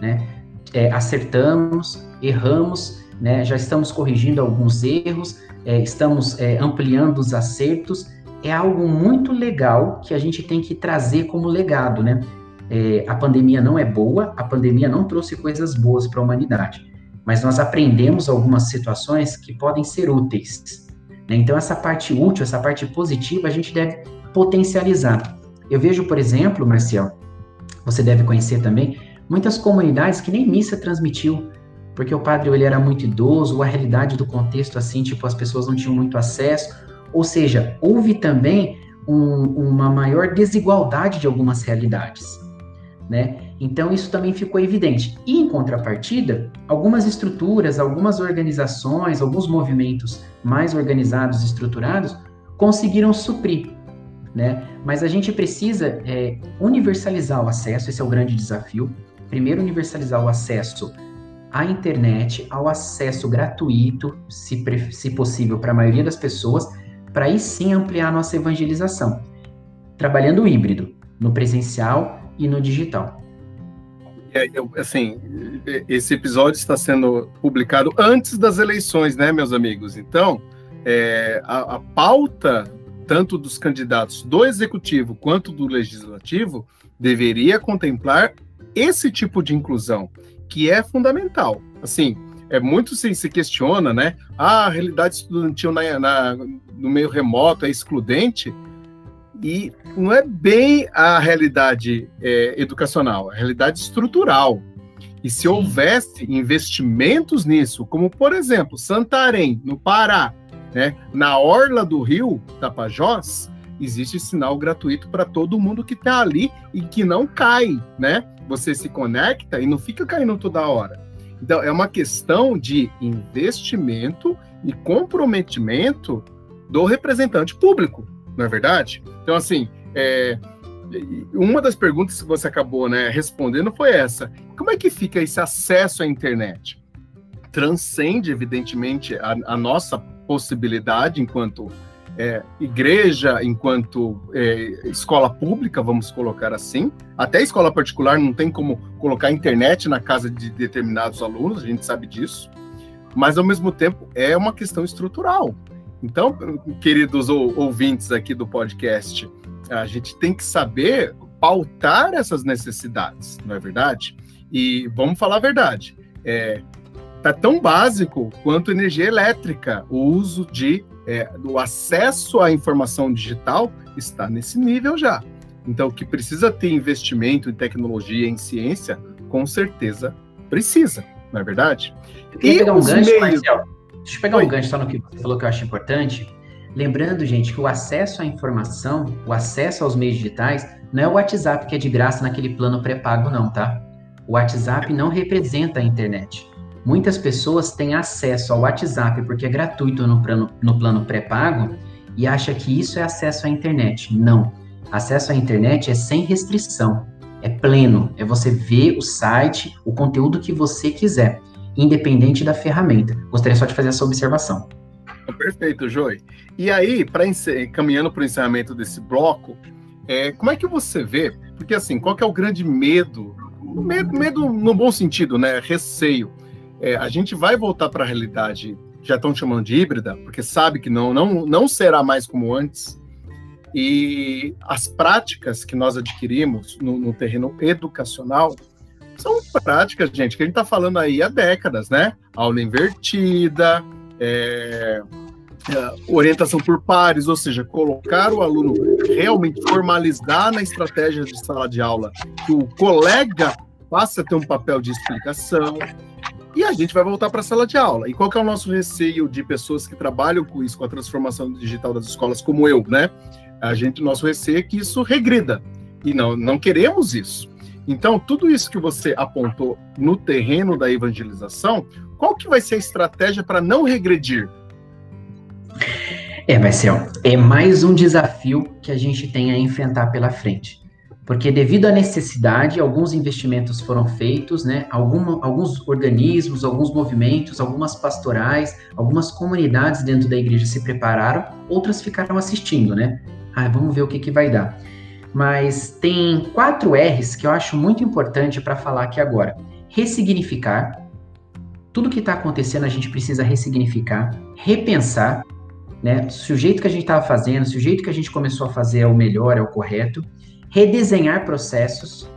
né? 0.00 0.26
É, 0.72 0.90
acertamos, 0.92 2.06
erramos, 2.22 3.04
né? 3.20 3.44
já 3.44 3.56
estamos 3.56 3.90
corrigindo 3.90 4.40
alguns 4.40 4.84
erros, 4.84 5.40
é, 5.64 5.80
estamos 5.82 6.38
é, 6.38 6.58
ampliando 6.58 7.18
os 7.18 7.34
acertos, 7.34 8.06
é 8.42 8.52
algo 8.52 8.88
muito 8.88 9.32
legal 9.32 10.00
que 10.00 10.14
a 10.14 10.18
gente 10.18 10.42
tem 10.42 10.60
que 10.60 10.74
trazer 10.74 11.24
como 11.24 11.48
legado, 11.48 12.02
né? 12.02 12.20
É, 12.70 13.04
a 13.08 13.14
pandemia 13.14 13.60
não 13.60 13.78
é 13.78 13.84
boa, 13.84 14.32
a 14.36 14.44
pandemia 14.44 14.88
não 14.88 15.04
trouxe 15.04 15.36
coisas 15.36 15.74
boas 15.74 16.06
para 16.06 16.20
a 16.20 16.22
humanidade, 16.22 16.86
mas 17.24 17.42
nós 17.42 17.58
aprendemos 17.58 18.28
algumas 18.28 18.68
situações 18.68 19.36
que 19.36 19.52
podem 19.52 19.82
ser 19.82 20.08
úteis. 20.08 20.86
Né? 21.28 21.36
Então, 21.36 21.56
essa 21.56 21.74
parte 21.74 22.12
útil, 22.12 22.44
essa 22.44 22.60
parte 22.60 22.86
positiva, 22.86 23.48
a 23.48 23.50
gente 23.50 23.74
deve 23.74 24.04
potencializar. 24.32 25.36
Eu 25.68 25.80
vejo, 25.80 26.04
por 26.04 26.16
exemplo, 26.16 26.64
Marcial, 26.64 27.18
você 27.84 28.02
deve 28.02 28.22
conhecer 28.22 28.62
também, 28.62 28.98
muitas 29.28 29.58
comunidades 29.58 30.20
que 30.20 30.30
nem 30.30 30.48
missa 30.48 30.76
transmitiu, 30.76 31.50
porque 31.94 32.14
o 32.14 32.20
padre 32.20 32.50
ele 32.50 32.64
era 32.64 32.78
muito 32.78 33.04
idoso, 33.04 33.56
ou 33.56 33.62
a 33.62 33.66
realidade 33.66 34.16
do 34.16 34.24
contexto 34.24 34.78
assim, 34.78 35.02
tipo, 35.02 35.26
as 35.26 35.34
pessoas 35.34 35.66
não 35.66 35.74
tinham 35.74 35.94
muito 35.94 36.16
acesso, 36.16 36.74
ou 37.12 37.24
seja, 37.24 37.76
houve 37.80 38.14
também 38.14 38.78
um, 39.06 39.44
uma 39.68 39.90
maior 39.90 40.34
desigualdade 40.34 41.18
de 41.18 41.26
algumas 41.26 41.62
realidades. 41.62 42.40
Né? 43.08 43.38
Então, 43.58 43.92
isso 43.92 44.10
também 44.10 44.32
ficou 44.32 44.60
evidente. 44.60 45.18
E, 45.26 45.40
em 45.40 45.48
contrapartida, 45.48 46.50
algumas 46.68 47.06
estruturas, 47.06 47.80
algumas 47.80 48.20
organizações, 48.20 49.20
alguns 49.20 49.48
movimentos 49.48 50.24
mais 50.44 50.74
organizados 50.74 51.42
estruturados 51.42 52.16
conseguiram 52.56 53.12
suprir. 53.12 53.70
Né? 54.32 54.64
Mas 54.84 55.02
a 55.02 55.08
gente 55.08 55.32
precisa 55.32 56.00
é, 56.06 56.38
universalizar 56.60 57.44
o 57.44 57.48
acesso, 57.48 57.90
esse 57.90 58.00
é 58.00 58.04
o 58.04 58.08
grande 58.08 58.36
desafio. 58.36 58.88
Primeiro, 59.28 59.60
universalizar 59.60 60.24
o 60.24 60.28
acesso 60.28 60.92
à 61.50 61.64
internet, 61.64 62.46
ao 62.48 62.68
acesso 62.68 63.28
gratuito, 63.28 64.16
se, 64.28 64.64
se 64.92 65.10
possível, 65.10 65.58
para 65.58 65.72
a 65.72 65.74
maioria 65.74 66.04
das 66.04 66.16
pessoas, 66.16 66.68
para 67.12 67.26
aí 67.26 67.38
sim 67.38 67.72
ampliar 67.72 68.12
nossa 68.12 68.36
evangelização, 68.36 69.22
trabalhando 69.96 70.46
híbrido, 70.46 70.94
no 71.18 71.32
presencial 71.32 72.20
e 72.38 72.48
no 72.48 72.60
digital. 72.60 73.20
É, 74.32 74.48
eu, 74.54 74.70
assim, 74.76 75.20
esse 75.88 76.14
episódio 76.14 76.56
está 76.56 76.76
sendo 76.76 77.28
publicado 77.42 77.92
antes 77.98 78.38
das 78.38 78.58
eleições, 78.58 79.16
né, 79.16 79.32
meus 79.32 79.52
amigos? 79.52 79.96
Então, 79.96 80.40
é, 80.84 81.42
a, 81.44 81.76
a 81.76 81.80
pauta, 81.80 82.64
tanto 83.06 83.36
dos 83.36 83.58
candidatos 83.58 84.22
do 84.22 84.44
executivo 84.44 85.16
quanto 85.16 85.50
do 85.50 85.66
legislativo, 85.66 86.66
deveria 86.98 87.58
contemplar 87.58 88.32
esse 88.74 89.10
tipo 89.10 89.42
de 89.42 89.54
inclusão, 89.54 90.08
que 90.48 90.70
é 90.70 90.82
fundamental. 90.82 91.60
Assim, 91.82 92.16
é 92.50 92.60
muito 92.60 92.94
se, 92.94 93.14
se 93.14 93.28
questiona, 93.30 93.94
né? 93.94 94.16
Ah, 94.36 94.66
a 94.66 94.68
realidade 94.68 95.14
estudantil 95.14 95.72
na, 95.72 95.98
na, 95.98 96.36
no 96.36 96.90
meio 96.90 97.08
remoto 97.08 97.64
é 97.64 97.70
excludente, 97.70 98.52
e 99.42 99.72
não 99.96 100.12
é 100.12 100.22
bem 100.22 100.86
a 100.92 101.18
realidade 101.18 102.08
é, 102.20 102.60
educacional, 102.60 103.32
é 103.32 103.36
a 103.36 103.38
realidade 103.38 103.78
estrutural. 103.78 104.62
E 105.22 105.30
se 105.30 105.42
Sim. 105.42 105.48
houvesse 105.48 106.24
investimentos 106.30 107.44
nisso, 107.44 107.86
como 107.86 108.10
por 108.10 108.32
exemplo, 108.32 108.76
Santarém, 108.76 109.60
no 109.64 109.78
Pará, 109.78 110.34
né, 110.74 110.94
na 111.12 111.38
orla 111.38 111.84
do 111.84 112.02
rio 112.02 112.40
Tapajós, 112.60 113.50
existe 113.80 114.20
sinal 114.20 114.56
gratuito 114.58 115.08
para 115.08 115.24
todo 115.24 115.58
mundo 115.58 115.84
que 115.84 115.94
está 115.94 116.20
ali 116.20 116.50
e 116.72 116.82
que 116.82 117.02
não 117.02 117.26
cai, 117.26 117.82
né? 117.98 118.24
Você 118.46 118.74
se 118.74 118.88
conecta 118.88 119.60
e 119.60 119.66
não 119.66 119.78
fica 119.78 120.04
caindo 120.04 120.36
toda 120.36 120.66
hora. 120.66 121.09
Então, 121.42 121.62
é 121.62 121.70
uma 121.70 121.88
questão 121.88 122.58
de 122.58 122.90
investimento 123.00 124.36
e 124.64 124.72
comprometimento 124.72 126.24
do 126.68 126.84
representante 126.84 127.54
público, 127.54 128.06
não 128.36 128.44
é 128.44 128.48
verdade? 128.48 129.02
Então, 129.22 129.34
assim, 129.34 129.68
é, 129.94 130.38
uma 131.32 131.60
das 131.60 131.74
perguntas 131.74 132.20
que 132.20 132.28
você 132.28 132.48
acabou 132.48 132.88
né, 132.88 133.08
respondendo 133.08 133.72
foi 133.72 133.90
essa: 133.90 134.30
como 134.56 134.70
é 134.70 134.76
que 134.76 134.90
fica 134.90 135.20
esse 135.20 135.40
acesso 135.40 136.02
à 136.02 136.06
internet? 136.06 136.80
Transcende, 137.52 138.30
evidentemente, 138.30 139.16
a, 139.16 139.34
a 139.46 139.56
nossa 139.56 139.98
possibilidade 139.98 141.20
enquanto 141.20 141.70
é, 142.20 142.42
igreja, 142.60 143.42
enquanto 143.42 144.20
é, 144.34 144.88
escola 144.90 145.30
pública, 145.30 145.82
vamos 145.82 146.10
colocar 146.10 146.52
assim. 146.52 146.92
Até 147.16 147.40
escola 147.40 147.72
particular 147.72 148.18
não 148.18 148.34
tem 148.34 148.50
como 148.50 148.76
colocar 148.98 149.30
internet 149.30 149.88
na 149.88 149.98
casa 149.98 150.30
de 150.30 150.50
determinados 150.50 151.22
alunos, 151.22 151.64
a 151.64 151.66
gente 151.66 151.86
sabe 151.86 152.06
disso. 152.06 152.50
Mas, 153.16 153.38
ao 153.38 153.44
mesmo 153.44 153.72
tempo, 153.72 154.06
é 154.14 154.36
uma 154.36 154.52
questão 154.52 154.84
estrutural. 154.84 155.54
Então, 156.02 156.36
queridos 156.78 157.30
ouvintes 157.30 158.12
aqui 158.12 158.34
do 158.34 158.46
podcast, 158.46 159.26
a 159.70 159.86
gente 159.86 160.14
tem 160.18 160.34
que 160.34 160.44
saber 160.44 161.14
pautar 161.40 162.12
essas 162.12 162.44
necessidades, 162.44 163.38
não 163.46 163.56
é 163.56 163.58
verdade? 163.58 164.14
E 164.52 164.88
vamos 164.94 165.18
falar 165.18 165.36
a 165.36 165.40
verdade. 165.40 165.96
É, 166.22 166.60
tá 167.22 167.32
tão 167.32 167.58
básico 167.58 168.30
quanto 168.42 168.70
energia 168.70 169.06
elétrica. 169.06 169.86
O 169.88 170.04
uso 170.04 170.44
de 170.44 170.84
é, 171.10 171.28
do 171.38 171.58
acesso 171.58 172.40
à 172.40 172.52
informação 172.52 173.12
digital 173.12 173.72
está 173.96 174.30
nesse 174.30 174.56
nível 174.58 174.96
já. 174.96 175.20
Então, 175.66 175.90
que 175.90 176.04
precisa 176.04 176.52
ter 176.52 176.70
investimento 176.70 177.50
em 177.50 177.52
tecnologia, 177.52 178.28
em 178.28 178.36
ciência, 178.36 178.96
com 179.28 179.44
certeza 179.44 180.14
precisa, 180.48 181.04
não 181.32 181.40
é 181.40 181.44
verdade? 181.44 181.94
e 182.40 182.58
pegar 182.58 182.72
um 182.72 182.80
gancho, 182.80 183.10
meios... 183.10 183.20
Marcel. 183.20 183.64
Deixa 184.04 184.16
eu 184.16 184.20
pegar 184.22 184.36
Oi. 184.38 184.44
um 184.44 184.48
gancho 184.48 184.68
só 184.68 184.78
no 184.78 184.86
que 184.86 184.98
você 184.98 185.18
falou 185.18 185.36
que 185.36 185.44
eu 185.44 185.48
acho 185.48 185.64
importante. 185.64 186.28
Lembrando, 186.74 187.26
gente, 187.26 187.52
que 187.52 187.60
o 187.60 187.66
acesso 187.66 188.22
à 188.22 188.24
informação, 188.24 189.06
o 189.26 189.32
acesso 189.32 189.84
aos 189.84 189.96
meios 189.96 190.16
digitais, 190.16 190.66
não 190.92 191.02
é 191.02 191.08
o 191.08 191.12
WhatsApp 191.12 191.66
que 191.66 191.74
é 191.74 191.78
de 191.78 191.88
graça 191.88 192.22
naquele 192.22 192.54
plano 192.54 192.82
pré-pago, 192.82 193.30
não, 193.30 193.52
tá? 193.52 193.82
O 194.26 194.32
WhatsApp 194.34 194.92
não 194.92 195.08
representa 195.08 195.80
a 195.80 195.82
internet. 195.82 196.49
Muitas 196.84 197.18
pessoas 197.18 197.72
têm 197.72 197.94
acesso 197.94 198.52
ao 198.52 198.60
WhatsApp 198.60 199.22
porque 199.22 199.46
é 199.46 199.48
gratuito 199.48 200.06
no 200.06 200.22
plano, 200.22 200.50
no 200.62 200.78
plano 200.78 201.04
pré-pago 201.04 201.74
e 202.16 202.26
acha 202.26 202.54
que 202.54 202.78
isso 202.78 202.98
é 202.98 203.02
acesso 203.02 203.46
à 203.46 203.50
internet. 203.50 204.16
Não. 204.16 204.52
Acesso 204.90 205.32
à 205.32 205.34
internet 205.34 205.90
é 205.90 205.94
sem 205.94 206.24
restrição, 206.24 207.06
é 207.42 207.48
pleno, 207.48 208.12
é 208.16 208.24
você 208.24 208.50
ver 208.50 208.96
o 208.98 209.02
site, 209.02 209.76
o 209.84 209.92
conteúdo 209.92 210.40
que 210.40 210.52
você 210.52 210.90
quiser, 210.90 211.40
independente 211.76 212.42
da 212.42 212.52
ferramenta. 212.52 213.14
Gostaria 213.30 213.56
só 213.56 213.66
de 213.66 213.74
fazer 213.74 213.90
essa 213.90 214.04
observação. 214.04 214.68
Perfeito, 215.38 215.88
Joy. 215.88 216.20
E 216.58 216.70
aí, 216.70 217.04
para 217.04 217.24
caminhando 217.72 218.10
para 218.10 218.22
o 218.22 218.24
encerramento 218.24 218.74
desse 218.74 219.00
bloco, 219.00 219.56
é, 220.08 220.32
como 220.32 220.50
é 220.50 220.56
que 220.56 220.66
você 220.66 221.04
vê? 221.04 221.32
Porque 221.56 221.74
assim, 221.74 221.98
qual 222.00 222.16
é 222.20 222.24
o 222.24 222.32
grande 222.32 222.64
medo? 222.64 223.36
Medo, 223.62 224.12
medo 224.12 224.52
no 224.52 224.74
bom 224.74 224.90
sentido, 224.90 225.38
né? 225.38 225.60
Receio. 225.60 226.32
É, 226.80 226.96
a 226.96 227.08
gente 227.08 227.34
vai 227.34 227.56
voltar 227.56 227.88
para 227.88 228.04
a 228.04 228.06
realidade, 228.06 228.76
já 229.02 229.16
estão 229.16 229.34
chamando 229.34 229.64
de 229.64 229.76
híbrida, 229.76 230.16
porque 230.16 230.42
sabe 230.42 230.80
que 230.80 230.90
não, 230.90 231.12
não, 231.12 231.46
não 231.46 231.68
será 231.68 232.02
mais 232.02 232.26
como 232.26 232.54
antes. 232.54 232.98
E 233.74 234.54
as 234.62 234.88
práticas 234.88 235.64
que 235.64 235.76
nós 235.76 235.96
adquirimos 235.96 236.78
no, 236.80 236.98
no 236.98 237.12
terreno 237.12 237.54
educacional 237.60 238.56
são 239.16 239.38
práticas, 239.62 240.10
gente, 240.10 240.36
que 240.36 240.42
a 240.42 240.46
gente 240.46 240.52
está 240.52 240.64
falando 240.64 240.98
aí 240.98 241.22
há 241.22 241.28
décadas, 241.28 241.90
né? 241.90 242.14
Aula 242.34 242.60
invertida, 242.60 243.84
é, 244.18 245.02
é, 245.68 245.94
orientação 246.08 246.58
por 246.58 246.80
pares, 246.80 247.28
ou 247.28 247.36
seja, 247.36 247.62
colocar 247.62 248.32
o 248.32 248.42
aluno 248.42 248.74
realmente 249.06 249.60
formalizar 249.68 250.52
na 250.52 250.62
estratégia 250.62 251.22
de 251.22 251.38
sala 251.44 251.68
de 251.68 251.80
aula, 251.80 252.10
que 252.46 252.52
o 252.52 252.66
colega 252.66 253.54
passe 253.90 254.20
a 254.20 254.24
ter 254.24 254.34
um 254.34 254.40
papel 254.40 254.80
de 254.80 254.90
explicação, 254.90 255.76
e 256.54 256.64
a 256.64 256.72
gente 256.72 256.92
vai 256.92 257.04
voltar 257.04 257.30
para 257.30 257.40
a 257.40 257.44
sala 257.44 257.66
de 257.66 257.76
aula. 257.76 258.08
E 258.08 258.14
qual 258.14 258.28
que 258.28 258.36
é 258.36 258.40
o 258.40 258.44
nosso 258.44 258.72
receio 258.72 259.28
de 259.28 259.42
pessoas 259.42 259.86
que 259.86 259.94
trabalham 259.94 260.44
com 260.44 260.62
isso, 260.62 260.76
com 260.76 260.84
a 260.84 260.88
transformação 260.88 261.52
digital 261.52 261.94
das 261.94 262.06
escolas, 262.06 262.42
como 262.42 262.68
eu, 262.68 262.84
né? 262.88 263.10
A 263.60 263.74
gente, 263.74 264.02
nosso 264.02 264.26
receio 264.26 264.58
é 264.58 264.62
que 264.62 264.78
isso 264.78 265.02
regrida. 265.02 265.62
E 266.04 266.14
não, 266.14 266.36
não 266.36 266.58
queremos 266.58 267.14
isso. 267.14 267.48
Então, 267.86 268.18
tudo 268.18 268.50
isso 268.50 268.70
que 268.70 268.78
você 268.78 269.14
apontou 269.16 269.78
no 269.98 270.16
terreno 270.16 270.76
da 270.76 270.90
evangelização, 270.90 271.86
qual 272.18 272.34
que 272.34 272.48
vai 272.48 272.60
ser 272.60 272.76
a 272.76 272.78
estratégia 272.78 273.42
para 273.42 273.60
não 273.60 273.82
regredir? 273.82 274.48
É, 276.46 276.58
Marcel, 276.58 277.06
é 277.22 277.36
mais 277.36 277.84
um 277.84 277.94
desafio 277.94 278.64
que 278.82 278.90
a 278.90 278.96
gente 278.96 279.28
tem 279.28 279.52
a 279.52 279.58
enfrentar 279.58 280.06
pela 280.08 280.30
frente. 280.30 280.79
Porque 281.30 281.52
devido 281.52 281.84
à 281.86 281.92
necessidade, 281.92 282.80
alguns 282.80 283.12
investimentos 283.12 283.80
foram 283.80 284.04
feitos, 284.04 284.64
né? 284.64 284.88
Algum, 284.90 285.38
alguns 285.44 285.86
organismos, 285.86 286.64
alguns 286.64 286.92
movimentos, 286.92 287.60
algumas 287.60 287.94
pastorais, 287.94 288.76
algumas 288.96 289.30
comunidades 289.30 290.02
dentro 290.02 290.28
da 290.28 290.34
igreja 290.34 290.66
se 290.66 290.82
prepararam, 290.82 291.44
outras 291.68 292.02
ficaram 292.02 292.36
assistindo, 292.36 292.96
né? 292.96 293.22
Ah, 293.54 293.68
vamos 293.68 293.94
ver 293.94 294.02
o 294.02 294.08
que, 294.08 294.18
que 294.18 294.32
vai 294.32 294.50
dar. 294.50 294.76
Mas 295.32 295.96
tem 296.00 296.50
quatro 296.52 296.94
R's 296.96 297.36
que 297.36 297.46
eu 297.46 297.52
acho 297.52 297.76
muito 297.76 298.02
importante 298.02 298.60
para 298.60 298.74
falar 298.74 299.04
aqui 299.04 299.20
agora. 299.20 299.56
Ressignificar. 299.88 301.00
Tudo 301.92 302.10
que 302.10 302.18
está 302.18 302.32
acontecendo 302.32 302.86
a 302.86 302.88
gente 302.88 303.08
precisa 303.08 303.44
ressignificar, 303.44 304.32
repensar, 304.56 305.44
né? 306.02 306.28
Se 306.28 306.52
o 306.52 306.56
jeito 306.56 306.82
que 306.82 306.88
a 306.88 306.90
gente 306.90 307.02
estava 307.02 307.24
fazendo, 307.24 307.66
se 307.66 307.76
o 307.76 307.80
jeito 307.80 308.02
que 308.02 308.10
a 308.10 308.14
gente 308.14 308.32
começou 308.32 308.66
a 308.66 308.70
fazer 308.70 309.02
é 309.02 309.06
o 309.06 309.14
melhor, 309.14 309.56
é 309.56 309.62
o 309.62 309.68
correto, 309.68 310.24
redesenhar 310.70 311.44
processos. 311.44 312.30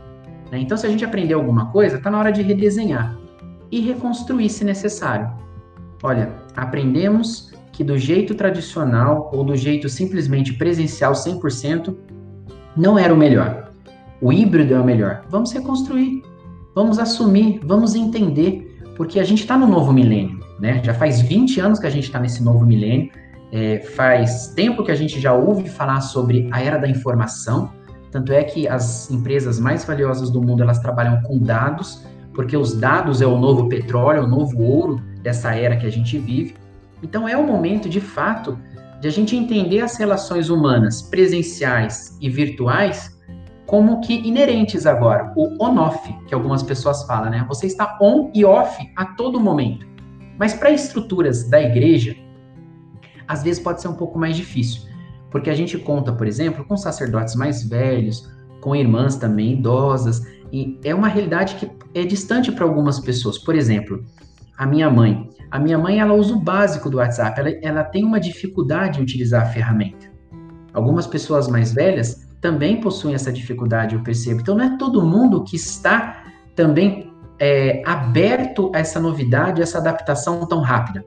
Né? 0.50 0.58
Então, 0.58 0.76
se 0.76 0.86
a 0.86 0.90
gente 0.90 1.04
aprender 1.04 1.34
alguma 1.34 1.70
coisa, 1.70 1.96
está 1.96 2.10
na 2.10 2.18
hora 2.18 2.32
de 2.32 2.42
redesenhar 2.42 3.16
e 3.70 3.80
reconstruir 3.80 4.50
se 4.50 4.64
necessário. 4.64 5.30
Olha, 6.02 6.34
aprendemos 6.54 7.52
que 7.72 7.82
do 7.82 7.98
jeito 7.98 8.34
tradicional 8.34 9.30
ou 9.34 9.42
do 9.42 9.56
jeito 9.56 9.88
simplesmente 9.88 10.52
presencial 10.54 11.12
100% 11.12 11.96
não 12.76 12.98
era 12.98 13.12
o 13.12 13.16
melhor. 13.16 13.72
O 14.20 14.32
híbrido 14.32 14.74
é 14.74 14.80
o 14.80 14.84
melhor. 14.84 15.24
Vamos 15.28 15.52
reconstruir, 15.52 16.22
vamos 16.74 16.98
assumir, 16.98 17.60
vamos 17.64 17.94
entender, 17.94 18.80
porque 18.96 19.18
a 19.18 19.24
gente 19.24 19.40
está 19.40 19.56
no 19.56 19.66
novo 19.66 19.92
milênio, 19.92 20.40
né? 20.60 20.80
Já 20.84 20.94
faz 20.94 21.20
20 21.20 21.60
anos 21.60 21.78
que 21.78 21.86
a 21.86 21.90
gente 21.90 22.04
está 22.04 22.20
nesse 22.20 22.42
novo 22.42 22.64
milênio, 22.64 23.10
é, 23.52 23.80
faz 23.80 24.48
tempo 24.48 24.84
que 24.84 24.90
a 24.90 24.94
gente 24.94 25.20
já 25.20 25.32
ouve 25.32 25.68
falar 25.68 26.00
sobre 26.00 26.48
a 26.52 26.62
era 26.62 26.78
da 26.78 26.88
informação, 26.88 27.72
tanto 28.14 28.32
é 28.32 28.44
que 28.44 28.68
as 28.68 29.10
empresas 29.10 29.58
mais 29.58 29.84
valiosas 29.84 30.30
do 30.30 30.40
mundo 30.40 30.62
elas 30.62 30.78
trabalham 30.78 31.20
com 31.22 31.36
dados, 31.36 32.06
porque 32.32 32.56
os 32.56 32.72
dados 32.72 33.20
é 33.20 33.26
o 33.26 33.36
novo 33.36 33.68
petróleo, 33.68 34.22
o 34.22 34.26
novo 34.28 34.62
ouro 34.62 35.02
dessa 35.20 35.52
era 35.52 35.76
que 35.76 35.84
a 35.84 35.90
gente 35.90 36.16
vive. 36.16 36.54
Então 37.02 37.28
é 37.28 37.36
o 37.36 37.44
momento, 37.44 37.88
de 37.88 38.00
fato, 38.00 38.56
de 39.00 39.08
a 39.08 39.10
gente 39.10 39.34
entender 39.34 39.80
as 39.80 39.96
relações 39.96 40.48
humanas 40.48 41.02
presenciais 41.02 42.16
e 42.20 42.30
virtuais 42.30 43.18
como 43.66 44.00
que 44.00 44.14
inerentes 44.14 44.86
agora, 44.86 45.32
o 45.34 45.60
on-off, 45.60 46.12
que 46.28 46.34
algumas 46.34 46.62
pessoas 46.62 47.04
falam, 47.06 47.30
né? 47.30 47.44
Você 47.48 47.66
está 47.66 47.98
on 48.00 48.30
e 48.32 48.44
off 48.44 48.80
a 48.94 49.06
todo 49.06 49.40
momento. 49.40 49.84
Mas 50.38 50.54
para 50.54 50.70
estruturas 50.70 51.50
da 51.50 51.60
igreja, 51.60 52.14
às 53.26 53.42
vezes 53.42 53.60
pode 53.60 53.82
ser 53.82 53.88
um 53.88 53.96
pouco 53.96 54.16
mais 54.16 54.36
difícil, 54.36 54.82
porque 55.34 55.50
a 55.50 55.54
gente 55.54 55.76
conta, 55.76 56.12
por 56.12 56.28
exemplo, 56.28 56.64
com 56.64 56.76
sacerdotes 56.76 57.34
mais 57.34 57.68
velhos, 57.68 58.30
com 58.60 58.76
irmãs 58.76 59.16
também 59.16 59.54
idosas, 59.54 60.24
e 60.52 60.78
é 60.84 60.94
uma 60.94 61.08
realidade 61.08 61.56
que 61.56 61.68
é 61.92 62.04
distante 62.04 62.52
para 62.52 62.64
algumas 62.64 63.00
pessoas. 63.00 63.36
Por 63.36 63.56
exemplo, 63.56 64.04
a 64.56 64.64
minha 64.64 64.88
mãe. 64.88 65.28
A 65.50 65.58
minha 65.58 65.76
mãe, 65.76 65.98
ela 65.98 66.14
usa 66.14 66.34
o 66.34 66.38
básico 66.38 66.88
do 66.88 66.98
WhatsApp, 66.98 67.40
ela, 67.40 67.50
ela 67.62 67.82
tem 67.82 68.04
uma 68.04 68.20
dificuldade 68.20 69.00
em 69.00 69.02
utilizar 69.02 69.42
a 69.42 69.46
ferramenta. 69.46 70.06
Algumas 70.72 71.04
pessoas 71.04 71.48
mais 71.48 71.74
velhas 71.74 72.28
também 72.40 72.80
possuem 72.80 73.16
essa 73.16 73.32
dificuldade, 73.32 73.96
eu 73.96 74.04
percebo. 74.04 74.40
Então, 74.40 74.56
não 74.56 74.64
é 74.64 74.78
todo 74.78 75.04
mundo 75.04 75.42
que 75.42 75.56
está 75.56 76.26
também 76.54 77.12
é, 77.40 77.82
aberto 77.84 78.70
a 78.72 78.78
essa 78.78 79.00
novidade, 79.00 79.60
a 79.60 79.64
essa 79.64 79.78
adaptação 79.78 80.46
tão 80.46 80.60
rápida. 80.60 81.04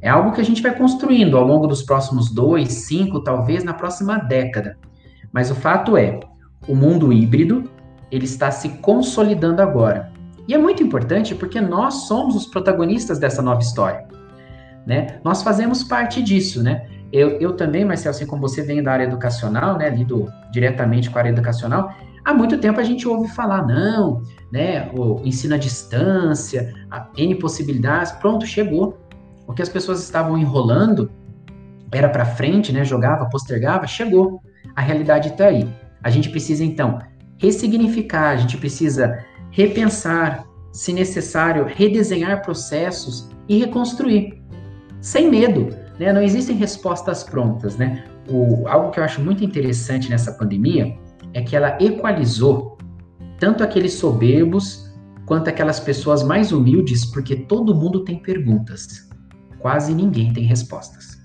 É 0.00 0.08
algo 0.08 0.32
que 0.32 0.40
a 0.40 0.44
gente 0.44 0.62
vai 0.62 0.76
construindo 0.76 1.36
ao 1.36 1.44
longo 1.44 1.66
dos 1.66 1.82
próximos 1.82 2.30
dois, 2.30 2.68
cinco, 2.86 3.22
talvez 3.22 3.64
na 3.64 3.74
próxima 3.74 4.18
década. 4.18 4.78
Mas 5.32 5.50
o 5.50 5.54
fato 5.54 5.96
é, 5.96 6.20
o 6.66 6.74
mundo 6.74 7.12
híbrido 7.12 7.64
ele 8.10 8.24
está 8.24 8.50
se 8.50 8.68
consolidando 8.80 9.60
agora. 9.60 10.12
E 10.46 10.54
é 10.54 10.58
muito 10.58 10.82
importante 10.82 11.34
porque 11.34 11.60
nós 11.60 12.06
somos 12.06 12.34
os 12.34 12.46
protagonistas 12.46 13.18
dessa 13.18 13.42
nova 13.42 13.60
história. 13.60 14.06
Né? 14.86 15.20
Nós 15.22 15.42
fazemos 15.42 15.84
parte 15.84 16.22
disso, 16.22 16.62
né? 16.62 16.86
Eu, 17.12 17.38
eu 17.40 17.54
também, 17.54 17.84
Marcelo, 17.84 18.14
assim 18.14 18.26
como 18.26 18.42
você 18.42 18.62
vem 18.62 18.82
da 18.82 18.92
área 18.92 19.04
educacional, 19.04 19.78
né, 19.78 19.88
lido 19.88 20.26
diretamente 20.52 21.08
com 21.08 21.18
a 21.18 21.22
área 21.22 21.30
educacional, 21.30 21.94
há 22.24 22.34
muito 22.34 22.58
tempo 22.58 22.78
a 22.78 22.84
gente 22.84 23.08
ouve 23.08 23.28
falar, 23.28 23.66
não, 23.66 24.22
né, 24.52 24.90
o 24.94 25.20
ensino 25.24 25.54
à 25.54 25.58
distância, 25.58 26.72
N 27.16 27.34
possibilidades, 27.36 28.12
pronto, 28.12 28.46
chegou. 28.46 28.98
O 29.48 29.54
que 29.54 29.62
as 29.62 29.68
pessoas 29.70 30.02
estavam 30.02 30.36
enrolando 30.36 31.10
era 31.90 32.08
para 32.10 32.26
frente, 32.26 32.70
né, 32.70 32.84
jogava, 32.84 33.26
postergava, 33.30 33.86
chegou. 33.86 34.42
A 34.76 34.82
realidade 34.82 35.30
está 35.30 35.46
aí. 35.46 35.66
A 36.02 36.10
gente 36.10 36.28
precisa, 36.28 36.62
então, 36.62 36.98
ressignificar, 37.38 38.28
a 38.28 38.36
gente 38.36 38.58
precisa 38.58 39.24
repensar, 39.50 40.44
se 40.70 40.92
necessário, 40.92 41.64
redesenhar 41.64 42.42
processos 42.42 43.30
e 43.48 43.58
reconstruir, 43.58 44.42
sem 45.00 45.30
medo. 45.30 45.74
Né? 45.98 46.12
Não 46.12 46.22
existem 46.22 46.54
respostas 46.54 47.24
prontas. 47.24 47.78
Né? 47.78 48.04
O, 48.28 48.68
algo 48.68 48.90
que 48.90 49.00
eu 49.00 49.04
acho 49.04 49.22
muito 49.22 49.42
interessante 49.42 50.10
nessa 50.10 50.32
pandemia 50.32 50.94
é 51.32 51.40
que 51.40 51.56
ela 51.56 51.78
equalizou 51.80 52.76
tanto 53.40 53.64
aqueles 53.64 53.94
soberbos 53.94 54.92
quanto 55.24 55.48
aquelas 55.48 55.80
pessoas 55.80 56.22
mais 56.22 56.52
humildes, 56.52 57.06
porque 57.06 57.34
todo 57.34 57.74
mundo 57.74 58.04
tem 58.04 58.18
perguntas, 58.18 59.07
quase 59.58 59.94
ninguém 59.94 60.32
tem 60.32 60.44
respostas. 60.44 61.18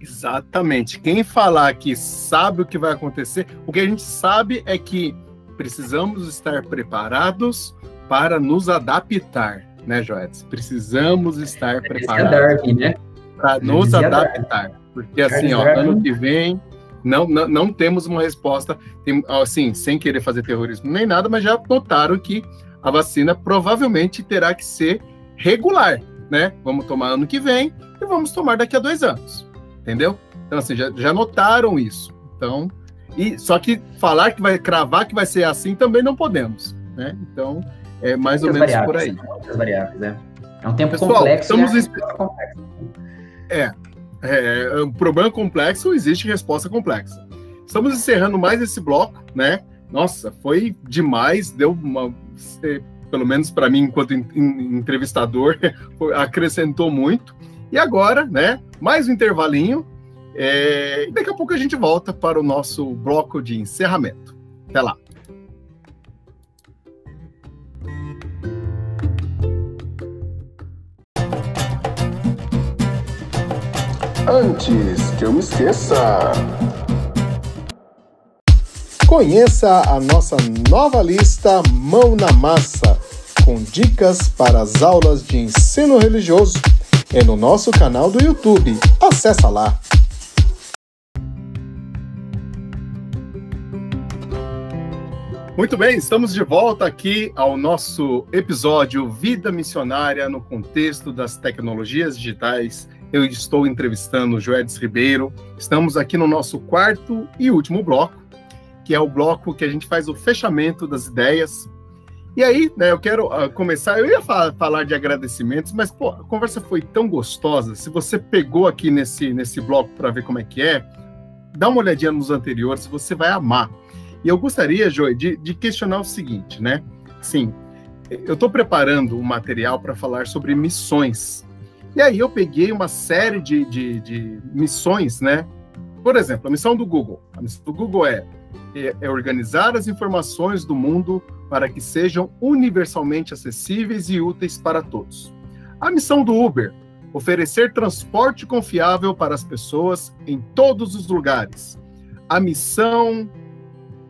Exatamente. 0.00 1.00
Quem 1.00 1.24
falar 1.24 1.74
que 1.74 1.96
sabe 1.96 2.62
o 2.62 2.66
que 2.66 2.76
vai 2.76 2.92
acontecer, 2.92 3.46
o 3.66 3.72
que 3.72 3.80
a 3.80 3.86
gente 3.86 4.02
sabe 4.02 4.62
é 4.66 4.76
que 4.76 5.14
precisamos 5.56 6.28
estar 6.28 6.62
preparados 6.64 7.74
para 8.08 8.38
nos 8.38 8.68
adaptar. 8.68 9.64
né, 9.86 10.02
Joetes? 10.02 10.42
Precisamos 10.42 11.38
estar 11.38 11.80
preparados 11.82 12.74
né? 12.74 12.94
para 13.36 13.58
nos 13.60 13.94
adaptar. 13.94 14.72
Porque 14.92 15.22
assim, 15.22 15.52
ó, 15.54 15.62
ano 15.62 16.00
que 16.02 16.12
vem 16.12 16.60
não, 17.02 17.26
não, 17.28 17.46
não 17.46 17.72
temos 17.72 18.06
uma 18.06 18.22
resposta, 18.22 18.78
tem, 19.04 19.22
assim, 19.28 19.74
sem 19.74 19.98
querer 19.98 20.20
fazer 20.20 20.42
terrorismo 20.42 20.90
nem 20.90 21.04
nada, 21.06 21.28
mas 21.28 21.44
já 21.44 21.60
notaram 21.68 22.18
que 22.18 22.42
a 22.82 22.90
vacina 22.90 23.34
provavelmente 23.34 24.22
terá 24.22 24.54
que 24.54 24.64
ser 24.64 25.02
regular, 25.36 26.00
né? 26.34 26.52
Vamos 26.64 26.84
tomar 26.86 27.10
ano 27.10 27.28
que 27.28 27.38
vem 27.38 27.72
e 28.00 28.04
vamos 28.04 28.32
tomar 28.32 28.56
daqui 28.56 28.74
a 28.74 28.80
dois 28.80 29.04
anos, 29.04 29.48
entendeu? 29.78 30.18
Então, 30.46 30.58
assim, 30.58 30.74
já, 30.74 30.90
já 30.90 31.12
notaram 31.12 31.78
isso. 31.78 32.12
Então, 32.36 32.68
e 33.16 33.38
só 33.38 33.56
que 33.56 33.80
falar 33.98 34.32
que 34.32 34.42
vai 34.42 34.58
cravar 34.58 35.06
que 35.06 35.14
vai 35.14 35.26
ser 35.26 35.44
assim 35.44 35.76
também 35.76 36.02
não 36.02 36.16
podemos, 36.16 36.74
né? 36.96 37.16
Então, 37.22 37.60
é 38.02 38.16
mais 38.16 38.42
ou 38.42 38.52
menos 38.52 38.74
por 38.84 38.96
aí. 38.96 39.12
Né? 39.12 39.22
Muitas 39.28 39.56
variáveis, 39.56 40.00
né? 40.00 40.18
É 40.60 40.68
um 40.68 40.74
tempo 40.74 40.90
Pessoal, 40.90 41.18
complexo. 41.18 41.54
Estamos 41.54 41.86
é, 41.86 42.16
complexo. 42.16 42.64
é, 43.48 43.72
é, 44.22 44.62
é 44.64 44.82
um 44.82 44.90
problema 44.90 45.30
complexo, 45.30 45.94
existe 45.94 46.26
resposta 46.26 46.68
complexa. 46.68 47.24
Estamos 47.64 47.94
encerrando 47.94 48.36
mais 48.36 48.60
esse 48.60 48.80
bloco, 48.80 49.22
né? 49.36 49.60
Nossa, 49.88 50.32
foi 50.42 50.74
demais, 50.88 51.52
deu 51.52 51.70
uma, 51.70 52.12
pelo 53.14 53.24
menos 53.24 53.48
para 53.48 53.70
mim, 53.70 53.82
enquanto 53.82 54.12
entrevistador, 54.12 55.56
acrescentou 56.16 56.90
muito. 56.90 57.32
E 57.70 57.78
agora, 57.78 58.26
né? 58.26 58.60
Mais 58.80 59.08
um 59.08 59.12
intervalinho. 59.12 59.86
É, 60.34 61.08
daqui 61.12 61.30
a 61.30 61.34
pouco 61.34 61.54
a 61.54 61.56
gente 61.56 61.76
volta 61.76 62.12
para 62.12 62.40
o 62.40 62.42
nosso 62.42 62.84
bloco 62.92 63.40
de 63.40 63.56
encerramento. 63.56 64.36
Até 64.68 64.82
lá. 64.82 64.96
Antes 74.28 75.10
que 75.16 75.24
eu 75.24 75.32
me 75.32 75.38
esqueça. 75.38 76.32
Conheça 79.06 79.82
a 79.88 80.00
nossa 80.00 80.36
nova 80.68 81.00
lista 81.00 81.62
Mão 81.70 82.16
na 82.16 82.32
Massa, 82.32 82.93
com 83.44 83.62
dicas 83.62 84.28
para 84.28 84.62
as 84.62 84.82
aulas 84.82 85.26
de 85.26 85.36
ensino 85.36 85.98
religioso. 85.98 86.58
É 87.12 87.22
no 87.22 87.36
nosso 87.36 87.70
canal 87.70 88.10
do 88.10 88.24
YouTube. 88.24 88.78
Acesse 89.00 89.46
lá. 89.46 89.78
Muito 95.56 95.76
bem, 95.76 95.96
estamos 95.96 96.32
de 96.32 96.42
volta 96.42 96.86
aqui 96.86 97.30
ao 97.36 97.56
nosso 97.56 98.26
episódio 98.32 99.08
Vida 99.08 99.52
Missionária 99.52 100.28
no 100.28 100.40
contexto 100.40 101.12
das 101.12 101.36
tecnologias 101.36 102.18
digitais 102.18 102.88
eu 103.14 103.24
estou 103.24 103.64
entrevistando 103.64 104.40
Joedes 104.40 104.76
Ribeiro. 104.76 105.32
Estamos 105.56 105.96
aqui 105.96 106.16
no 106.18 106.26
nosso 106.26 106.58
quarto 106.58 107.28
e 107.38 107.48
último 107.48 107.80
bloco, 107.80 108.20
que 108.84 108.92
é 108.92 108.98
o 108.98 109.08
bloco 109.08 109.54
que 109.54 109.64
a 109.64 109.68
gente 109.68 109.86
faz 109.86 110.08
o 110.08 110.16
fechamento 110.16 110.84
das 110.84 111.06
ideias. 111.06 111.70
E 112.36 112.42
aí, 112.42 112.70
né, 112.76 112.90
eu 112.90 112.98
quero 112.98 113.26
uh, 113.26 113.50
começar. 113.50 113.98
Eu 113.98 114.06
ia 114.06 114.20
falar, 114.20 114.52
falar 114.54 114.84
de 114.84 114.94
agradecimentos, 114.94 115.72
mas 115.72 115.90
pô, 115.90 116.10
a 116.10 116.24
conversa 116.24 116.60
foi 116.60 116.80
tão 116.82 117.08
gostosa. 117.08 117.74
Se 117.74 117.88
você 117.88 118.18
pegou 118.18 118.66
aqui 118.66 118.90
nesse, 118.90 119.32
nesse 119.32 119.60
bloco 119.60 119.90
para 119.90 120.10
ver 120.10 120.24
como 120.24 120.38
é 120.38 120.44
que 120.44 120.60
é, 120.60 120.84
dá 121.56 121.68
uma 121.68 121.78
olhadinha 121.78 122.10
nos 122.10 122.30
anteriores, 122.30 122.86
você 122.86 123.14
vai 123.14 123.30
amar. 123.30 123.70
E 124.24 124.28
eu 124.28 124.38
gostaria, 124.38 124.90
Joy, 124.90 125.14
de, 125.14 125.36
de 125.36 125.54
questionar 125.54 126.00
o 126.00 126.04
seguinte, 126.04 126.60
né? 126.60 126.82
Sim, 127.20 127.54
eu 128.10 128.34
estou 128.34 128.50
preparando 128.50 129.16
um 129.16 129.22
material 129.22 129.78
para 129.78 129.94
falar 129.94 130.26
sobre 130.26 130.54
missões 130.54 131.44
e 131.96 132.02
aí 132.02 132.18
eu 132.18 132.28
peguei 132.28 132.72
uma 132.72 132.88
série 132.88 133.40
de, 133.40 133.64
de, 133.66 134.00
de, 134.00 134.40
missões, 134.52 135.20
né? 135.20 135.46
Por 136.02 136.16
exemplo, 136.16 136.48
a 136.48 136.50
missão 136.50 136.74
do 136.74 136.84
Google. 136.84 137.22
A 137.36 137.40
missão 137.40 137.62
do 137.64 137.72
Google 137.72 138.06
é, 138.06 138.26
é, 138.74 138.96
é 139.00 139.08
organizar 139.08 139.76
as 139.76 139.86
informações 139.86 140.64
do 140.64 140.74
mundo 140.74 141.22
para 141.54 141.68
que 141.68 141.80
sejam 141.80 142.32
universalmente 142.40 143.32
acessíveis 143.32 144.10
e 144.10 144.20
úteis 144.20 144.58
para 144.58 144.82
todos. 144.82 145.32
A 145.80 145.88
missão 145.88 146.24
do 146.24 146.34
Uber, 146.34 146.74
oferecer 147.12 147.72
transporte 147.72 148.44
confiável 148.44 149.14
para 149.14 149.36
as 149.36 149.44
pessoas 149.44 150.12
em 150.26 150.40
todos 150.40 150.96
os 150.96 151.06
lugares. 151.06 151.78
A 152.28 152.40
missão, 152.40 153.30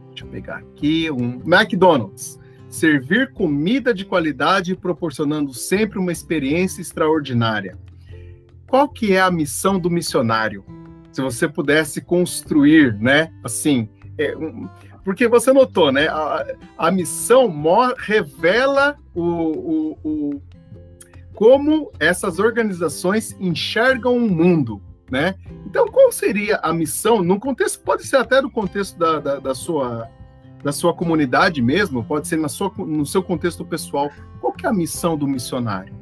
deixa 0.09 0.25
eu 0.25 0.29
pegar 0.29 0.57
aqui, 0.57 1.11
um 1.11 1.43
McDonald's, 1.45 2.41
servir 2.67 3.31
comida 3.35 3.93
de 3.93 4.07
qualidade 4.07 4.75
proporcionando 4.75 5.53
sempre 5.53 5.99
uma 5.99 6.13
experiência 6.13 6.81
extraordinária. 6.81 7.77
Qual 8.67 8.89
que 8.89 9.13
é 9.13 9.21
a 9.21 9.31
missão 9.31 9.79
do 9.79 9.91
missionário? 9.91 10.65
Se 11.13 11.21
você 11.21 11.47
pudesse 11.47 12.01
construir, 12.01 12.95
né, 12.95 13.31
assim, 13.45 13.87
é, 14.17 14.35
um, 14.35 14.67
porque 15.05 15.29
você 15.29 15.53
notou, 15.53 15.93
né, 15.93 16.09
a, 16.09 16.47
a 16.79 16.91
missão 16.91 17.53
revela 17.99 18.97
o, 19.15 19.23
o, 19.23 19.99
o, 20.03 20.43
como 21.35 21.93
essas 22.01 22.39
organizações 22.39 23.37
enxergam 23.39 24.17
o 24.17 24.31
mundo, 24.31 24.81
né? 25.11 25.35
Então, 25.67 25.87
qual 25.89 26.11
seria 26.11 26.57
a 26.57 26.73
missão, 26.73 27.23
num 27.23 27.39
contexto, 27.39 27.81
pode 27.81 28.07
ser 28.07 28.17
até 28.17 28.41
no 28.41 28.51
contexto 28.51 28.99
da, 28.99 29.21
da, 29.21 29.39
da 29.39 29.55
sua 29.55 30.09
da 30.63 30.73
sua 30.73 30.95
comunidade 30.95 31.61
mesmo, 31.61 32.03
pode 32.03 32.27
ser 32.27 32.39
na 32.39 32.49
sua, 32.49 32.73
no 32.79 33.05
seu 33.05 33.23
contexto 33.23 33.67
pessoal. 33.67 34.11
Qual 34.41 34.51
que 34.51 34.65
é 34.65 34.69
a 34.71 34.73
missão 34.73 35.15
do 35.15 35.29
missionário? 35.29 35.95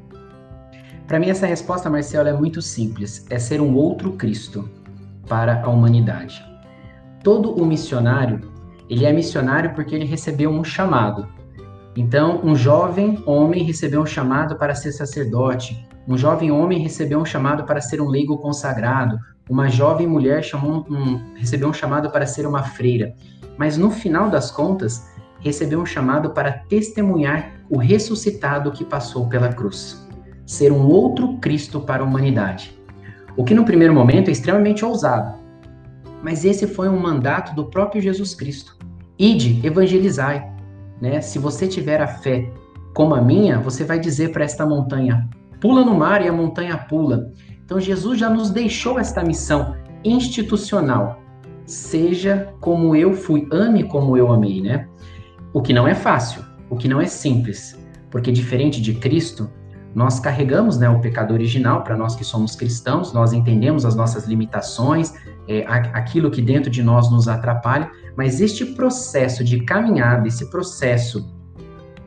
Para 1.05 1.19
mim, 1.19 1.29
essa 1.29 1.45
resposta, 1.45 1.89
Marcelo, 1.89 2.29
é 2.29 2.33
muito 2.33 2.61
simples: 2.61 3.25
é 3.29 3.37
ser 3.37 3.59
um 3.59 3.75
outro 3.75 4.13
Cristo 4.13 4.69
para 5.27 5.61
a 5.61 5.69
humanidade. 5.69 6.41
Todo 7.21 7.53
o 7.53 7.65
missionário, 7.65 8.52
ele 8.89 9.05
é 9.05 9.13
missionário 9.13 9.73
porque 9.73 9.95
ele 9.95 10.05
recebeu 10.05 10.49
um 10.49 10.63
chamado. 10.63 11.27
Então, 11.95 12.41
um 12.43 12.55
jovem 12.55 13.21
homem 13.25 13.63
recebeu 13.63 14.01
um 14.01 14.05
chamado 14.05 14.57
para 14.57 14.73
ser 14.73 14.91
sacerdote, 14.91 15.87
um 16.07 16.17
jovem 16.17 16.51
homem 16.51 16.79
recebeu 16.79 17.19
um 17.19 17.25
chamado 17.25 17.63
para 17.65 17.79
ser 17.79 18.01
um 18.01 18.07
leigo 18.07 18.37
consagrado, 18.37 19.17
uma 19.49 19.69
jovem 19.69 20.07
mulher 20.07 20.43
chamou 20.43 20.85
um, 20.89 21.33
recebeu 21.35 21.69
um 21.69 21.73
chamado 21.73 22.09
para 22.09 22.25
ser 22.25 22.47
uma 22.47 22.63
freira 22.63 23.13
mas 23.57 23.77
no 23.77 23.91
final 23.91 24.29
das 24.29 24.51
contas, 24.51 25.07
recebeu 25.39 25.79
um 25.79 25.85
chamado 25.85 26.31
para 26.31 26.51
testemunhar 26.51 27.53
o 27.69 27.77
ressuscitado 27.77 28.71
que 28.71 28.85
passou 28.85 29.27
pela 29.27 29.49
cruz, 29.49 30.07
ser 30.45 30.71
um 30.71 30.87
outro 30.87 31.37
Cristo 31.37 31.81
para 31.81 32.01
a 32.01 32.05
humanidade. 32.05 32.77
O 33.35 33.43
que 33.43 33.53
no 33.53 33.65
primeiro 33.65 33.93
momento 33.93 34.29
é 34.29 34.31
extremamente 34.31 34.85
ousado, 34.85 35.37
mas 36.21 36.45
esse 36.45 36.65
foi 36.67 36.87
um 36.87 36.99
mandato 36.99 37.55
do 37.55 37.69
próprio 37.69 38.01
Jesus 38.01 38.33
Cristo. 38.33 38.72
Ide, 39.17 39.65
evangelizai. 39.65 40.51
Né? 41.01 41.21
Se 41.21 41.39
você 41.39 41.67
tiver 41.67 42.01
a 42.01 42.07
fé 42.07 42.51
como 42.93 43.15
a 43.15 43.21
minha, 43.21 43.59
você 43.59 43.83
vai 43.83 43.99
dizer 43.99 44.31
para 44.31 44.43
esta 44.43 44.65
montanha: 44.65 45.29
pula 45.59 45.83
no 45.83 45.95
mar 45.95 46.23
e 46.23 46.27
a 46.27 46.33
montanha 46.33 46.77
pula. 46.77 47.31
Então 47.63 47.79
Jesus 47.79 48.19
já 48.19 48.29
nos 48.29 48.49
deixou 48.49 48.99
esta 48.99 49.23
missão 49.23 49.75
institucional 50.03 51.23
seja 51.65 52.53
como 52.59 52.95
eu 52.95 53.13
fui, 53.13 53.47
ame 53.51 53.83
como 53.83 54.17
eu 54.17 54.31
amei, 54.31 54.61
né? 54.61 54.87
O 55.53 55.61
que 55.61 55.73
não 55.73 55.87
é 55.87 55.95
fácil, 55.95 56.43
o 56.69 56.75
que 56.75 56.87
não 56.87 56.99
é 56.99 57.05
simples, 57.05 57.79
porque 58.09 58.31
diferente 58.31 58.81
de 58.81 58.93
Cristo, 58.95 59.49
nós 59.93 60.19
carregamos 60.19 60.77
né, 60.79 60.89
o 60.89 60.99
pecado 60.99 61.33
original, 61.33 61.83
para 61.83 61.95
nós 61.95 62.15
que 62.15 62.23
somos 62.23 62.55
cristãos, 62.55 63.13
nós 63.13 63.31
entendemos 63.31 63.85
as 63.85 63.95
nossas 63.95 64.25
limitações, 64.25 65.13
é, 65.47 65.63
aquilo 65.67 66.31
que 66.31 66.41
dentro 66.41 66.71
de 66.71 66.81
nós 66.81 67.11
nos 67.11 67.27
atrapalha, 67.27 67.91
mas 68.15 68.41
este 68.41 68.65
processo 68.65 69.43
de 69.43 69.61
caminhada, 69.61 70.27
esse 70.27 70.49
processo 70.49 71.31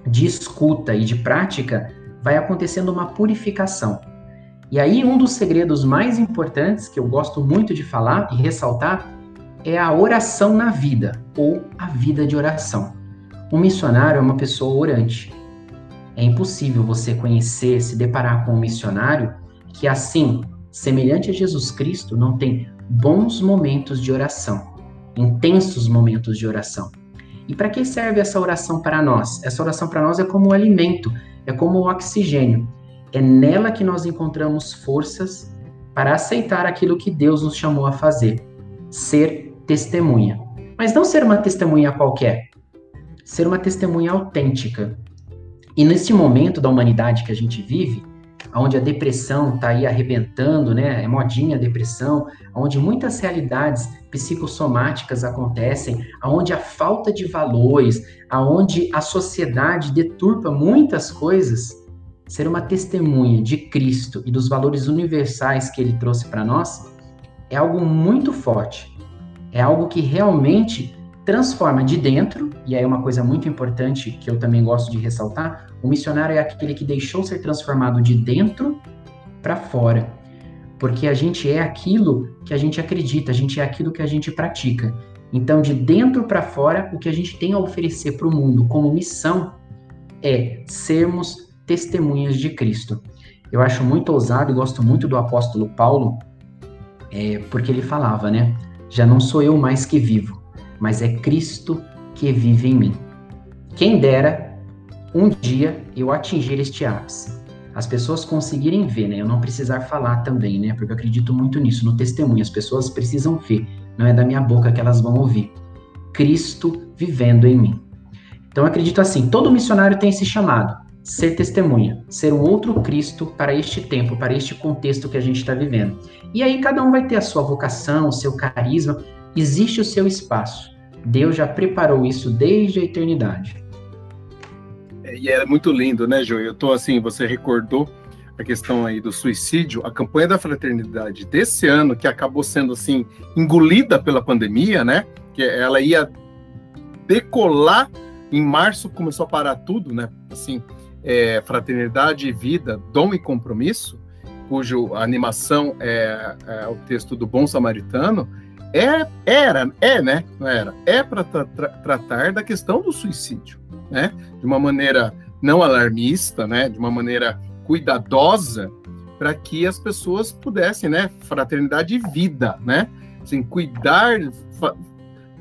de 0.07 0.27
escuta 0.27 0.95
e 0.95 1.05
de 1.05 1.17
prática, 1.17 1.93
vai 2.23 2.37
acontecendo 2.37 2.93
uma 2.93 3.07
purificação. 3.07 4.01
E 4.71 4.81
aí, 4.81 5.05
um 5.05 5.17
dos 5.17 5.33
segredos 5.33 5.85
mais 5.85 6.19
importantes 6.19 6.89
que 6.89 6.99
eu 6.99 7.07
gosto 7.07 7.43
muito 7.43 7.73
de 7.73 7.85
falar 7.85 8.29
e 8.33 8.37
ressaltar 8.37 9.13
é 9.65 9.79
a 9.79 9.93
oração 9.93 10.57
na 10.57 10.71
vida, 10.71 11.13
ou 11.37 11.65
a 11.79 11.87
vida 11.87 12.27
de 12.27 12.37
oração. 12.37 12.95
Um 13.53 13.59
missionário 13.59 14.19
é 14.19 14.21
uma 14.21 14.37
pessoa 14.37 14.75
orante. 14.75 15.33
É 16.17 16.25
impossível 16.25 16.83
você 16.83 17.15
conhecer, 17.15 17.81
se 17.81 17.97
deparar 17.97 18.45
com 18.45 18.55
um 18.55 18.59
missionário 18.59 19.35
que, 19.73 19.87
assim, 19.87 20.43
semelhante 20.73 21.31
a 21.31 21.33
Jesus 21.33 21.71
Cristo, 21.71 22.17
não 22.17 22.37
tem 22.37 22.69
bons 22.89 23.41
momentos 23.41 24.03
de 24.03 24.11
oração, 24.11 24.76
intensos 25.17 25.89
momentos 25.89 26.39
de 26.39 26.47
oração. 26.47 26.91
E 27.49 27.55
para 27.55 27.71
que 27.71 27.85
serve 27.85 28.21
essa 28.21 28.41
oração 28.41 28.83
para 28.83 29.01
nós? 29.01 29.43
Essa 29.45 29.62
oração 29.62 29.89
para 29.89 30.03
nós 30.03 30.19
é 30.19 30.25
como 30.25 30.49
o 30.49 30.53
alimento, 30.53 31.12
é 31.47 31.53
como 31.53 31.79
o 31.79 31.89
oxigênio. 31.89 32.69
É 33.12 33.21
nela 33.21 33.71
que 33.71 33.85
nós 33.85 34.05
encontramos 34.05 34.73
forças 34.73 35.55
para 35.95 36.14
aceitar 36.14 36.67
aquilo 36.67 36.99
que 36.99 37.11
Deus 37.11 37.43
nos 37.43 37.57
chamou 37.57 37.87
a 37.87 37.93
fazer, 37.93 38.45
ser 38.91 39.55
testemunha. 39.67 40.41
Mas 40.77 40.93
não 40.93 41.05
ser 41.05 41.23
uma 41.23 41.39
testemunha 41.39 41.93
qualquer, 41.93 42.51
ser 43.25 43.47
uma 43.47 43.59
testemunha 43.59 44.12
autêntica. 44.12 44.99
E 45.77 45.85
nesse 45.85 46.12
momento 46.12 46.61
da 46.61 46.69
humanidade 46.69 47.25
que 47.25 47.33
a 47.33 47.35
gente 47.35 47.62
vive, 47.62 48.03
onde 48.57 48.77
a 48.77 48.81
depressão 48.81 49.55
está 49.55 49.69
aí 49.69 49.87
arrebentando, 49.87 50.75
né? 50.75 51.05
É 51.05 51.09
modinha 51.09 51.57
a 51.57 51.61
depressão, 51.61 52.27
onde 52.55 52.79
muitas 52.79 53.21
realidades 53.21 53.89
psicossomáticas 54.11 55.25
acontecem, 55.25 56.05
onde 56.25 56.53
a 56.53 56.59
falta 56.59 57.13
de 57.13 57.27
valores, 57.27 58.03
aonde 58.31 58.91
a 58.95 59.01
sociedade 59.01 59.93
deturpa 59.93 60.51
muitas 60.51 61.11
coisas, 61.11 61.75
ser 62.27 62.49
uma 62.49 62.61
testemunha 62.61 63.43
de 63.43 63.57
Cristo 63.57 64.23
e 64.27 64.31
dos 64.31 64.49
valores 64.49 64.89
universais 64.89 65.71
que 65.71 65.81
ele 65.81 65.93
trouxe 65.95 66.27
para 66.29 66.45
nós 66.45 66.91
é 67.51 67.57
algo 67.57 67.85
muito 67.85 68.33
forte. 68.33 68.93
É 69.53 69.61
algo 69.61 69.87
que 69.87 70.01
realmente 70.01 70.95
transforma 71.27 71.83
de 71.83 71.97
dentro, 71.97 72.51
e 72.64 72.77
aí 72.77 72.85
é 72.85 72.87
uma 72.87 73.03
coisa 73.03 73.22
muito 73.22 73.49
importante 73.49 74.12
que 74.12 74.31
eu 74.31 74.39
também 74.39 74.62
gosto 74.62 74.93
de 74.93 74.99
ressaltar, 74.99 75.66
o 75.83 75.89
missionário 75.89 76.37
é 76.37 76.39
aquele 76.39 76.72
que 76.72 76.85
deixou 76.85 77.24
ser 77.24 77.41
transformado 77.41 78.01
de 78.01 78.14
dentro 78.14 78.81
para 79.43 79.57
fora. 79.57 80.09
Porque 80.79 81.09
a 81.09 81.14
gente 81.14 81.51
é 81.51 81.61
aquilo 81.61 82.39
que 82.45 82.55
a 82.55 82.57
gente 82.57 82.81
acredita, 82.81 83.33
a 83.33 83.35
gente 83.35 83.59
é 83.59 83.64
aquilo 83.64 83.91
que 83.91 84.01
a 84.01 84.07
gente 84.07 84.31
pratica. 84.31 84.95
Então, 85.33 85.61
de 85.61 85.74
dentro 85.74 86.24
para 86.24 86.43
fora, 86.43 86.89
o 86.95 86.99
que 86.99 87.09
a 87.09 87.12
gente 87.12 87.37
tem 87.39 87.53
a 87.53 87.59
oferecer 87.59 88.12
para 88.12 88.29
o 88.29 88.31
mundo 88.31 88.64
como 88.66 88.93
missão 88.93 89.55
é 90.22 90.62
sermos 90.68 91.53
testemunhas 91.66 92.37
de 92.37 92.51
Cristo. 92.51 93.03
Eu 93.51 93.61
acho 93.61 93.83
muito 93.83 94.12
ousado 94.12 94.53
e 94.53 94.55
gosto 94.55 94.81
muito 94.81 95.09
do 95.09 95.16
apóstolo 95.16 95.68
Paulo, 95.70 96.18
é, 97.11 97.41
porque 97.51 97.72
ele 97.72 97.83
falava, 97.83 98.31
né? 98.31 98.57
Já 98.89 99.05
não 99.05 99.18
sou 99.18 99.43
eu 99.43 99.57
mais 99.57 99.85
que 99.85 99.99
vivo, 99.99 100.45
mas 100.81 101.03
é 101.03 101.14
Cristo 101.14 101.83
que 102.14 102.33
vive 102.33 102.68
em 102.68 102.74
mim. 102.74 102.95
Quem 103.74 104.01
dera 104.01 104.59
um 105.14 105.29
dia 105.29 105.85
eu 105.97 106.12
atingir 106.12 106.59
este 106.59 106.85
ápice. 106.85 107.37
As 107.74 107.87
pessoas 107.87 108.24
conseguirem 108.24 108.87
ver, 108.87 109.09
né? 109.09 109.20
Eu 109.20 109.29
não 109.29 109.41
precisar 109.41 109.81
falar 109.83 110.22
também, 110.22 110.59
né? 110.59 110.72
Porque 110.72 110.93
eu 110.93 110.97
acredito 110.97 111.35
muito 111.35 111.61
nisso, 111.61 111.85
no 111.85 111.97
testemunho. 111.97 112.41
As 112.41 112.49
pessoas 112.49 112.89
precisam 112.89 113.37
ver, 113.37 113.66
não 113.99 114.07
é 114.07 114.14
da 114.14 114.24
minha 114.24 114.41
boca 114.41 114.72
que 114.72 114.81
elas 114.81 115.01
vão 115.01 115.14
ouvir. 115.14 115.53
Cristo 116.14 116.91
vivendo 116.97 117.47
em 117.47 117.59
mim. 117.59 117.81
Então 118.49 118.64
eu 118.64 118.68
acredito 118.68 119.01
assim, 119.03 119.29
todo 119.29 119.51
missionário 119.51 119.99
tem 119.99 120.09
esse 120.09 120.24
chamado, 120.24 120.74
ser 121.05 121.33
testemunha, 121.33 122.03
ser 122.09 122.33
um 122.33 122.41
outro 122.41 122.81
Cristo 122.81 123.27
para 123.27 123.55
este 123.55 123.83
tempo, 123.83 124.16
para 124.16 124.35
este 124.35 124.55
contexto 124.55 125.11
que 125.11 125.18
a 125.18 125.20
gente 125.20 125.41
está 125.41 125.55
vivendo. 125.55 125.99
E 126.33 126.43
aí 126.43 126.59
cada 126.62 126.83
um 126.83 126.91
vai 126.91 127.07
ter 127.07 127.16
a 127.16 127.20
sua 127.20 127.43
vocação, 127.43 128.09
o 128.09 128.12
seu 128.12 128.35
carisma, 128.35 129.05
existe 129.37 129.80
o 129.80 129.84
seu 129.84 130.07
espaço. 130.07 130.74
Deus 131.05 131.37
já 131.37 131.47
preparou 131.47 132.05
isso 132.05 132.30
desde 132.30 132.80
a 132.80 132.84
eternidade. 132.84 133.64
É, 135.05 135.16
e 135.16 135.28
é 135.28 135.45
muito 135.47 135.70
lindo, 135.70 136.09
né, 136.09 136.24
João? 136.24 136.41
Eu 136.41 136.55
tô 136.55 136.72
assim, 136.72 137.01
você 137.01 137.26
recordou 137.26 137.89
a 138.39 138.43
questão 138.43 138.84
aí 138.84 139.01
do 139.01 139.12
suicídio, 139.12 139.87
a 139.87 139.91
campanha 139.91 140.28
da 140.28 140.39
fraternidade 140.39 141.24
desse 141.24 141.66
ano, 141.66 141.97
que 141.97 142.07
acabou 142.07 142.43
sendo 142.43 142.72
assim 142.72 143.07
engolida 143.37 143.99
pela 143.99 144.20
pandemia, 144.20 144.84
né? 144.84 145.07
Que 145.32 145.43
ela 145.43 145.80
ia 145.80 146.11
decolar 147.07 147.91
em 148.32 148.43
março, 148.43 148.91
começou 148.91 149.24
a 149.24 149.28
parar 149.28 149.57
tudo, 149.57 149.95
né? 149.95 150.11
Assim, 150.30 150.62
é, 151.03 151.41
fraternidade 151.47 152.28
e 152.28 152.32
vida, 152.32 152.80
dom 152.93 153.14
e 153.14 153.18
compromisso, 153.18 153.99
cujo 154.49 154.95
animação 154.95 155.76
é, 155.80 156.37
é 156.47 156.68
o 156.68 156.74
texto 156.87 157.14
do 157.14 157.26
Bom 157.26 157.47
Samaritano 157.47 158.28
é, 158.73 159.07
era, 159.25 159.71
é, 159.81 160.03
né? 160.03 160.25
Não 160.39 160.49
era. 160.49 160.75
É 160.85 161.03
para 161.03 161.25
tra 161.25 161.45
tra 161.45 161.69
tratar 161.69 162.33
da 162.33 162.43
questão 162.43 162.83
do 162.83 162.93
suicídio, 162.93 163.59
né? 163.91 164.12
De 164.39 164.47
uma 164.47 164.59
maneira 164.59 165.14
não 165.41 165.62
alarmista, 165.62 166.47
né? 166.47 166.69
De 166.69 166.79
uma 166.79 166.91
maneira 166.91 167.41
cuidadosa, 167.64 168.71
para 169.19 169.35
que 169.35 169.67
as 169.67 169.79
pessoas 169.79 170.33
pudessem, 170.33 170.91
né? 170.91 171.11
Fraternidade 171.21 171.95
e 171.95 171.99
vida, 171.99 172.59
né? 172.61 172.89
Assim, 173.23 173.43
cuidar, 173.43 174.19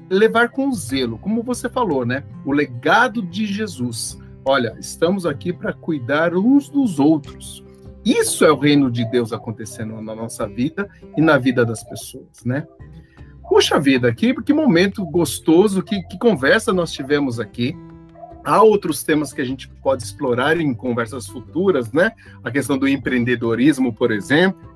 levar 0.09 0.49
com 0.49 0.71
zelo, 0.71 1.17
como 1.17 1.43
você 1.43 1.69
falou, 1.69 2.05
né? 2.05 2.23
O 2.45 2.51
legado 2.51 3.21
de 3.21 3.45
Jesus. 3.45 4.17
Olha, 4.43 4.76
estamos 4.80 5.26
aqui 5.26 5.51
para 5.51 5.73
cuidar 5.73 6.36
uns 6.36 6.69
dos 6.69 6.99
outros. 6.99 7.63
Isso 8.05 8.45
é 8.45 8.51
o 8.51 8.57
reino 8.57 8.91
de 8.91 9.03
Deus 9.09 9.34
acontecendo 9.34 9.99
na 9.99 10.15
nossa 10.15 10.47
vida 10.47 10.88
e 11.17 11.21
na 11.21 11.39
vida 11.39 11.65
das 11.65 11.84
pessoas, 11.84 12.45
né? 12.45 12.67
Puxa 13.49 13.79
vida, 13.79 14.13
que, 14.13 14.33
que 14.33 14.53
momento 14.53 15.05
gostoso, 15.05 15.83
que, 15.83 16.01
que 16.03 16.17
conversa 16.17 16.73
nós 16.73 16.91
tivemos 16.91 17.39
aqui. 17.39 17.75
Há 18.43 18.61
outros 18.61 19.03
temas 19.03 19.33
que 19.33 19.41
a 19.41 19.45
gente 19.45 19.67
pode 19.67 20.03
explorar 20.03 20.59
em 20.59 20.73
conversas 20.73 21.25
futuras, 21.25 21.91
né? 21.91 22.11
A 22.43 22.51
questão 22.51 22.77
do 22.77 22.87
empreendedorismo, 22.87 23.93
por 23.93 24.11
exemplo. 24.11 24.75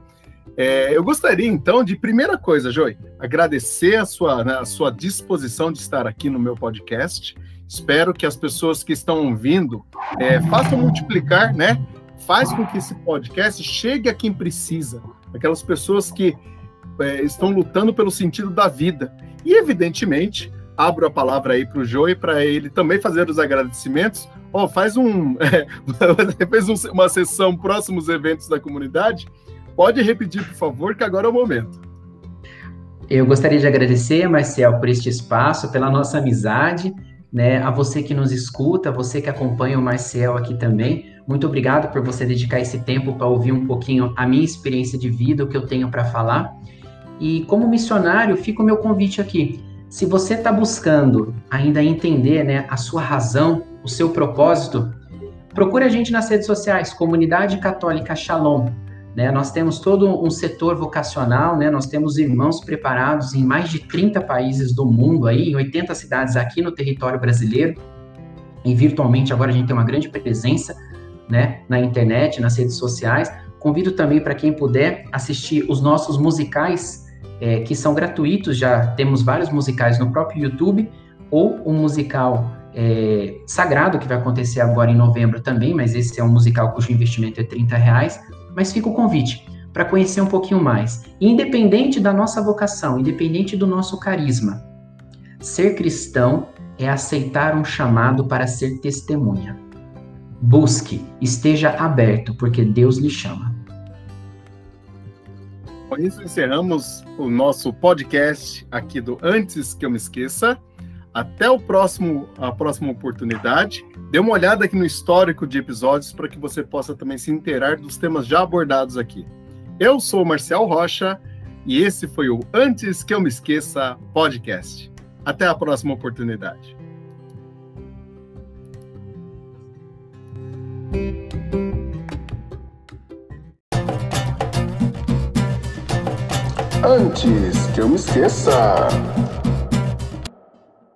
É, 0.57 0.95
eu 0.95 1.03
gostaria, 1.03 1.47
então, 1.47 1.84
de 1.84 1.95
primeira 1.95 2.38
coisa, 2.38 2.72
Joy, 2.72 2.97
agradecer 3.20 3.95
a 3.95 4.05
sua, 4.05 4.43
né, 4.43 4.55
a 4.55 4.65
sua 4.65 4.91
disposição 4.91 5.72
de 5.72 5.80
estar 5.80 6.07
aqui 6.07 6.30
no 6.30 6.39
meu 6.39 6.55
podcast. 6.55 7.36
Espero 7.67 8.13
que 8.13 8.26
as 8.26 8.36
pessoas 8.36 8.84
que 8.84 8.91
estão 8.91 9.28
ouvindo 9.28 9.86
é, 10.20 10.41
façam 10.41 10.80
multiplicar, 10.80 11.53
né? 11.53 11.80
Faz 12.26 12.51
com 12.51 12.65
que 12.65 12.80
esse 12.80 12.95
podcast 12.95 13.63
chegue 13.63 14.09
a 14.09 14.13
quem 14.13 14.34
precisa. 14.34 15.01
Aquelas 15.34 15.61
pessoas 15.61 16.11
que 16.11 16.36
é, 17.00 17.22
estão 17.22 17.50
lutando 17.50 17.93
pelo 17.93 18.12
sentido 18.12 18.50
da 18.50 18.68
vida. 18.68 19.14
E, 19.45 19.54
evidentemente, 19.54 20.52
abro 20.78 21.06
a 21.06 21.12
palavra 21.12 21.54
aí 21.54 21.66
para 21.66 21.80
o 21.80 21.86
Joey 21.86 22.16
para 22.16 22.45
ele 22.45 22.70
também 22.70 23.02
fazer 23.02 23.30
os 23.30 23.39
agradecimentos. 23.39 24.30
Ó, 24.52 24.64
oh, 24.64 24.68
faz 24.68 24.97
um, 24.97 25.36
é, 25.39 26.45
fez 26.45 26.70
um, 26.70 26.91
uma 26.91 27.10
sessão 27.10 27.56
próximos 27.56 28.10
eventos 28.10 28.47
da 28.47 28.60
comunidade. 28.60 29.28
Pode 29.76 30.02
repetir, 30.02 30.43
por 30.43 30.56
favor, 30.56 30.95
que 30.95 31.04
agora 31.04 31.28
é 31.28 31.30
o 31.30 31.34
momento. 31.34 31.80
Eu 33.10 33.26
gostaria 33.26 33.58
de 33.58 33.66
agradecer, 33.66 34.28
Marcel, 34.30 34.78
por 34.80 34.88
este 34.88 35.10
espaço, 35.10 35.72
pela 35.72 35.89
nossa 35.89 36.20
amizade, 36.20 36.93
né? 37.34 37.58
A 37.58 37.72
você 37.72 38.04
que 38.04 38.14
nos 38.14 38.32
escuta, 38.32 38.91
você 38.91 39.22
que 39.22 39.30
acompanha 39.30 39.80
o 39.80 39.82
Marcel 39.82 40.38
aqui 40.38 40.56
também. 40.56 41.16
Muito 41.28 41.47
obrigado 41.47 41.91
por 41.91 42.04
você 42.04 42.26
dedicar 42.26 42.60
esse 42.60 42.80
tempo 42.80 43.14
para 43.16 43.28
ouvir 43.28 43.52
um 43.52 43.66
pouquinho 43.66 44.14
a 44.16 44.28
minha 44.28 44.43
experiência 44.43 44.97
de 44.97 45.10
vida, 45.10 45.43
o 45.43 45.47
que 45.47 45.58
eu 45.58 45.66
tenho 45.66 45.89
para 45.89 46.06
falar. 46.06 46.56
E 47.20 47.41
como 47.41 47.67
missionário, 47.67 48.38
fica 48.38 48.61
o 48.61 48.65
meu 48.65 48.78
convite 48.78 49.20
aqui. 49.20 49.61
Se 49.89 50.05
você 50.05 50.36
está 50.36 50.51
buscando 50.51 51.34
ainda 51.49 51.84
entender 51.84 52.43
né, 52.43 52.65
a 52.70 52.78
sua 52.78 53.01
razão, 53.01 53.63
o 53.84 53.89
seu 53.89 54.09
propósito, 54.09 54.93
procure 55.53 55.84
a 55.84 55.89
gente 55.89 56.11
nas 56.11 56.30
redes 56.30 56.45
sociais, 56.45 56.93
Comunidade 56.93 57.57
Católica 57.57 58.15
Shalom. 58.15 58.70
Né? 59.15 59.32
Nós 59.32 59.51
temos 59.51 59.80
todo 59.80 60.24
um 60.24 60.30
setor 60.30 60.76
vocacional, 60.76 61.57
né? 61.57 61.70
nós 61.70 61.88
temos 61.88 62.17
irmãos 62.17 62.61
preparados 62.61 63.34
em 63.34 63.43
mais 63.43 63.70
de 63.70 63.80
30 63.80 64.22
países 64.22 64.74
do 64.74 64.86
mundo, 64.86 65.28
aí, 65.28 65.49
em 65.49 65.55
80 65.55 65.93
cidades 65.95 66.36
aqui 66.36 66.61
no 66.61 66.72
território 66.72 67.20
brasileiro. 67.20 67.82
E 68.63 68.76
virtualmente 68.76 69.34
agora 69.34 69.49
a 69.49 69.53
gente 69.53 69.67
tem 69.67 69.76
uma 69.76 69.84
grande 69.84 70.07
presença 70.07 70.76
né, 71.28 71.61
na 71.67 71.80
internet, 71.80 72.39
nas 72.39 72.57
redes 72.57 72.76
sociais. 72.76 73.32
Convido 73.59 73.91
também 73.93 74.22
para 74.22 74.36
quem 74.36 74.53
puder 74.53 75.05
assistir 75.11 75.65
os 75.70 75.82
nossos 75.82 76.17
musicais 76.17 77.09
é, 77.42 77.62
que 77.62 77.76
são 77.76 77.94
gratuitos, 77.94 78.58
já 78.58 78.88
temos 78.88 79.22
vários 79.22 79.50
musicais 79.50 80.00
no 80.00 80.12
próprio 80.12 80.44
YouTube, 80.44 80.90
ou 81.32 81.62
um 81.66 81.74
musical 81.74 82.52
é, 82.74 83.36
sagrado, 83.46 84.00
que 84.00 84.08
vai 84.08 84.18
acontecer 84.18 84.62
agora 84.62 84.92
em 84.92 84.96
novembro 84.96 85.42
também, 85.42 85.74
mas 85.74 85.96
esse 85.96 86.20
é 86.20 86.24
um 86.24 86.30
musical 86.30 86.72
cujo 86.74 86.92
investimento 86.92 87.40
é 87.40 87.44
30 87.44 87.76
reais. 87.78 88.20
Mas 88.56 88.72
fica 88.72 88.90
o 88.90 88.94
convite 88.94 89.46
para 89.74 89.86
conhecer 89.86 90.22
um 90.22 90.26
pouquinho 90.26 90.62
mais. 90.62 91.04
Independente 91.22 92.00
da 92.00 92.12
nossa 92.12 92.42
vocação, 92.42 93.00
independente 93.00 93.56
do 93.56 93.68
nosso 93.68 94.00
carisma, 94.00 94.64
ser 95.40 95.76
cristão 95.76 96.48
é 96.78 96.90
aceitar 96.90 97.56
um 97.56 97.64
chamado 97.64 98.26
para 98.26 98.48
ser 98.48 98.80
testemunha. 98.80 99.58
Busque, 100.42 101.06
esteja 101.22 101.72
aberto, 101.72 102.34
porque 102.36 102.64
Deus 102.64 102.98
lhe 102.98 103.10
chama. 103.10 103.49
Com 105.90 105.98
isso, 105.98 106.22
encerramos 106.22 107.04
o 107.18 107.28
nosso 107.28 107.74
podcast 107.74 108.66
aqui 108.70 109.02
do 109.02 109.18
Antes 109.24 109.74
que 109.74 109.84
eu 109.84 109.90
me 109.90 109.98
esqueça. 109.98 110.56
Até 111.12 111.50
o 111.50 111.60
próximo, 111.60 112.30
a 112.38 112.52
próxima 112.52 112.92
oportunidade. 112.92 113.84
Dê 114.12 114.20
uma 114.20 114.34
olhada 114.34 114.66
aqui 114.66 114.76
no 114.76 114.86
histórico 114.86 115.48
de 115.48 115.58
episódios 115.58 116.14
para 116.14 116.28
que 116.28 116.38
você 116.38 116.62
possa 116.62 116.94
também 116.94 117.18
se 117.18 117.32
inteirar 117.32 117.78
dos 117.78 117.98
temas 117.98 118.28
já 118.28 118.42
abordados 118.42 118.98
aqui. 118.98 119.26
Eu 119.80 120.00
sou 120.00 120.24
Marcel 120.24 120.66
Rocha 120.66 121.20
e 121.66 121.82
esse 121.82 122.08
foi 122.08 122.30
o 122.30 122.40
Antes 122.54 123.04
que 123.04 123.12
eu 123.12 123.20
me 123.20 123.28
esqueça 123.28 123.98
podcast. 124.14 124.92
Até 125.26 125.48
a 125.48 125.56
próxima 125.56 125.96
oportunidade. 125.96 126.78
Antes 136.90 137.68
que 137.68 137.82
eu 137.82 137.88
me 137.88 137.98
esqueça. 137.98 138.88